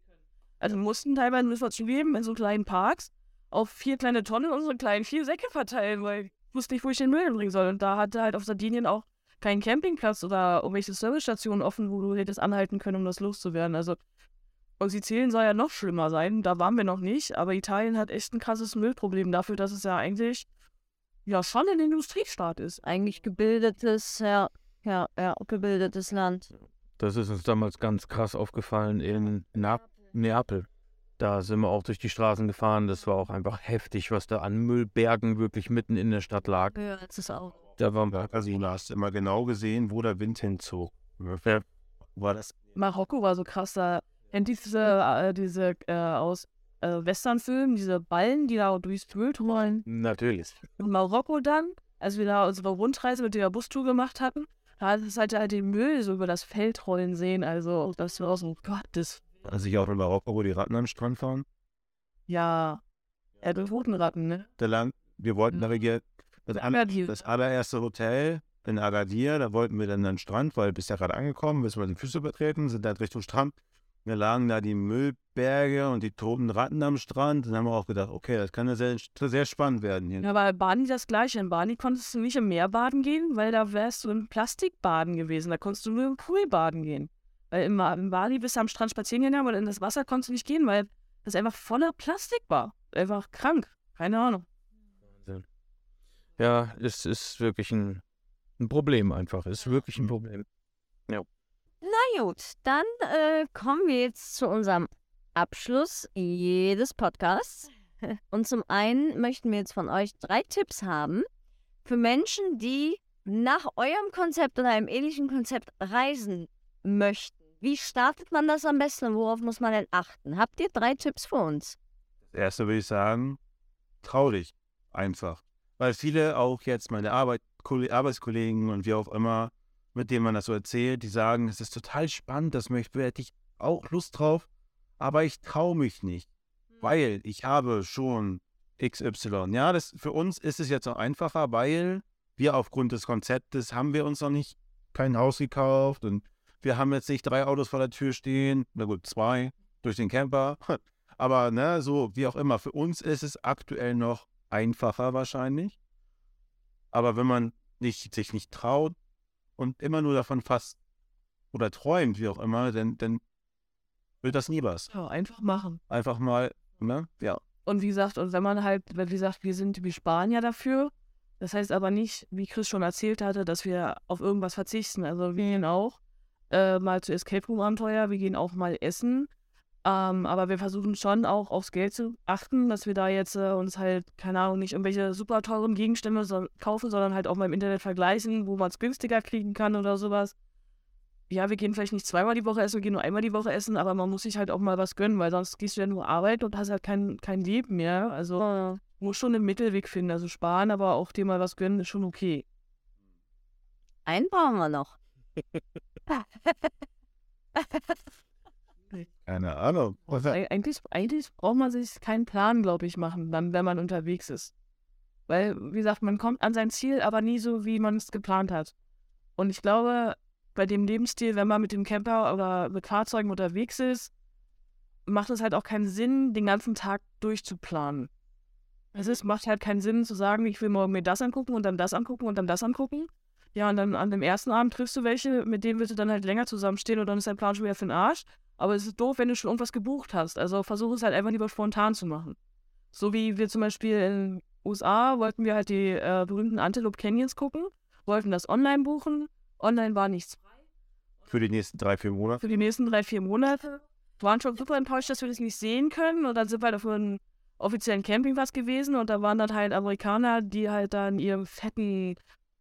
Also 0.60 0.78
mussten 0.78 1.16
teilweise, 1.16 1.47
müssen 1.47 1.64
wir 1.64 1.72
zugeben, 1.72 2.16
in 2.16 2.24
so 2.24 2.34
kleinen 2.34 2.66
Parks 2.66 3.12
auf 3.49 3.70
vier 3.70 3.97
kleine 3.97 4.24
Tonnen 4.24 4.51
unsere 4.51 4.76
kleinen 4.76 5.05
vier 5.05 5.26
Säcke 5.26 5.47
verteilen, 5.51 6.03
weil 6.03 6.26
ich 6.26 6.32
wusste 6.53 6.74
nicht, 6.74 6.84
wo 6.84 6.89
ich 6.89 6.97
den 6.97 7.10
Müll 7.10 7.24
hinbringen 7.24 7.51
soll. 7.51 7.68
Und 7.68 7.82
da 7.82 7.97
hatte 7.97 8.22
halt 8.22 8.36
auf 8.36 8.43
Sardinien 8.43 8.86
auch 8.86 9.05
kein 9.39 9.62
Campingplatz 9.62 10.24
oder 10.24 10.62
irgendwelche 10.64 10.93
Servicestationen 10.93 11.62
offen, 11.62 11.91
wo 11.91 12.01
du 12.01 12.16
hättest 12.16 12.39
anhalten 12.39 12.80
können, 12.80 12.97
um 12.97 13.05
das 13.05 13.20
loszuwerden. 13.20 13.76
Also 13.76 13.95
und 14.80 14.89
Sizilien 14.89 15.32
soll 15.32 15.43
ja 15.43 15.53
noch 15.53 15.72
schlimmer 15.72 16.10
sein, 16.10 16.43
da 16.43 16.60
waren 16.60 16.76
wir 16.76 16.84
noch 16.84 16.99
nicht, 16.99 17.36
aber 17.36 17.53
Italien 17.55 17.97
hat 17.97 18.12
echt 18.12 18.34
ein 18.34 18.39
krasses 18.39 18.76
Müllproblem 18.76 19.32
dafür, 19.32 19.55
dass 19.55 19.72
es 19.72 19.84
ja 19.84 19.97
eigentlich 19.97 20.45
ja 21.26 21.41
schon 21.41 21.68
ein 21.68 21.80
Industriestaat 21.80 22.60
ist. 22.60 22.84
Eigentlich 22.84 23.24
gebildetes, 23.24 24.20
ja, 24.20 24.49
ja, 24.84 25.08
ja, 25.18 25.34
gebildetes 25.47 26.12
Land. 26.12 26.53
Das 26.99 27.16
ist 27.16 27.30
uns 27.30 27.43
damals 27.43 27.80
ganz 27.80 28.08
krass 28.08 28.36
aufgefallen 28.36 28.99
in 28.99 29.45
Na 29.53 29.80
Neapel. 30.14 30.66
Da 31.18 31.41
sind 31.41 31.62
wir 31.62 31.70
auch 31.70 31.84
durch 31.84 31.97
die 31.97 32.10
Straßen 32.10 32.47
gefahren. 32.47 32.88
Das 32.88 33.08
war 33.08 33.16
auch 33.16 33.30
einfach 33.30 33.60
heftig, 33.62 34.12
was 34.12 34.28
da 34.28 34.38
an 34.38 34.58
Müllbergen 34.58 35.39
wirklich 35.39 35.70
mitten 35.70 35.97
in 35.97 36.12
der 36.12 36.22
Stadt 36.22 36.47
lag. 36.47 36.78
Ja, 36.78 36.97
das 36.97 37.18
ist 37.18 37.32
auch. 37.32 37.55
Da 37.78 37.93
waren 37.93 38.12
wir. 38.12 38.30
Also 38.32 38.55
du 38.55 38.66
hast 38.68 38.91
immer 38.91 39.12
genau 39.12 39.45
gesehen, 39.45 39.89
wo 39.89 40.01
der 40.01 40.20
Wind 40.20 40.39
hinzog. 40.39 40.91
Ja. 41.20 41.62
War 42.16 42.34
das 42.34 42.53
Marokko 42.78 43.22
war 43.22 43.36
so 43.36 43.43
krass, 43.43 43.74
da 43.74 43.99
kennt 44.32 44.47
diese, 44.47 44.80
äh, 44.80 45.34
diese 45.34 45.76
äh, 45.88 45.93
aus 45.93 46.47
äh, 46.82 46.88
Westernfilmen, 46.88 47.76
diese 47.76 47.99
Ballen, 47.99 48.47
die 48.47 48.58
da 48.58 48.78
durchs 48.78 49.05
Bild 49.05 49.39
rollen. 49.39 49.84
Natürlich. 49.86 50.53
in 50.78 50.89
Marokko 50.89 51.39
dann, 51.39 51.72
als 51.99 52.18
wir 52.18 52.26
da 52.26 52.47
unsere 52.47 52.70
Rundreise 52.70 53.24
mit 53.24 53.34
der 53.34 53.49
Bustour 53.49 53.84
gemacht 53.84 54.22
hatten, 54.22 54.45
da 54.80 54.89
hat 54.89 55.01
es 55.01 55.18
halt, 55.18 55.34
halt 55.34 55.51
den 55.51 55.72
Müll 55.72 56.03
so 56.03 56.14
über 56.14 56.28
das 56.28 56.43
Feld 56.43 56.86
rollen 56.86 57.16
sehen. 57.16 57.43
Also, 57.43 57.93
das 57.97 58.20
war 58.20 58.38
so, 58.38 58.55
Gott, 58.64 58.86
das, 59.48 59.54
Also 59.54 59.68
ich 59.68 59.78
auch 59.78 59.88
in 59.88 59.98
Marokko, 59.98 60.34
wo 60.34 60.43
die 60.43 60.52
Ratten 60.52 60.76
am 60.76 60.88
Strand 60.88 61.18
fahren. 61.18 61.43
ja, 62.26 62.82
ja, 63.43 63.54
die 63.54 63.62
roten 63.62 63.93
Ratten, 63.93 64.28
ne? 64.28 64.48
Da 64.58 64.66
lang, 64.66 64.91
wir 65.18 65.36
wollten 65.36 65.60
navigieren. 65.60 66.02
Das, 66.45 66.58
an, 66.58 66.74
Agadir. 66.76 67.08
das 67.08 67.22
allererste 67.24 67.82
Hotel 67.82 68.41
in 68.66 68.80
Agadir, 68.80 69.39
da 69.39 69.54
wollten 69.54 69.80
wir 69.80 69.88
dann 69.88 70.06
an 70.06 70.14
den 70.14 70.18
Strand, 70.18 70.58
weil 70.58 70.74
bist 70.74 70.89
ja 70.89 70.95
gerade 70.95 71.14
angekommen, 71.14 71.62
müssen 71.62 71.82
wir 71.82 71.88
die 71.88 71.95
Füße 71.95 72.22
betreten, 72.22 72.70
sind 72.70 72.84
dann 72.84 72.98
Richtung 72.98 73.22
Strand. 73.22 73.54
Wir 74.06 74.16
lagen 74.16 74.48
da 74.48 74.62
die 74.62 74.74
Müllberge 74.74 75.89
und 75.89 76.02
die 76.02 76.12
toten 76.12 76.50
Ratten 76.50 76.82
am 76.82 76.98
Strand. 76.98 77.45
Dann 77.45 77.56
haben 77.56 77.66
wir 77.66 77.74
auch 77.74 77.86
gedacht, 77.86 78.10
okay, 78.10 78.38
das 78.38 78.54
kann 78.54 78.70
ja 78.70 78.76
sehr, 78.76 78.95
sehr 79.20 79.45
spannend 79.45 79.82
werden 79.82 80.10
hier. 80.10 80.22
Ja, 80.22 80.30
aber 80.30 80.54
Bali 80.54 80.88
das 80.88 81.08
gleiche. 81.08 81.39
In 81.39 81.50
Bali 81.50 81.76
konntest 81.76 82.14
du 82.14 82.20
nicht 82.20 82.38
im 82.38 82.48
Meer 82.48 82.70
baden 82.70 83.04
gehen, 83.04 83.32
weil 83.34 83.52
da 83.52 83.74
wärst 83.74 84.06
du 84.06 84.10
im 84.10 84.30
Plastikbaden 84.30 85.18
gewesen. 85.18 85.50
Da 85.50 85.58
konntest 85.58 85.86
du 85.86 85.91
nur 85.91 86.08
im 86.08 86.16
Pool 86.16 86.48
baden 86.48 86.84
gehen. 86.84 87.10
Weil 87.50 87.66
im, 87.66 87.80
in 87.80 88.10
Bali 88.10 88.39
bist 88.39 88.56
du 88.56 88.60
am 88.60 88.68
Strand 88.68 88.91
spazieren 88.91 89.24
gegangen, 89.24 89.48
aber 89.48 89.58
in 89.58 89.66
das 89.66 89.82
Wasser 89.82 90.04
konntest 90.06 90.30
du 90.30 90.34
nicht 90.34 90.48
gehen, 90.48 90.68
weil 90.68 90.88
das 91.24 91.36
einfach 91.36 91.54
voller 91.54 91.91
Plastik 91.93 92.41
war. 92.48 92.74
Einfach 92.93 93.32
krank. 93.32 93.70
Keine 93.95 94.20
Ahnung. 94.20 94.45
Wahnsinn. 95.02 95.45
Ja, 96.38 96.74
es 96.80 97.06
ist 97.06 97.39
wirklich 97.39 97.72
ein, 97.72 98.02
ein 98.60 98.70
Problem 98.70 99.12
einfach. 99.12 99.45
Es 99.45 99.62
ist 99.62 99.68
wirklich 99.68 99.98
ein 99.98 100.08
Problem. 100.08 100.45
Na 101.80 102.24
gut, 102.24 102.54
dann 102.64 102.86
äh, 103.02 103.45
kommen 103.54 103.88
wir 103.88 104.02
jetzt 104.02 104.36
zu 104.36 104.48
unserem 104.48 104.88
Abschluss 105.36 106.08
jedes 106.16 106.93
Podcasts. 106.93 107.70
Und 108.32 108.48
zum 108.48 108.64
einen 108.68 109.20
möchten 109.22 109.52
wir 109.52 109.60
jetzt 109.60 109.74
von 109.74 109.89
euch 109.89 110.12
drei 110.20 110.43
Tipps 110.43 110.84
haben 110.84 111.24
für 111.86 111.98
Menschen, 111.98 112.58
die 112.58 112.98
nach 113.26 113.68
eurem 113.76 114.12
Konzept 114.12 114.58
oder 114.58 114.70
einem 114.70 114.88
ähnlichen 114.88 115.28
Konzept 115.28 115.70
reisen 115.80 116.48
möchten. 116.84 117.36
Wie 117.60 117.76
startet 117.76 118.32
man 118.32 118.47
das 118.47 118.66
am 118.66 118.78
besten 118.78 119.05
und 119.08 119.16
worauf 119.16 119.41
muss 119.41 119.60
man 119.60 119.72
denn 119.74 119.88
achten? 119.91 120.38
Habt 120.38 120.60
ihr 120.60 120.70
drei 120.72 120.93
Tipps 120.93 121.26
für 121.26 121.38
uns? 121.38 121.78
Das 122.32 122.41
erste 122.41 122.68
würde 122.68 122.80
ich 122.80 122.86
sagen, 122.86 123.39
trau 124.03 124.32
dich 124.32 124.53
einfach. 124.91 125.43
Weil 125.80 125.93
viele 125.93 126.38
auch 126.38 126.62
jetzt 126.64 126.91
meine 126.91 127.12
Arbeit, 127.12 127.41
Kolle- 127.64 127.91
Arbeitskollegen 127.91 128.70
und 128.70 128.86
wie 128.86 128.93
auch 128.93 129.08
immer, 129.08 129.51
mit 129.93 130.12
denen 130.12 130.24
man 130.24 130.36
das 130.36 130.45
so 130.45 130.53
erzählt, 130.53 131.01
die 131.01 131.08
sagen, 131.08 131.47
es 131.47 131.60
ist 131.60 131.74
total 131.74 132.08
spannend, 132.08 132.53
das 132.53 132.70
möchte 132.70 133.01
hätte 133.01 133.22
ich 133.22 133.34
auch 133.58 133.89
Lust 133.89 134.18
drauf, 134.20 134.47
aber 134.99 135.24
ich 135.24 135.41
traue 135.41 135.76
mich 135.76 136.03
nicht, 136.03 136.30
weil 136.82 137.22
ich 137.24 137.43
habe 137.43 137.84
schon 137.84 138.39
XY. 138.80 139.47
Ja, 139.49 139.74
das, 139.74 139.95
für 139.97 140.12
uns 140.12 140.38
ist 140.38 140.60
es 140.60 140.70
jetzt 140.70 140.88
auch 140.88 140.95
einfacher, 140.95 141.51
weil 141.51 142.03
wir 142.36 142.55
aufgrund 142.55 142.91
des 142.91 143.08
Konzeptes 143.08 143.74
haben 143.74 143.93
wir 143.93 144.05
uns 144.05 144.22
noch 144.22 144.30
nicht 144.30 144.55
kein 144.93 145.18
Haus 145.18 145.39
gekauft 145.39 146.05
und 146.05 146.24
wir 146.62 146.78
haben 146.78 146.93
jetzt 146.93 147.10
nicht 147.10 147.24
drei 147.24 147.45
Autos 147.45 147.70
vor 147.70 147.80
der 147.80 147.89
Tür 147.89 148.14
stehen, 148.14 148.66
na 148.74 148.86
gut, 148.86 149.05
zwei 149.05 149.51
durch 149.82 149.95
den 149.95 150.10
Camper. 150.10 150.58
Aber 151.18 151.51
ne, 151.51 151.82
so 151.82 152.16
wie 152.16 152.28
auch 152.28 152.36
immer, 152.36 152.60
für 152.60 152.72
uns 152.72 153.01
ist 153.01 153.24
es 153.24 153.43
aktuell 153.43 153.95
noch 153.95 154.28
einfacher 154.49 155.14
wahrscheinlich. 155.14 155.80
Aber 156.91 157.16
wenn 157.16 157.28
man 157.28 157.53
nicht, 157.80 158.14
sich 158.14 158.34
nicht 158.34 158.51
traut 158.51 158.93
und 159.55 159.82
immer 159.82 160.01
nur 160.01 160.14
davon 160.14 160.41
fast 160.41 160.78
oder 161.51 161.72
träumt, 161.72 162.20
wie 162.20 162.28
auch 162.28 162.39
immer, 162.39 162.72
dann, 162.72 162.97
dann 162.97 163.20
wird 164.22 164.36
das 164.36 164.49
nie 164.49 164.64
was. 164.64 164.89
Ja, 164.93 165.08
einfach 165.08 165.41
machen. 165.41 165.80
Einfach 165.88 166.20
mal, 166.20 166.53
ne? 166.80 167.08
Ja. 167.20 167.39
Und 167.66 167.82
wie 167.82 167.88
gesagt, 167.88 168.18
und 168.18 168.32
wenn 168.32 168.43
man 168.43 168.64
halt, 168.64 168.84
wenn 168.95 169.10
wie 169.10 169.14
gesagt, 169.14 169.43
wir 169.43 169.53
sind 169.53 169.84
wie 169.84 169.91
Spanier 169.91 170.41
dafür, 170.41 170.91
das 171.39 171.53
heißt 171.53 171.72
aber 171.72 171.91
nicht, 171.91 172.28
wie 172.32 172.47
Chris 172.47 172.68
schon 172.68 172.82
erzählt 172.82 173.22
hatte, 173.22 173.45
dass 173.45 173.66
wir 173.66 173.97
auf 174.08 174.22
irgendwas 174.22 174.55
verzichten. 174.55 175.03
Also 175.03 175.36
wir 175.36 175.70
auch 175.70 175.99
äh, 176.52 176.80
mal 176.80 177.02
zu 177.02 177.14
Escape 177.14 177.45
Room 177.48 177.60
Abenteuer, 177.60 178.10
wir 178.10 178.18
gehen 178.18 178.36
auch 178.36 178.54
mal 178.54 178.78
essen. 178.82 179.28
Ähm, 179.86 180.26
aber 180.26 180.50
wir 180.50 180.58
versuchen 180.58 180.95
schon 180.95 181.26
auch 181.26 181.50
aufs 181.50 181.72
Geld 181.72 181.93
zu 181.93 182.16
achten, 182.26 182.68
dass 182.68 182.86
wir 182.86 182.93
da 182.93 183.08
jetzt 183.08 183.36
äh, 183.36 183.52
uns 183.52 183.78
halt, 183.78 184.06
keine 184.18 184.41
Ahnung, 184.41 184.60
nicht 184.60 184.74
irgendwelche 184.74 185.14
super 185.14 185.41
teuren 185.41 185.76
Gegenstände 185.76 186.26
so, 186.26 186.45
kaufen, 186.60 186.89
sondern 186.89 187.14
halt 187.14 187.26
auch 187.28 187.38
mal 187.38 187.45
im 187.45 187.54
Internet 187.54 187.82
vergleichen, 187.82 188.48
wo 188.48 188.58
man 188.58 188.70
es 188.70 188.80
günstiger 188.80 189.22
kriegen 189.22 189.54
kann 189.54 189.76
oder 189.78 189.98
sowas. 189.98 190.36
Ja, 191.30 191.50
wir 191.50 191.58
gehen 191.58 191.74
vielleicht 191.74 191.93
nicht 191.93 192.06
zweimal 192.06 192.36
die 192.36 192.45
Woche 192.45 192.62
essen, 192.62 192.76
wir 192.76 192.82
gehen 192.82 192.93
nur 192.93 193.02
einmal 193.02 193.22
die 193.22 193.34
Woche 193.34 193.52
essen, 193.52 193.78
aber 193.78 193.93
man 193.93 194.10
muss 194.10 194.24
sich 194.24 194.38
halt 194.38 194.52
auch 194.52 194.60
mal 194.60 194.78
was 194.78 194.95
gönnen, 194.95 195.20
weil 195.20 195.32
sonst 195.32 195.58
gehst 195.58 195.78
du 195.78 195.82
ja 195.82 195.88
nur 195.88 196.08
arbeiten 196.08 196.45
und 196.45 196.58
hast 196.58 196.70
halt 196.70 196.84
kein, 196.84 197.18
kein 197.22 197.41
Leben 197.41 197.78
mehr. 197.78 198.12
Also 198.12 198.41
Äh, 198.41 198.78
muss 199.00 199.18
schon 199.18 199.36
einen 199.36 199.45
Mittelweg 199.45 199.88
finden. 199.88 200.12
Also 200.12 200.28
sparen, 200.28 200.72
aber 200.72 200.93
auch 200.93 201.12
dir 201.12 201.26
mal 201.26 201.39
was 201.39 201.56
gönnen, 201.56 201.80
ist 201.80 201.88
schon 201.88 202.04
okay. 202.04 202.45
einen 204.06 204.30
brauchen 204.30 204.58
wir 204.58 204.70
noch. 204.70 204.98
Keine 209.26 209.58
Ahnung. 209.58 209.97
Eig- 210.08 210.47
Eigentlich, 210.49 210.78
eigentlich 210.91 211.34
braucht 211.36 211.58
man 211.58 211.72
sich 211.72 211.99
keinen 211.99 212.26
Plan, 212.26 212.64
glaube 212.64 212.86
ich, 212.86 212.97
machen, 212.97 213.32
dann, 213.32 213.53
wenn 213.53 213.66
man 213.66 213.80
unterwegs 213.80 214.30
ist. 214.30 214.53
Weil, 215.28 215.55
wie 215.74 215.78
gesagt, 215.78 216.01
man 216.01 216.18
kommt 216.18 216.41
an 216.41 216.53
sein 216.53 216.70
Ziel, 216.70 217.01
aber 217.01 217.22
nie 217.22 217.38
so, 217.38 217.66
wie 217.66 217.80
man 217.80 217.97
es 217.97 218.12
geplant 218.12 218.51
hat. 218.51 218.76
Und 219.36 219.49
ich 219.49 219.62
glaube, 219.62 220.16
bei 220.53 220.66
dem 220.66 220.86
Lebensstil, 220.86 221.36
wenn 221.36 221.49
man 221.49 221.62
mit 221.62 221.74
dem 221.74 221.84
Camper 221.84 222.34
oder 222.34 222.70
mit 222.70 222.88
Fahrzeugen 222.88 223.30
unterwegs 223.30 223.80
ist, 223.80 224.14
macht 225.05 225.30
es 225.30 225.41
halt 225.41 225.53
auch 225.53 225.64
keinen 225.64 225.88
Sinn, 225.88 226.34
den 226.34 226.45
ganzen 226.45 226.76
Tag 226.76 227.01
durchzuplanen. 227.20 228.10
Es 228.93 229.08
ist, 229.08 229.26
macht 229.26 229.47
halt 229.47 229.60
keinen 229.60 229.82
Sinn 229.82 230.05
zu 230.05 230.16
sagen, 230.16 230.45
ich 230.45 230.62
will 230.62 230.70
morgen 230.70 230.93
mir 230.93 231.03
das 231.03 231.22
angucken 231.22 231.53
und 231.53 231.64
dann 231.64 231.78
das 231.78 231.93
angucken 231.93 232.26
und 232.26 232.38
dann 232.38 232.47
das 232.47 232.64
angucken. 232.64 233.08
Ja, 233.58 233.72
und 233.72 233.76
dann 233.76 233.95
an 233.95 234.12
dem 234.12 234.22
ersten 234.22 234.51
Abend 234.51 234.72
triffst 234.72 234.95
du 234.97 235.03
welche, 235.03 235.43
mit 235.43 235.64
denen 235.64 235.80
willst 235.80 235.89
du 235.89 235.95
dann 235.95 236.12
halt 236.12 236.24
länger 236.24 236.45
zusammenstehen 236.45 236.99
und 236.99 237.08
dann 237.08 237.18
ist 237.18 237.26
dein 237.26 237.38
Plan 237.38 237.55
schon 237.55 237.66
wieder 237.66 237.74
für 237.74 237.86
den 237.86 237.91
Arsch. 237.91 238.22
Aber 238.55 238.76
es 238.76 238.86
ist 238.86 238.99
doof, 238.99 239.18
wenn 239.18 239.30
du 239.30 239.36
schon 239.36 239.49
irgendwas 239.49 239.72
gebucht 239.72 240.14
hast. 240.14 240.38
Also 240.38 240.62
versuche 240.62 240.93
es 240.93 241.01
halt 241.01 241.16
einfach 241.16 241.32
lieber 241.32 241.49
spontan 241.49 241.95
zu 241.95 242.05
machen. 242.05 242.36
So 242.91 243.14
wie 243.14 243.39
wir 243.39 243.49
zum 243.49 243.62
Beispiel 243.62 243.97
in 243.97 244.43
USA 244.64 245.18
wollten 245.18 245.43
wir 245.43 245.55
halt 245.55 245.70
die 245.70 245.89
äh, 245.89 246.26
berühmten 246.28 246.60
Antelope 246.60 246.97
Canyons 246.97 247.36
gucken, 247.36 247.66
wollten 248.05 248.30
das 248.30 248.47
online 248.47 248.84
buchen. 248.84 249.28
Online 249.58 249.95
war 249.95 250.08
nichts 250.08 250.36
frei. 250.36 250.51
Für 251.22 251.39
die 251.39 251.49
nächsten 251.49 251.80
drei, 251.80 251.97
vier 251.97 252.12
Monate. 252.12 252.41
für 252.41 252.47
die 252.47 252.58
nächsten 252.58 252.86
drei, 252.86 253.01
vier 253.01 253.22
Monate. 253.22 253.82
Wir 254.20 254.28
waren 254.28 254.39
schon 254.39 254.55
super 254.55 254.78
enttäuscht, 254.78 255.10
dass 255.10 255.22
wir 255.22 255.30
das 255.30 255.39
nicht 255.39 255.55
sehen 255.55 255.89
können. 255.89 256.28
Und 256.28 256.36
dann 256.36 256.47
sind 256.47 256.62
wir 256.62 256.68
halt 256.68 256.76
auf 256.76 256.86
einem 256.86 257.18
offiziellen 257.58 258.03
Campingplatz 258.03 258.53
gewesen 258.53 258.95
und 258.95 259.10
da 259.10 259.24
waren 259.24 259.39
dann 259.39 259.51
halt 259.51 259.74
Amerikaner, 259.74 260.43
die 260.43 260.70
halt 260.70 260.93
dann 260.93 261.16
in 261.16 261.20
ihrem 261.22 261.45
fetten 261.47 262.18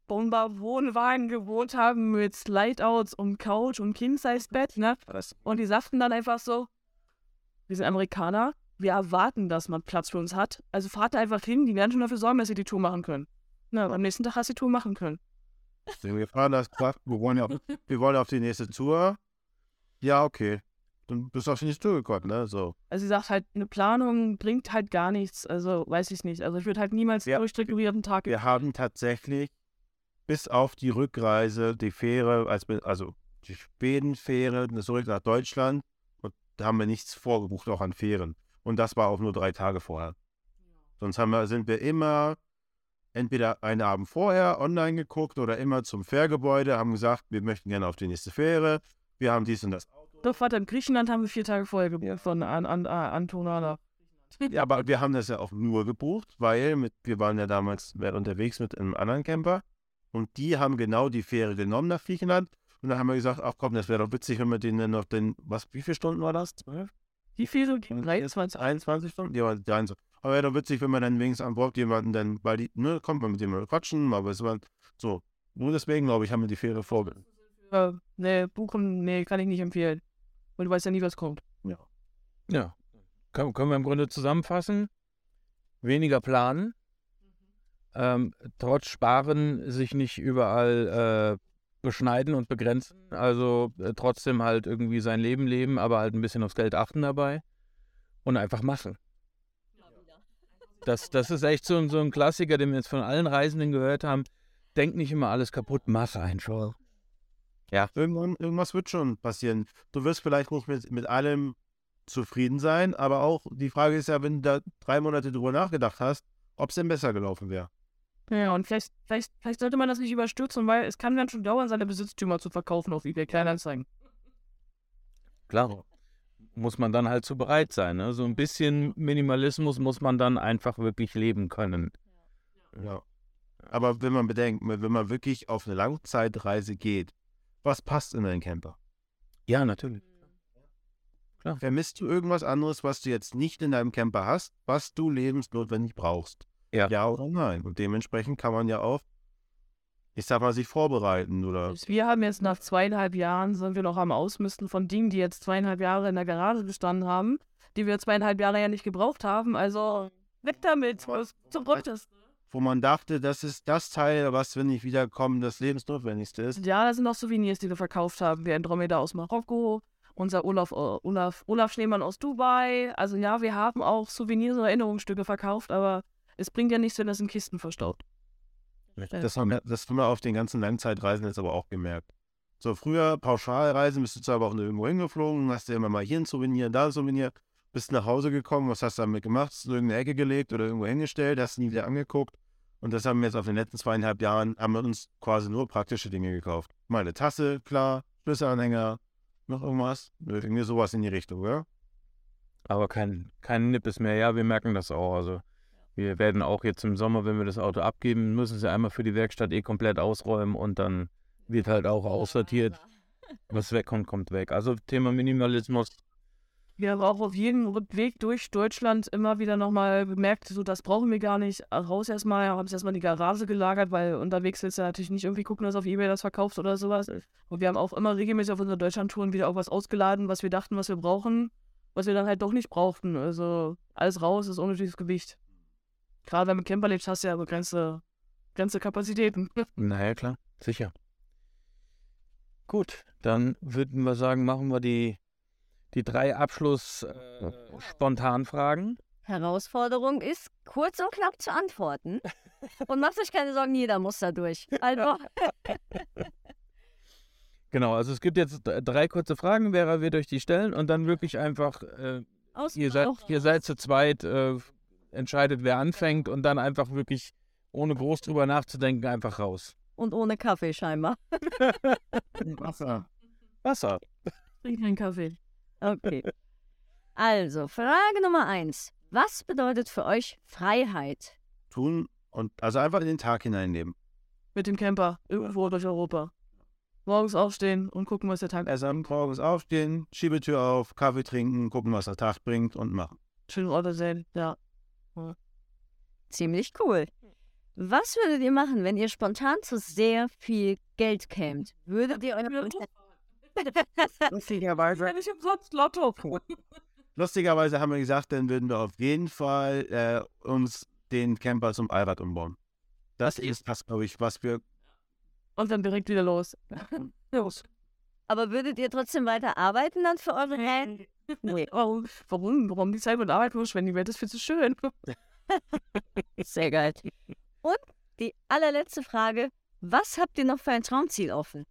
Bomber-Wohnwagen 0.07 1.29
gewohnt 1.29 1.75
haben 1.75 2.13
mit 2.13 2.35
Slideouts 2.35 3.15
und 3.15 3.39
Couch 3.39 3.81
und 3.81 3.95
King-Size-Bett, 3.95 4.77
ne? 4.77 4.97
Und 5.43 5.59
die 5.59 5.67
sagten 5.67 5.99
dann 6.01 6.13
einfach 6.13 6.39
so, 6.39 6.67
wir 7.67 7.77
sind 7.77 7.87
Amerikaner, 7.87 8.53
wir 8.79 8.93
erwarten, 8.93 9.49
dass 9.49 9.69
man 9.69 9.83
Platz 9.83 10.11
für 10.11 10.19
uns 10.19 10.35
hat. 10.35 10.63
Also 10.73 10.89
fahrt 10.89 11.15
da 11.15 11.19
einfach 11.19 11.43
hin, 11.43 11.67
die 11.67 11.75
werden 11.75 11.93
schon 11.93 12.01
dafür 12.01 12.19
sorgen, 12.19 12.39
dass 12.39 12.49
ihr 12.51 12.55
die 12.55 12.65
Tour 12.65 12.81
machen 12.81 13.03
können. 13.03 13.27
Na, 13.71 13.87
am 13.87 14.03
nächsten 14.03 14.23
Tag 14.23 14.37
hast 14.37 14.49
du 14.49 14.53
die 14.53 14.59
Tour 14.59 14.71
machen 14.71 14.95
können. 14.95 15.19
Wir 16.03 16.27
fahren 16.29 16.53
das 16.53 16.71
Kraft, 16.71 17.01
wir 17.05 17.21
wollen 17.21 17.39
ja 17.39 17.45
auf, 17.45 17.53
wir 17.87 18.01
wollen 18.01 18.17
auf 18.17 18.29
die 18.29 18.41
nächste 18.41 18.69
Tour. 18.69 19.17
Ja, 20.01 20.25
okay. 20.25 20.61
Dann 21.07 21.31
bist 21.31 21.47
du 21.47 21.53
auf 21.53 21.61
die 21.61 21.67
nächste 21.67 21.89
Tour 21.89 21.95
gekommen, 21.97 22.27
ne? 22.27 22.49
So. 22.49 22.75
Also 22.91 23.03
sie 23.03 23.09
sagt 23.09 23.31
halt, 23.31 23.47
eine 23.55 23.67
Planung 23.67 24.39
bringt 24.39 24.73
halt 24.73 24.91
gar 24.91 25.13
nichts. 25.13 25.47
Also 25.47 25.85
weiß 25.87 26.11
ich 26.11 26.25
nicht. 26.25 26.43
Also 26.43 26.59
ich 26.59 26.67
würde 26.67 26.81
halt 26.81 26.93
niemals 26.93 27.25
Ja. 27.25 27.39
durchstrukturierten 27.39 28.03
Tag. 28.03 28.27
Wir 28.27 28.43
haben 28.43 28.73
tatsächlich 28.73 29.49
bis 30.27 30.49
auf 30.49 30.77
die 30.77 30.91
Rückreise 30.91 31.77
die 31.77 31.91
Fähre, 31.91 32.49
also 32.83 33.15
die 33.45 33.55
Schwedenfähre 33.55 34.69
zurück 34.81 35.07
nach 35.07 35.21
Deutschland 35.21 35.83
und 36.23 36.35
da 36.57 36.67
haben 36.67 36.79
wir 36.79 36.87
nichts 36.87 37.15
vorgebucht, 37.15 37.69
auch 37.69 37.81
an 37.81 37.93
Fähren. 37.93 38.37
Und 38.63 38.77
das 38.77 38.97
war 38.97 39.09
auch 39.09 39.21
nur 39.21 39.33
drei 39.33 39.53
Tage 39.53 39.81
vorher. 39.81 40.15
Sonst 40.99 41.19
haben 41.19 41.31
wir, 41.31 41.47
sind 41.47 41.69
wir 41.69 41.81
immer 41.81 42.37
entweder 43.13 43.63
einen 43.63 43.83
Abend 43.83 44.09
vorher 44.09 44.61
online 44.61 44.97
geguckt 44.97 45.39
oder 45.39 45.57
immer 45.59 45.85
zum 45.85 46.05
Fährgebäude, 46.05 46.77
haben 46.77 46.93
gesagt, 46.93 47.25
wir 47.31 47.43
möchten 47.43 47.71
gerne 47.71 47.87
auf 47.87 47.97
die 47.97 48.09
nächste 48.09 48.31
Fähre. 48.31 48.81
Wir 49.19 49.33
haben 49.33 49.45
dies 49.45 49.65
und 49.65 49.71
das. 49.71 49.87
Doch, 50.23 50.35
Vater, 50.35 50.57
in 50.57 50.67
Griechenland 50.67 51.09
haben 51.09 51.23
wir 51.23 51.29
vier 51.29 51.45
Tage 51.45 51.67
vorher 51.67 51.91
gebucht 51.91 52.21
von 52.21 52.43
an. 52.43 52.65
Ja, 54.51 54.63
aber 54.63 54.87
wir 54.87 55.01
haben 55.01 55.13
das 55.13 55.29
ja 55.29 55.39
auch 55.39 55.53
nur 55.53 55.87
gebucht, 55.87 56.35
weil 56.39 56.77
mit, 56.77 56.93
wir 57.05 57.19
waren 57.19 57.39
ja 57.39 57.47
damals 57.47 57.95
unterwegs 57.95 58.59
mit 58.59 58.77
einem 58.77 58.95
anderen 58.95 59.23
Camper 59.23 59.63
und 60.17 60.35
die 60.39 60.57
haben 60.57 60.79
genau 60.79 61.11
die 61.11 61.23
Fähre 61.23 61.55
genommen 61.57 61.89
nach 61.89 62.03
Griechenland 62.03 62.49
und 62.81 62.89
dann 62.89 62.99
haben 62.99 63.09
wir 63.09 63.17
gesagt, 63.17 63.41
ach 63.43 63.55
komm, 63.59 63.75
das 63.75 63.89
wäre 63.89 64.05
doch 64.05 64.13
witzig, 64.13 64.39
wenn 64.39 64.49
wir 64.49 64.59
denen 64.59 64.91
noch 64.91 65.05
den, 65.05 65.35
was, 65.43 65.69
wie 65.73 65.83
viele 65.83 65.95
Stunden 65.95 66.23
war 66.23 66.33
das? 66.33 66.55
Zwölf? 66.55 66.91
Wie 67.37 67.47
viel? 67.47 67.81
23. 67.81 68.59
21 68.59 69.13
Stunden? 69.13 69.35
Ja, 69.35 69.55
23. 69.55 69.95
Aber 70.23 70.33
wäre 70.33 70.43
doch 70.43 70.55
witzig, 70.55 70.81
wenn 70.81 70.91
man 70.91 71.03
dann 71.03 71.19
wenigstens 71.19 71.47
an 71.47 71.55
Bord 71.55 71.77
jemanden 71.77 72.15
dann, 72.15 72.39
weil 72.43 72.57
die, 72.57 72.71
ne, 72.75 72.99
kommt 73.01 73.21
man 73.21 73.33
mit 73.33 73.41
dem 73.43 73.51
mal 73.51 73.67
quatschen, 73.67 74.13
aber 74.15 74.31
es 74.31 74.43
war 74.43 74.59
so. 74.97 75.23
Nur 75.55 75.73
deswegen, 75.73 76.07
glaube 76.07 76.25
ich, 76.25 76.33
haben 76.33 76.41
wir 76.41 76.49
die 76.49 76.57
Fähre 76.57 76.83
vorgenommen. 76.83 77.27
Äh, 77.71 77.93
nee, 78.17 78.47
buchen, 78.47 79.05
nee, 79.05 79.25
kann 79.25 79.41
ich 79.41 79.47
nicht 79.47 79.61
empfehlen. 79.61 80.01
Weil 80.57 80.65
du 80.65 80.71
weißt 80.71 80.87
ja 80.87 80.93
nie, 80.93 81.03
was 81.03 81.17
kommt. 81.17 81.43
Ja. 82.49 82.75
Können, 83.33 83.53
können 83.53 83.71
wir 83.71 83.77
im 83.77 83.83
Grunde 83.83 84.09
zusammenfassen? 84.09 84.89
Weniger 85.83 86.21
planen. 86.21 86.75
Ähm, 87.97 88.33
trotz 88.59 88.89
Sparen 88.89 89.71
sich 89.71 89.95
nicht 89.95 90.19
überall 90.19 91.39
äh, 91.39 91.47
beschneiden 91.83 92.35
und 92.35 92.49
begrenzen. 92.49 92.97
Also 93.11 93.73
äh, 93.79 93.93
trotzdem 93.95 94.43
halt 94.43 94.67
irgendwie 94.67 95.01
sein 95.01 95.21
Leben 95.21 95.47
leben, 95.47 95.79
aber 95.79 95.99
halt 95.99 96.15
ein 96.15 96.21
bisschen 96.21 96.43
aufs 96.43 96.55
Geld 96.55 96.75
achten 96.75 97.03
dabei. 97.03 97.43
Und 98.25 98.37
einfach 98.37 98.63
machen. 98.63 98.99
Das, 100.85 101.11
das 101.11 101.31
ist 101.31 101.43
echt 101.43 101.65
so, 101.65 101.77
ein- 101.79 101.89
so 101.89 102.01
ein 102.01 102.11
Klassiker, 102.11 102.59
den 102.59 102.71
wir 102.71 102.77
jetzt 102.77 102.89
von 102.89 103.01
allen 103.01 103.27
Reisenden 103.27 103.73
gehört 103.73 104.05
haben. 104.05 104.25
Denk 104.77 104.95
nicht 104.95 105.11
immer 105.11 105.29
alles 105.29 105.53
kaputt, 105.53 105.83
mach 105.87 106.15
einfach. 106.17 106.75
Ja. 107.73 107.89
Irgendwann, 107.95 108.37
irgendwas 108.39 108.75
wird 108.75 108.89
schon 108.89 109.17
passieren. 109.17 109.67
Du 109.93 110.05
wirst 110.05 110.21
vielleicht 110.21 110.51
nicht 110.51 110.69
mit, 110.69 110.91
mit 110.91 111.07
allem 111.09 111.55
zufrieden 112.07 112.61
sein, 112.61 112.95
aber 112.95 113.23
auch 113.23 113.43
die 113.51 113.71
Frage 113.71 113.97
ist 113.97 114.09
ja, 114.09 114.23
wenn 114.23 114.43
du 114.43 114.61
da 114.61 114.61
drei 114.81 115.01
Monate 115.01 115.33
drüber 115.33 115.51
nachgedacht 115.51 115.99
hast, 115.99 116.25
ob 116.57 116.69
es 116.71 116.77
denn 116.77 116.87
besser 116.89 117.13
gelaufen 117.13 117.51
wäre. 117.51 117.69
Ja, 118.31 118.55
und 118.55 118.67
vielleicht, 118.67 118.93
vielleicht, 119.05 119.33
vielleicht 119.39 119.61
sollte 119.61 119.77
man 119.77 119.89
das 119.89 119.99
nicht 119.99 120.11
überstürzen, 120.11 120.67
weil 120.67 120.85
es 120.85 120.99
kann 120.99 121.17
dann 121.17 121.29
schon 121.29 121.45
dauern, 121.45 121.69
seine 121.69 121.87
Besitztümer 121.87 122.39
zu 122.39 122.51
verkaufen 122.51 122.93
auf 122.93 123.05
eBay 123.05 123.27
Kleinanzeigen. 123.27 123.87
Klar. 125.49 125.85
Muss 126.55 126.79
man 126.79 126.91
dann 126.91 127.09
halt 127.09 127.25
so 127.25 127.37
bereit 127.37 127.73
sein. 127.73 127.99
Ne? 127.99 128.15
So 128.15 128.25
ein 128.25 128.35
bisschen 128.35 128.93
Minimalismus 128.97 129.79
muss 129.79 130.01
man 130.01 130.19
dann 130.19 130.39
einfach 130.39 130.79
wirklich 130.79 131.15
leben 131.15 131.49
können. 131.49 131.93
Ja. 132.83 133.03
Aber 133.71 134.01
wenn 134.01 134.13
man 134.13 134.27
bedenkt, 134.27 134.63
wenn 134.65 134.93
man 134.93 135.11
wirklich 135.11 135.49
auf 135.49 135.67
eine 135.67 135.77
Langzeitreise 135.77 136.77
geht, 136.77 137.13
was 137.63 137.83
passt 137.83 138.15
in 138.15 138.25
einen 138.25 138.41
Camper? 138.41 138.79
Ja, 139.47 139.65
natürlich. 139.65 140.03
Vermisst 141.59 142.01
du 142.01 142.07
irgendwas 142.07 142.43
anderes, 142.43 142.83
was 142.83 143.03
du 143.03 143.11
jetzt 143.11 143.35
nicht 143.35 143.63
in 143.63 143.71
deinem 143.71 143.93
Camper 143.93 144.27
hast, 144.27 144.53
was 144.67 144.95
du 144.95 145.11
lebensnotwendig 145.11 145.95
brauchst? 145.95 146.49
Ja. 146.73 146.89
Ja 146.89 147.09
oder 147.09 147.27
nein? 147.27 147.63
Und 147.63 147.79
dementsprechend 147.79 148.39
kann 148.39 148.53
man 148.53 148.69
ja 148.69 148.81
auch, 148.81 149.01
ich 150.15 150.27
sag 150.27 150.41
mal, 150.41 150.53
sich 150.53 150.67
vorbereiten 150.67 151.45
oder 151.45 151.75
Wir 151.87 152.07
haben 152.07 152.23
jetzt 152.23 152.43
nach 152.43 152.59
zweieinhalb 152.59 153.15
Jahren, 153.15 153.55
sind 153.55 153.75
wir 153.75 153.83
noch 153.83 153.97
am 153.97 154.13
Ausmisten 154.13 154.69
von 154.69 154.89
Dingen, 154.89 155.11
die 155.11 155.19
jetzt 155.19 155.43
zweieinhalb 155.45 155.81
Jahre 155.81 156.09
in 156.09 156.15
der 156.15 156.25
Garage 156.25 156.65
gestanden 156.65 157.09
haben, 157.09 157.39
die 157.77 157.87
wir 157.87 157.99
zweieinhalb 157.99 158.41
Jahre 158.41 158.61
ja 158.61 158.69
nicht 158.69 158.85
gebraucht 158.85 159.25
haben. 159.25 159.57
Also 159.57 160.11
weg 160.43 160.57
damit, 160.63 161.07
was 161.09 161.35
zurück 161.51 161.87
ist. 161.87 162.09
wo 162.51 162.61
man 162.61 162.81
dachte, 162.81 163.21
das 163.21 163.45
ist 163.45 163.69
das 163.69 163.91
Teil, 163.91 164.33
was, 164.33 164.57
wenn 164.57 164.71
ich 164.71 164.85
wiederkomme, 164.85 165.41
das 165.41 165.61
lebensnotwendigste 165.61 166.43
ist. 166.43 166.65
Ja, 166.65 166.87
das 166.87 166.97
sind 166.97 167.05
noch 167.05 167.15
Souvenirs, 167.15 167.59
die 167.59 167.69
wir 167.69 167.77
verkauft 167.77 168.21
haben. 168.21 168.47
Wir 168.47 168.55
Andromeda 168.57 168.99
aus 168.99 169.13
Marokko, 169.13 169.83
unser 170.15 170.45
Olaf, 170.47 170.71
äh, 170.71 170.75
Olaf, 170.75 171.45
Olaf 171.47 171.73
Schneemann 171.73 172.01
aus 172.03 172.19
Dubai. 172.19 172.95
Also 172.97 173.17
ja, 173.19 173.43
wir 173.43 173.55
haben 173.55 173.83
auch 173.83 174.09
Souvenirs 174.09 174.57
und 174.57 174.65
Erinnerungsstücke 174.65 175.25
verkauft, 175.27 175.71
aber 175.71 176.03
es 176.37 176.51
bringt 176.51 176.73
ja 176.73 176.79
nichts, 176.79 176.99
wenn 176.99 177.07
das 177.07 177.21
in 177.21 177.29
Kisten 177.29 177.59
verstaut. 177.59 178.03
Das 178.97 179.37
haben, 179.37 179.51
wir, 179.51 179.61
das 179.65 179.89
haben 179.89 179.97
wir 179.97 180.07
auf 180.07 180.21
den 180.21 180.35
ganzen 180.35 180.61
Langzeitreisen 180.61 181.27
jetzt 181.27 181.39
aber 181.39 181.53
auch 181.53 181.69
gemerkt. 181.69 182.13
So 182.59 182.75
früher 182.75 183.19
Pauschalreisen, 183.19 184.01
bist 184.01 184.17
du 184.17 184.21
zwar 184.21 184.37
aber 184.37 184.47
auch 184.47 184.55
irgendwo 184.55 184.87
hingeflogen, 184.87 185.51
hast 185.51 185.69
dir 185.69 185.75
immer 185.75 185.91
mal 185.91 186.03
hier 186.03 186.19
ein 186.19 186.25
Souvenir, 186.25 186.71
da 186.71 186.87
ein 186.87 186.93
Souvenir, 186.93 187.33
bist 187.73 187.93
nach 187.93 188.07
Hause 188.07 188.31
gekommen, 188.31 188.71
was 188.71 188.81
hast 188.81 188.97
du 188.97 189.03
damit 189.03 189.23
gemacht? 189.23 189.53
Hast 189.53 189.67
du 189.67 189.71
in 189.71 189.75
irgendeine 189.77 190.01
Ecke 190.01 190.15
gelegt 190.15 190.55
oder 190.55 190.65
irgendwo 190.65 190.87
hingestellt, 190.87 191.39
hast 191.39 191.59
nie 191.59 191.71
wieder 191.71 191.87
angeguckt. 191.87 192.35
Und 192.81 192.95
das 192.95 193.05
haben 193.05 193.21
wir 193.21 193.27
jetzt 193.27 193.35
auf 193.35 193.45
den 193.45 193.57
letzten 193.57 193.77
zweieinhalb 193.77 194.23
Jahren, 194.23 194.57
haben 194.59 194.73
wir 194.73 194.83
uns 194.83 195.11
quasi 195.21 195.51
nur 195.51 195.69
praktische 195.69 196.09
Dinge 196.09 196.33
gekauft. 196.33 196.71
Mal 196.89 197.01
eine 197.01 197.13
Tasse, 197.13 197.61
klar, 197.61 198.03
Schlüsselanhänger, 198.23 198.99
noch 199.47 199.63
irgendwas, 199.63 200.13
irgendwie 200.25 200.63
sowas 200.63 200.95
in 200.95 201.03
die 201.03 201.09
Richtung, 201.09 201.41
oder? 201.41 201.67
Aber 202.65 202.89
kein, 202.89 203.31
kein 203.43 203.71
Nippes 203.71 204.01
mehr. 204.01 204.17
Ja, 204.17 204.35
wir 204.35 204.45
merken 204.45 204.75
das 204.75 204.91
auch. 204.91 205.15
Also 205.15 205.41
wir 205.97 206.19
werden 206.19 206.43
auch 206.43 206.63
jetzt 206.63 206.85
im 206.85 206.97
Sommer, 206.97 207.25
wenn 207.25 207.39
wir 207.39 207.47
das 207.47 207.59
Auto 207.59 207.81
abgeben, 207.81 208.35
müssen 208.35 208.59
sie 208.59 208.71
einmal 208.71 208.91
für 208.91 209.03
die 209.03 209.15
Werkstatt 209.15 209.53
eh 209.53 209.63
komplett 209.63 209.99
ausräumen 209.99 210.55
und 210.55 210.79
dann 210.79 211.09
wird 211.49 211.67
halt 211.67 211.87
auch 211.87 212.05
aussortiert. 212.05 212.79
Was 213.49 213.73
wegkommt, 213.73 214.07
kommt 214.07 214.31
weg. 214.31 214.53
Also 214.53 214.77
Thema 214.87 215.11
Minimalismus. 215.11 215.89
Wir 216.77 216.91
haben 216.91 217.01
auch 217.01 217.21
auf 217.21 217.35
jedem 217.35 217.75
Weg 217.93 218.21
durch 218.21 218.51
Deutschland 218.51 219.09
immer 219.09 219.39
wieder 219.39 219.57
nochmal 219.57 220.05
bemerkt, 220.05 220.49
so 220.49 220.63
das 220.63 220.83
brauchen 220.83 221.11
wir 221.11 221.19
gar 221.19 221.39
nicht. 221.39 221.63
Raus 221.73 222.11
erstmal, 222.11 222.49
haben 222.49 222.67
es 222.67 222.73
erstmal 222.75 222.91
in 222.91 223.01
die 223.01 223.07
Garage 223.07 223.47
gelagert, 223.47 223.91
weil 223.91 224.17
unterwegs 224.17 224.63
willst 224.63 224.77
du 224.77 224.83
natürlich 224.83 225.11
nicht 225.11 225.25
irgendwie 225.25 225.45
gucken, 225.45 225.65
dass 225.65 225.75
auf 225.75 225.87
Ebay 225.87 226.07
das 226.07 226.21
verkaufst 226.21 226.59
oder 226.59 226.77
sowas. 226.77 227.09
Und 227.49 227.61
wir 227.61 227.69
haben 227.69 227.79
auch 227.79 227.95
immer 227.95 228.17
regelmäßig 228.17 228.53
auf 228.53 228.61
unseren 228.61 228.79
Deutschlandtouren 228.79 229.33
wieder 229.33 229.49
auch 229.49 229.55
was 229.55 229.71
ausgeladen, 229.71 230.29
was 230.29 230.43
wir 230.43 230.51
dachten, 230.51 230.77
was 230.77 230.91
wir 230.91 230.97
brauchen, 230.97 231.51
was 231.95 232.05
wir 232.07 232.13
dann 232.13 232.27
halt 232.27 232.43
doch 232.43 232.53
nicht 232.53 232.69
brauchten. 232.69 233.17
Also 233.17 233.79
alles 233.95 234.21
raus 234.21 234.47
ist 234.47 234.59
unnötiges 234.59 234.99
Gewicht. 234.99 235.39
Gerade 236.27 236.49
wenn 236.49 236.57
du 236.57 236.61
mit 236.61 236.67
Camper 236.67 236.89
lebst, 236.89 237.07
hast 237.09 237.25
du 237.25 237.29
ja 237.29 237.37
begrenzte, 237.37 238.03
begrenzte 238.53 238.81
Kapazitäten. 238.81 239.49
Naja, 239.77 240.15
klar, 240.15 240.37
sicher. 240.63 240.93
Gut, 242.67 243.05
dann 243.23 243.57
würden 243.61 244.03
wir 244.03 244.17
sagen, 244.17 244.45
machen 244.45 244.69
wir 244.69 244.81
die, 244.81 245.17
die 245.95 246.03
drei 246.03 246.35
Abschluss-Spontanfragen. 246.35 248.99
Herausforderung 249.23 250.21
ist, 250.21 250.51
kurz 250.65 250.99
und 251.01 251.13
knapp 251.13 251.41
zu 251.41 251.53
antworten. 251.53 252.21
Und 252.89 253.01
macht 253.01 253.19
euch 253.21 253.31
keine 253.31 253.53
Sorgen, 253.55 253.75
jeder 253.75 253.99
muss 253.99 254.19
da 254.19 254.33
durch. 254.33 254.67
Also, 254.81 255.19
genau, 257.71 257.95
also 257.95 258.13
es 258.13 258.21
gibt 258.21 258.39
jetzt 258.39 258.63
drei 258.65 259.09
kurze 259.09 259.37
Fragen, 259.37 259.73
Vera 259.73 260.01
wird 260.01 260.15
euch 260.17 260.27
die 260.27 260.41
stellen 260.41 260.73
und 260.73 260.87
dann 260.89 261.07
wirklich 261.07 261.39
einfach, 261.39 261.83
äh, 261.83 262.23
aus 262.55 262.75
ihr, 262.75 262.91
seid, 262.91 263.09
ihr 263.29 263.41
seid 263.41 263.63
zu 263.63 263.77
zweit, 263.77 264.25
äh, 264.25 264.57
entscheidet, 265.11 265.63
wer 265.63 265.79
anfängt 265.79 266.29
und 266.29 266.43
dann 266.43 266.59
einfach 266.59 266.91
wirklich, 266.91 267.33
ohne 267.73 267.95
groß 267.95 268.23
drüber 268.23 268.47
nachzudenken, 268.47 269.07
einfach 269.07 269.39
raus. 269.39 269.77
Und 269.95 270.13
ohne 270.13 270.37
Kaffee 270.37 270.73
scheinbar. 270.73 271.17
Wasser. 272.59 273.07
Wasser. 273.63 273.99
Trink 274.63 274.81
keinen 274.81 274.97
Kaffee. 274.97 275.37
Okay. 275.81 276.23
Also, 277.15 277.67
Frage 277.69 278.21
Nummer 278.23 278.47
eins. 278.47 278.93
Was 279.11 279.45
bedeutet 279.45 279.89
für 279.89 280.05
euch 280.05 280.39
Freiheit? 280.45 281.37
Tun 281.71 282.09
und 282.31 282.53
also 282.61 282.79
einfach 282.79 283.01
in 283.01 283.07
den 283.07 283.19
Tag 283.19 283.45
hineinleben. 283.45 283.95
Mit 284.55 284.67
dem 284.67 284.77
Camper 284.77 285.19
irgendwo 285.29 285.69
durch 285.69 285.87
Europa. 285.87 286.33
Morgens 287.05 287.35
aufstehen 287.35 287.89
und 287.89 288.05
gucken, 288.05 288.29
was 288.29 288.41
der 288.41 288.49
Tag 288.49 288.67
Erst 288.67 288.83
am 288.83 289.03
morgens 289.09 289.39
aufstehen, 289.39 290.07
Schiebetür 290.13 290.61
auf, 290.61 290.95
Kaffee 290.97 291.23
trinken, 291.23 291.71
gucken, 291.71 291.93
was 291.93 292.07
der 292.07 292.17
Tag 292.17 292.43
bringt 292.43 292.75
und 292.75 292.93
machen. 292.93 293.19
schöne 293.49 293.71
Orte 293.71 293.95
sehen. 293.95 294.27
Ja. 294.35 294.57
Ziemlich 296.31 296.73
cool. 296.81 297.07
Was 297.77 298.17
würdet 298.17 298.43
ihr 298.43 298.53
machen, 298.53 298.85
wenn 298.85 298.97
ihr 298.97 299.09
spontan 299.09 299.57
zu 299.63 299.79
sehr 299.79 300.29
viel 300.29 300.79
Geld 300.97 301.29
kämt? 301.29 301.75
Würdet 301.85 302.23
ihr 302.23 302.37
euer 302.37 302.69
Lustigerweise. 304.31 305.13
Ich 305.19 305.31
umsonst 305.31 305.73
Lotto. 305.73 306.15
Lustigerweise 307.17 307.81
haben 307.81 307.93
wir 307.93 307.99
gesagt, 307.99 308.33
dann 308.33 308.49
würden 308.49 308.69
wir 308.69 308.79
auf 308.79 308.99
jeden 308.99 309.29
Fall 309.29 309.87
äh, 309.91 310.47
uns 310.47 310.87
den 311.13 311.39
Camper 311.39 311.73
zum 311.73 311.91
Allrad 311.91 312.21
umbauen. 312.21 312.57
Das 313.19 313.39
ist 313.39 313.67
das, 313.69 313.85
glaube 313.85 314.05
ich, 314.05 314.21
was 314.21 314.43
wir. 314.43 314.61
Und 315.55 315.71
dann 315.71 315.83
direkt 315.83 316.09
wieder 316.09 316.23
los. 316.23 316.57
los. 317.33 317.63
Aber 318.29 318.51
würdet 318.51 318.79
ihr 318.79 318.91
trotzdem 318.91 319.25
weiter 319.25 319.57
arbeiten 319.57 320.03
dann 320.03 320.19
für 320.19 320.35
eure 320.35 320.57
Helden? 320.59 321.07
Nee. 321.43 321.67
Warum? 321.71 322.07
Warum? 322.29 322.71
Warum 322.71 322.93
die 322.93 322.99
Zeit 322.99 323.19
mit 323.19 323.31
Arbeit 323.31 323.53
verschwenden? 323.53 323.89
Die 323.89 323.95
Welt 323.95 324.09
ist 324.09 324.19
viel 324.19 324.29
zu 324.29 324.39
schön. 324.39 324.77
Sehr 326.43 326.71
geil. 326.71 326.93
Und 327.63 327.79
die 328.21 328.35
allerletzte 328.49 329.03
Frage. 329.03 329.51
Was 329.81 330.19
habt 330.19 330.39
ihr 330.39 330.45
noch 330.45 330.59
für 330.59 330.73
ein 330.73 330.83
Traumziel 330.83 331.31
offen? 331.31 331.65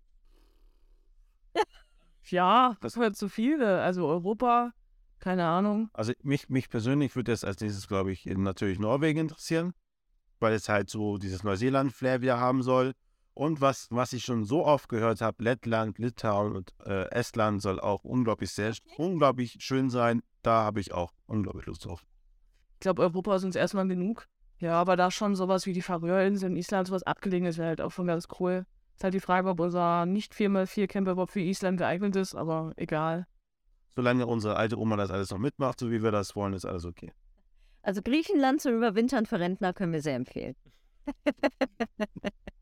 Ja, 2.24 2.78
das 2.82 2.98
wäre 2.98 3.14
zu 3.14 3.30
viele. 3.30 3.82
Also 3.82 4.08
Europa, 4.08 4.74
keine 5.20 5.46
Ahnung. 5.46 5.90
Also 5.94 6.14
mich, 6.22 6.50
mich 6.50 6.70
persönlich 6.70 7.16
würde 7.16 7.32
es 7.32 7.44
als 7.44 7.60
nächstes, 7.62 7.88
glaube 7.88 8.12
ich, 8.12 8.26
natürlich 8.26 8.80
Norwegen 8.80 9.20
interessieren, 9.20 9.74
weil 10.40 10.54
es 10.54 10.70
halt 10.70 10.90
so 10.90 11.18
dieses 11.18 11.44
Neuseeland-Flair 11.44 12.22
wieder 12.22 12.40
haben 12.40 12.64
soll. 12.64 12.94
Und 13.36 13.60
was, 13.60 13.88
was 13.92 14.14
ich 14.14 14.24
schon 14.24 14.46
so 14.46 14.66
oft 14.66 14.88
gehört 14.88 15.20
habe, 15.20 15.44
Lettland, 15.44 16.00
Litauen 16.00 16.56
und 16.56 16.74
äh, 16.86 17.10
Estland 17.12 17.62
soll 17.62 17.82
auch 17.82 18.06
unglaublich 18.06 18.52
sehr, 18.52 18.74
unglaublich 18.98 19.58
schön 19.60 19.90
sein. 19.90 20.24
Da 20.42 20.64
habe 20.64 20.80
ich 20.80 20.94
auch 20.94 21.12
unglaublich 21.26 21.66
Lust 21.66 21.84
drauf. 21.84 22.06
Ich 22.76 22.80
glaube, 22.80 23.02
Europa 23.02 23.36
ist 23.36 23.44
uns 23.44 23.58
erstmal 23.58 23.90
genug. 23.90 24.30
Ja, 24.60 24.80
aber 24.80 24.96
da 24.96 25.12
schon 25.12 25.36
sowas 25.36 25.66
wie 25.66 25.74
die 25.74 25.82
Färöerinseln, 25.82 26.56
Island, 26.56 26.88
sowas 26.88 27.04
abgelegen 27.04 27.46
ist, 27.46 27.58
wäre 27.58 27.68
halt 27.68 27.82
auch 27.82 27.92
schon 27.92 28.08
ganz 28.08 28.28
cool. 28.40 28.66
Ist 28.96 29.04
halt 29.04 29.14
die 29.14 29.20
Frage, 29.20 29.50
ob 29.50 29.60
unser 29.60 30.06
nicht 30.06 30.34
4x4 30.34 30.88
Camper 30.88 31.12
überhaupt 31.12 31.34
für 31.34 31.42
Island 31.42 31.78
geeignet 31.78 32.16
ist, 32.16 32.36
aber 32.36 32.72
egal. 32.78 33.28
Solange 33.90 34.28
unsere 34.28 34.56
alte 34.56 34.80
Oma 34.80 34.96
das 34.96 35.12
alles 35.12 35.30
noch 35.32 35.40
mitmacht, 35.40 35.82
so 35.82 35.92
wie 35.92 36.02
wir 36.02 36.12
das 36.12 36.38
wollen, 36.38 36.54
ist 36.54 36.64
alles 36.64 36.86
okay. 36.86 37.12
Also 37.82 38.02
Griechenland 38.02 38.62
zum 38.62 38.78
Überwintern 38.78 39.26
für 39.26 39.42
Rentner 39.42 39.74
können 39.74 39.92
wir 39.92 40.02
sehr 40.02 40.16
empfehlen. 40.16 40.56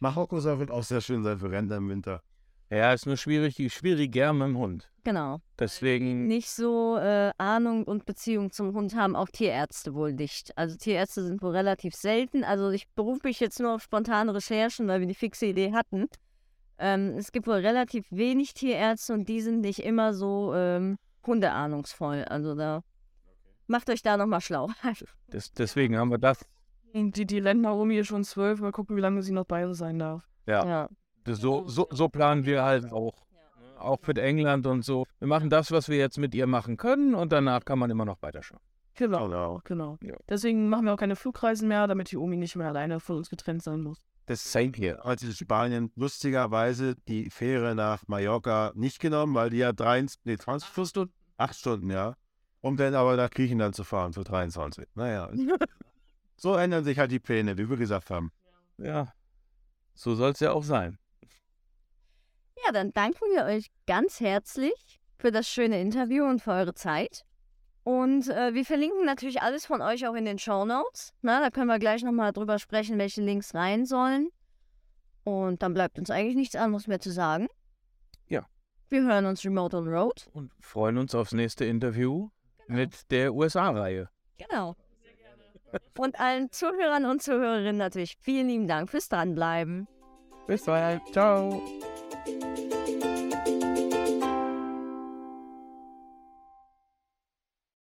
Marokko 0.00 0.40
soll 0.40 0.58
wird 0.58 0.70
auch 0.70 0.82
sehr 0.82 1.00
schön 1.00 1.22
sein 1.22 1.38
für 1.38 1.50
Rentner 1.50 1.76
im 1.76 1.88
Winter. 1.88 2.22
Ja, 2.70 2.92
ist 2.92 3.06
nur 3.06 3.16
schwierig, 3.16 3.56
schwieriger 3.72 4.32
mit 4.32 4.48
dem 4.48 4.58
Hund. 4.58 4.90
Genau. 5.02 5.40
Deswegen, 5.58 6.26
Nicht 6.26 6.50
so 6.50 6.98
äh, 6.98 7.32
Ahnung 7.38 7.84
und 7.84 8.04
Beziehung 8.04 8.50
zum 8.50 8.74
Hund 8.74 8.94
haben 8.94 9.16
auch 9.16 9.28
Tierärzte 9.28 9.94
wohl 9.94 10.12
nicht. 10.12 10.56
Also 10.58 10.76
Tierärzte 10.76 11.24
sind 11.24 11.40
wohl 11.40 11.56
relativ 11.56 11.94
selten. 11.94 12.44
Also 12.44 12.70
ich 12.70 12.86
berufe 12.90 13.26
mich 13.26 13.40
jetzt 13.40 13.58
nur 13.58 13.74
auf 13.76 13.82
spontane 13.82 14.34
Recherchen, 14.34 14.86
weil 14.86 15.00
wir 15.00 15.06
die 15.06 15.14
fixe 15.14 15.46
Idee 15.46 15.72
hatten. 15.72 16.08
Ähm, 16.78 17.14
es 17.16 17.32
gibt 17.32 17.46
wohl 17.46 17.56
relativ 17.56 18.06
wenig 18.10 18.52
Tierärzte 18.52 19.14
und 19.14 19.28
die 19.28 19.40
sind 19.40 19.62
nicht 19.62 19.82
immer 19.82 20.12
so 20.12 20.52
ähm, 20.54 20.98
hundeahnungsvoll. 21.26 22.24
Also 22.24 22.54
da 22.54 22.82
macht 23.66 23.88
euch 23.88 24.02
da 24.02 24.18
nochmal 24.18 24.42
schlau. 24.42 24.68
das, 25.28 25.52
deswegen 25.52 25.96
haben 25.96 26.10
wir 26.10 26.18
das. 26.18 26.44
Und 27.06 27.16
die, 27.16 27.26
die 27.26 27.38
Rentner 27.38 27.74
um 27.74 27.90
hier 27.90 28.04
schon 28.04 28.24
zwölf. 28.24 28.60
Mal 28.60 28.72
gucken, 28.72 28.96
wie 28.96 29.00
lange 29.00 29.22
sie 29.22 29.32
noch 29.32 29.44
bei 29.44 29.66
uns 29.66 29.78
sein 29.78 29.98
darf. 29.98 30.28
Ja, 30.46 30.66
ja. 30.66 30.88
so, 31.26 31.66
so, 31.68 31.86
so 31.90 32.08
planen 32.08 32.44
wir 32.44 32.62
halt 32.62 32.92
auch. 32.92 33.14
Auch 33.78 33.98
mit 34.06 34.18
England 34.18 34.66
und 34.66 34.84
so. 34.84 35.04
Wir 35.20 35.28
machen 35.28 35.50
das, 35.50 35.70
was 35.70 35.88
wir 35.88 35.98
jetzt 35.98 36.18
mit 36.18 36.34
ihr 36.34 36.48
machen 36.48 36.76
können 36.76 37.14
und 37.14 37.30
danach 37.30 37.64
kann 37.64 37.78
man 37.78 37.90
immer 37.90 38.04
noch 38.04 38.20
weiterschauen. 38.22 38.60
Genau. 38.96 39.28
Genau. 39.28 39.60
Genau. 39.64 39.98
Ja. 40.02 40.16
Deswegen 40.28 40.68
machen 40.68 40.86
wir 40.86 40.94
auch 40.94 40.98
keine 40.98 41.14
Flugreisen 41.14 41.68
mehr, 41.68 41.86
damit 41.86 42.10
die 42.10 42.16
Omi 42.16 42.36
nicht 42.36 42.56
mehr 42.56 42.66
alleine 42.66 42.98
von 42.98 43.18
uns 43.18 43.30
getrennt 43.30 43.62
sein 43.62 43.80
muss. 43.80 44.02
Das 44.26 44.52
Same 44.52 44.72
here. 44.74 45.00
heute 45.04 45.26
in 45.26 45.32
Spanien 45.32 45.92
lustigerweise 45.94 46.96
die 47.06 47.30
Fähre 47.30 47.74
nach 47.74 48.06
Mallorca 48.08 48.72
nicht 48.74 48.98
genommen, 48.98 49.34
weil 49.34 49.50
die 49.50 49.58
ja 49.58 49.72
23, 49.72 50.20
nee, 50.24 50.36
20 50.36 50.88
Stunden, 50.88 51.14
8 51.38 51.56
Stunden, 51.56 51.90
ja. 51.90 52.14
Um 52.60 52.76
dann 52.76 52.94
aber 52.94 53.16
nach 53.16 53.30
Griechenland 53.30 53.76
zu 53.76 53.84
fahren 53.84 54.12
für 54.12 54.24
23. 54.24 54.86
Naja. 54.94 55.30
so 56.38 56.54
ändern 56.54 56.84
sich 56.84 56.98
halt 56.98 57.10
die 57.10 57.18
Pläne, 57.18 57.58
wie 57.58 57.68
wir 57.68 57.76
gesagt 57.76 58.10
haben. 58.10 58.32
Ja, 58.78 59.12
so 59.94 60.14
soll 60.14 60.30
es 60.30 60.40
ja 60.40 60.52
auch 60.52 60.62
sein. 60.62 60.98
Ja, 62.64 62.72
dann 62.72 62.92
danken 62.92 63.24
wir 63.34 63.44
euch 63.44 63.66
ganz 63.86 64.20
herzlich 64.20 65.00
für 65.18 65.32
das 65.32 65.48
schöne 65.48 65.80
Interview 65.80 66.24
und 66.24 66.40
für 66.40 66.52
eure 66.52 66.74
Zeit. 66.74 67.24
Und 67.82 68.28
äh, 68.28 68.54
wir 68.54 68.64
verlinken 68.64 69.04
natürlich 69.04 69.42
alles 69.42 69.66
von 69.66 69.80
euch 69.80 70.06
auch 70.06 70.14
in 70.14 70.24
den 70.24 70.38
Show 70.38 70.64
Notes. 70.64 71.12
Na, 71.22 71.40
da 71.40 71.50
können 71.50 71.68
wir 71.68 71.78
gleich 71.78 72.02
nochmal 72.02 72.32
drüber 72.32 72.58
sprechen, 72.58 72.98
welche 72.98 73.22
Links 73.22 73.54
rein 73.54 73.86
sollen. 73.86 74.28
Und 75.24 75.62
dann 75.62 75.74
bleibt 75.74 75.98
uns 75.98 76.10
eigentlich 76.10 76.36
nichts 76.36 76.54
anderes 76.54 76.86
mehr 76.86 77.00
zu 77.00 77.10
sagen. 77.10 77.48
Ja. 78.28 78.46
Wir 78.88 79.02
hören 79.02 79.26
uns 79.26 79.44
remote 79.44 79.76
on 79.76 79.88
road. 79.88 80.28
Und 80.32 80.52
freuen 80.60 80.98
uns 80.98 81.14
aufs 81.14 81.32
nächste 81.32 81.64
Interview 81.64 82.30
mit 82.66 83.10
der 83.10 83.34
USA-Reihe. 83.34 84.10
Genau. 84.36 84.76
Und 85.98 86.18
allen 86.20 86.50
Zuhörern 86.50 87.04
und 87.04 87.22
Zuhörerinnen 87.22 87.76
natürlich 87.76 88.16
vielen 88.20 88.48
lieben 88.48 88.68
Dank 88.68 88.90
fürs 88.90 89.08
Dranbleiben. 89.08 89.86
Bis 90.46 90.64
bald. 90.64 91.02
Ciao. 91.12 91.62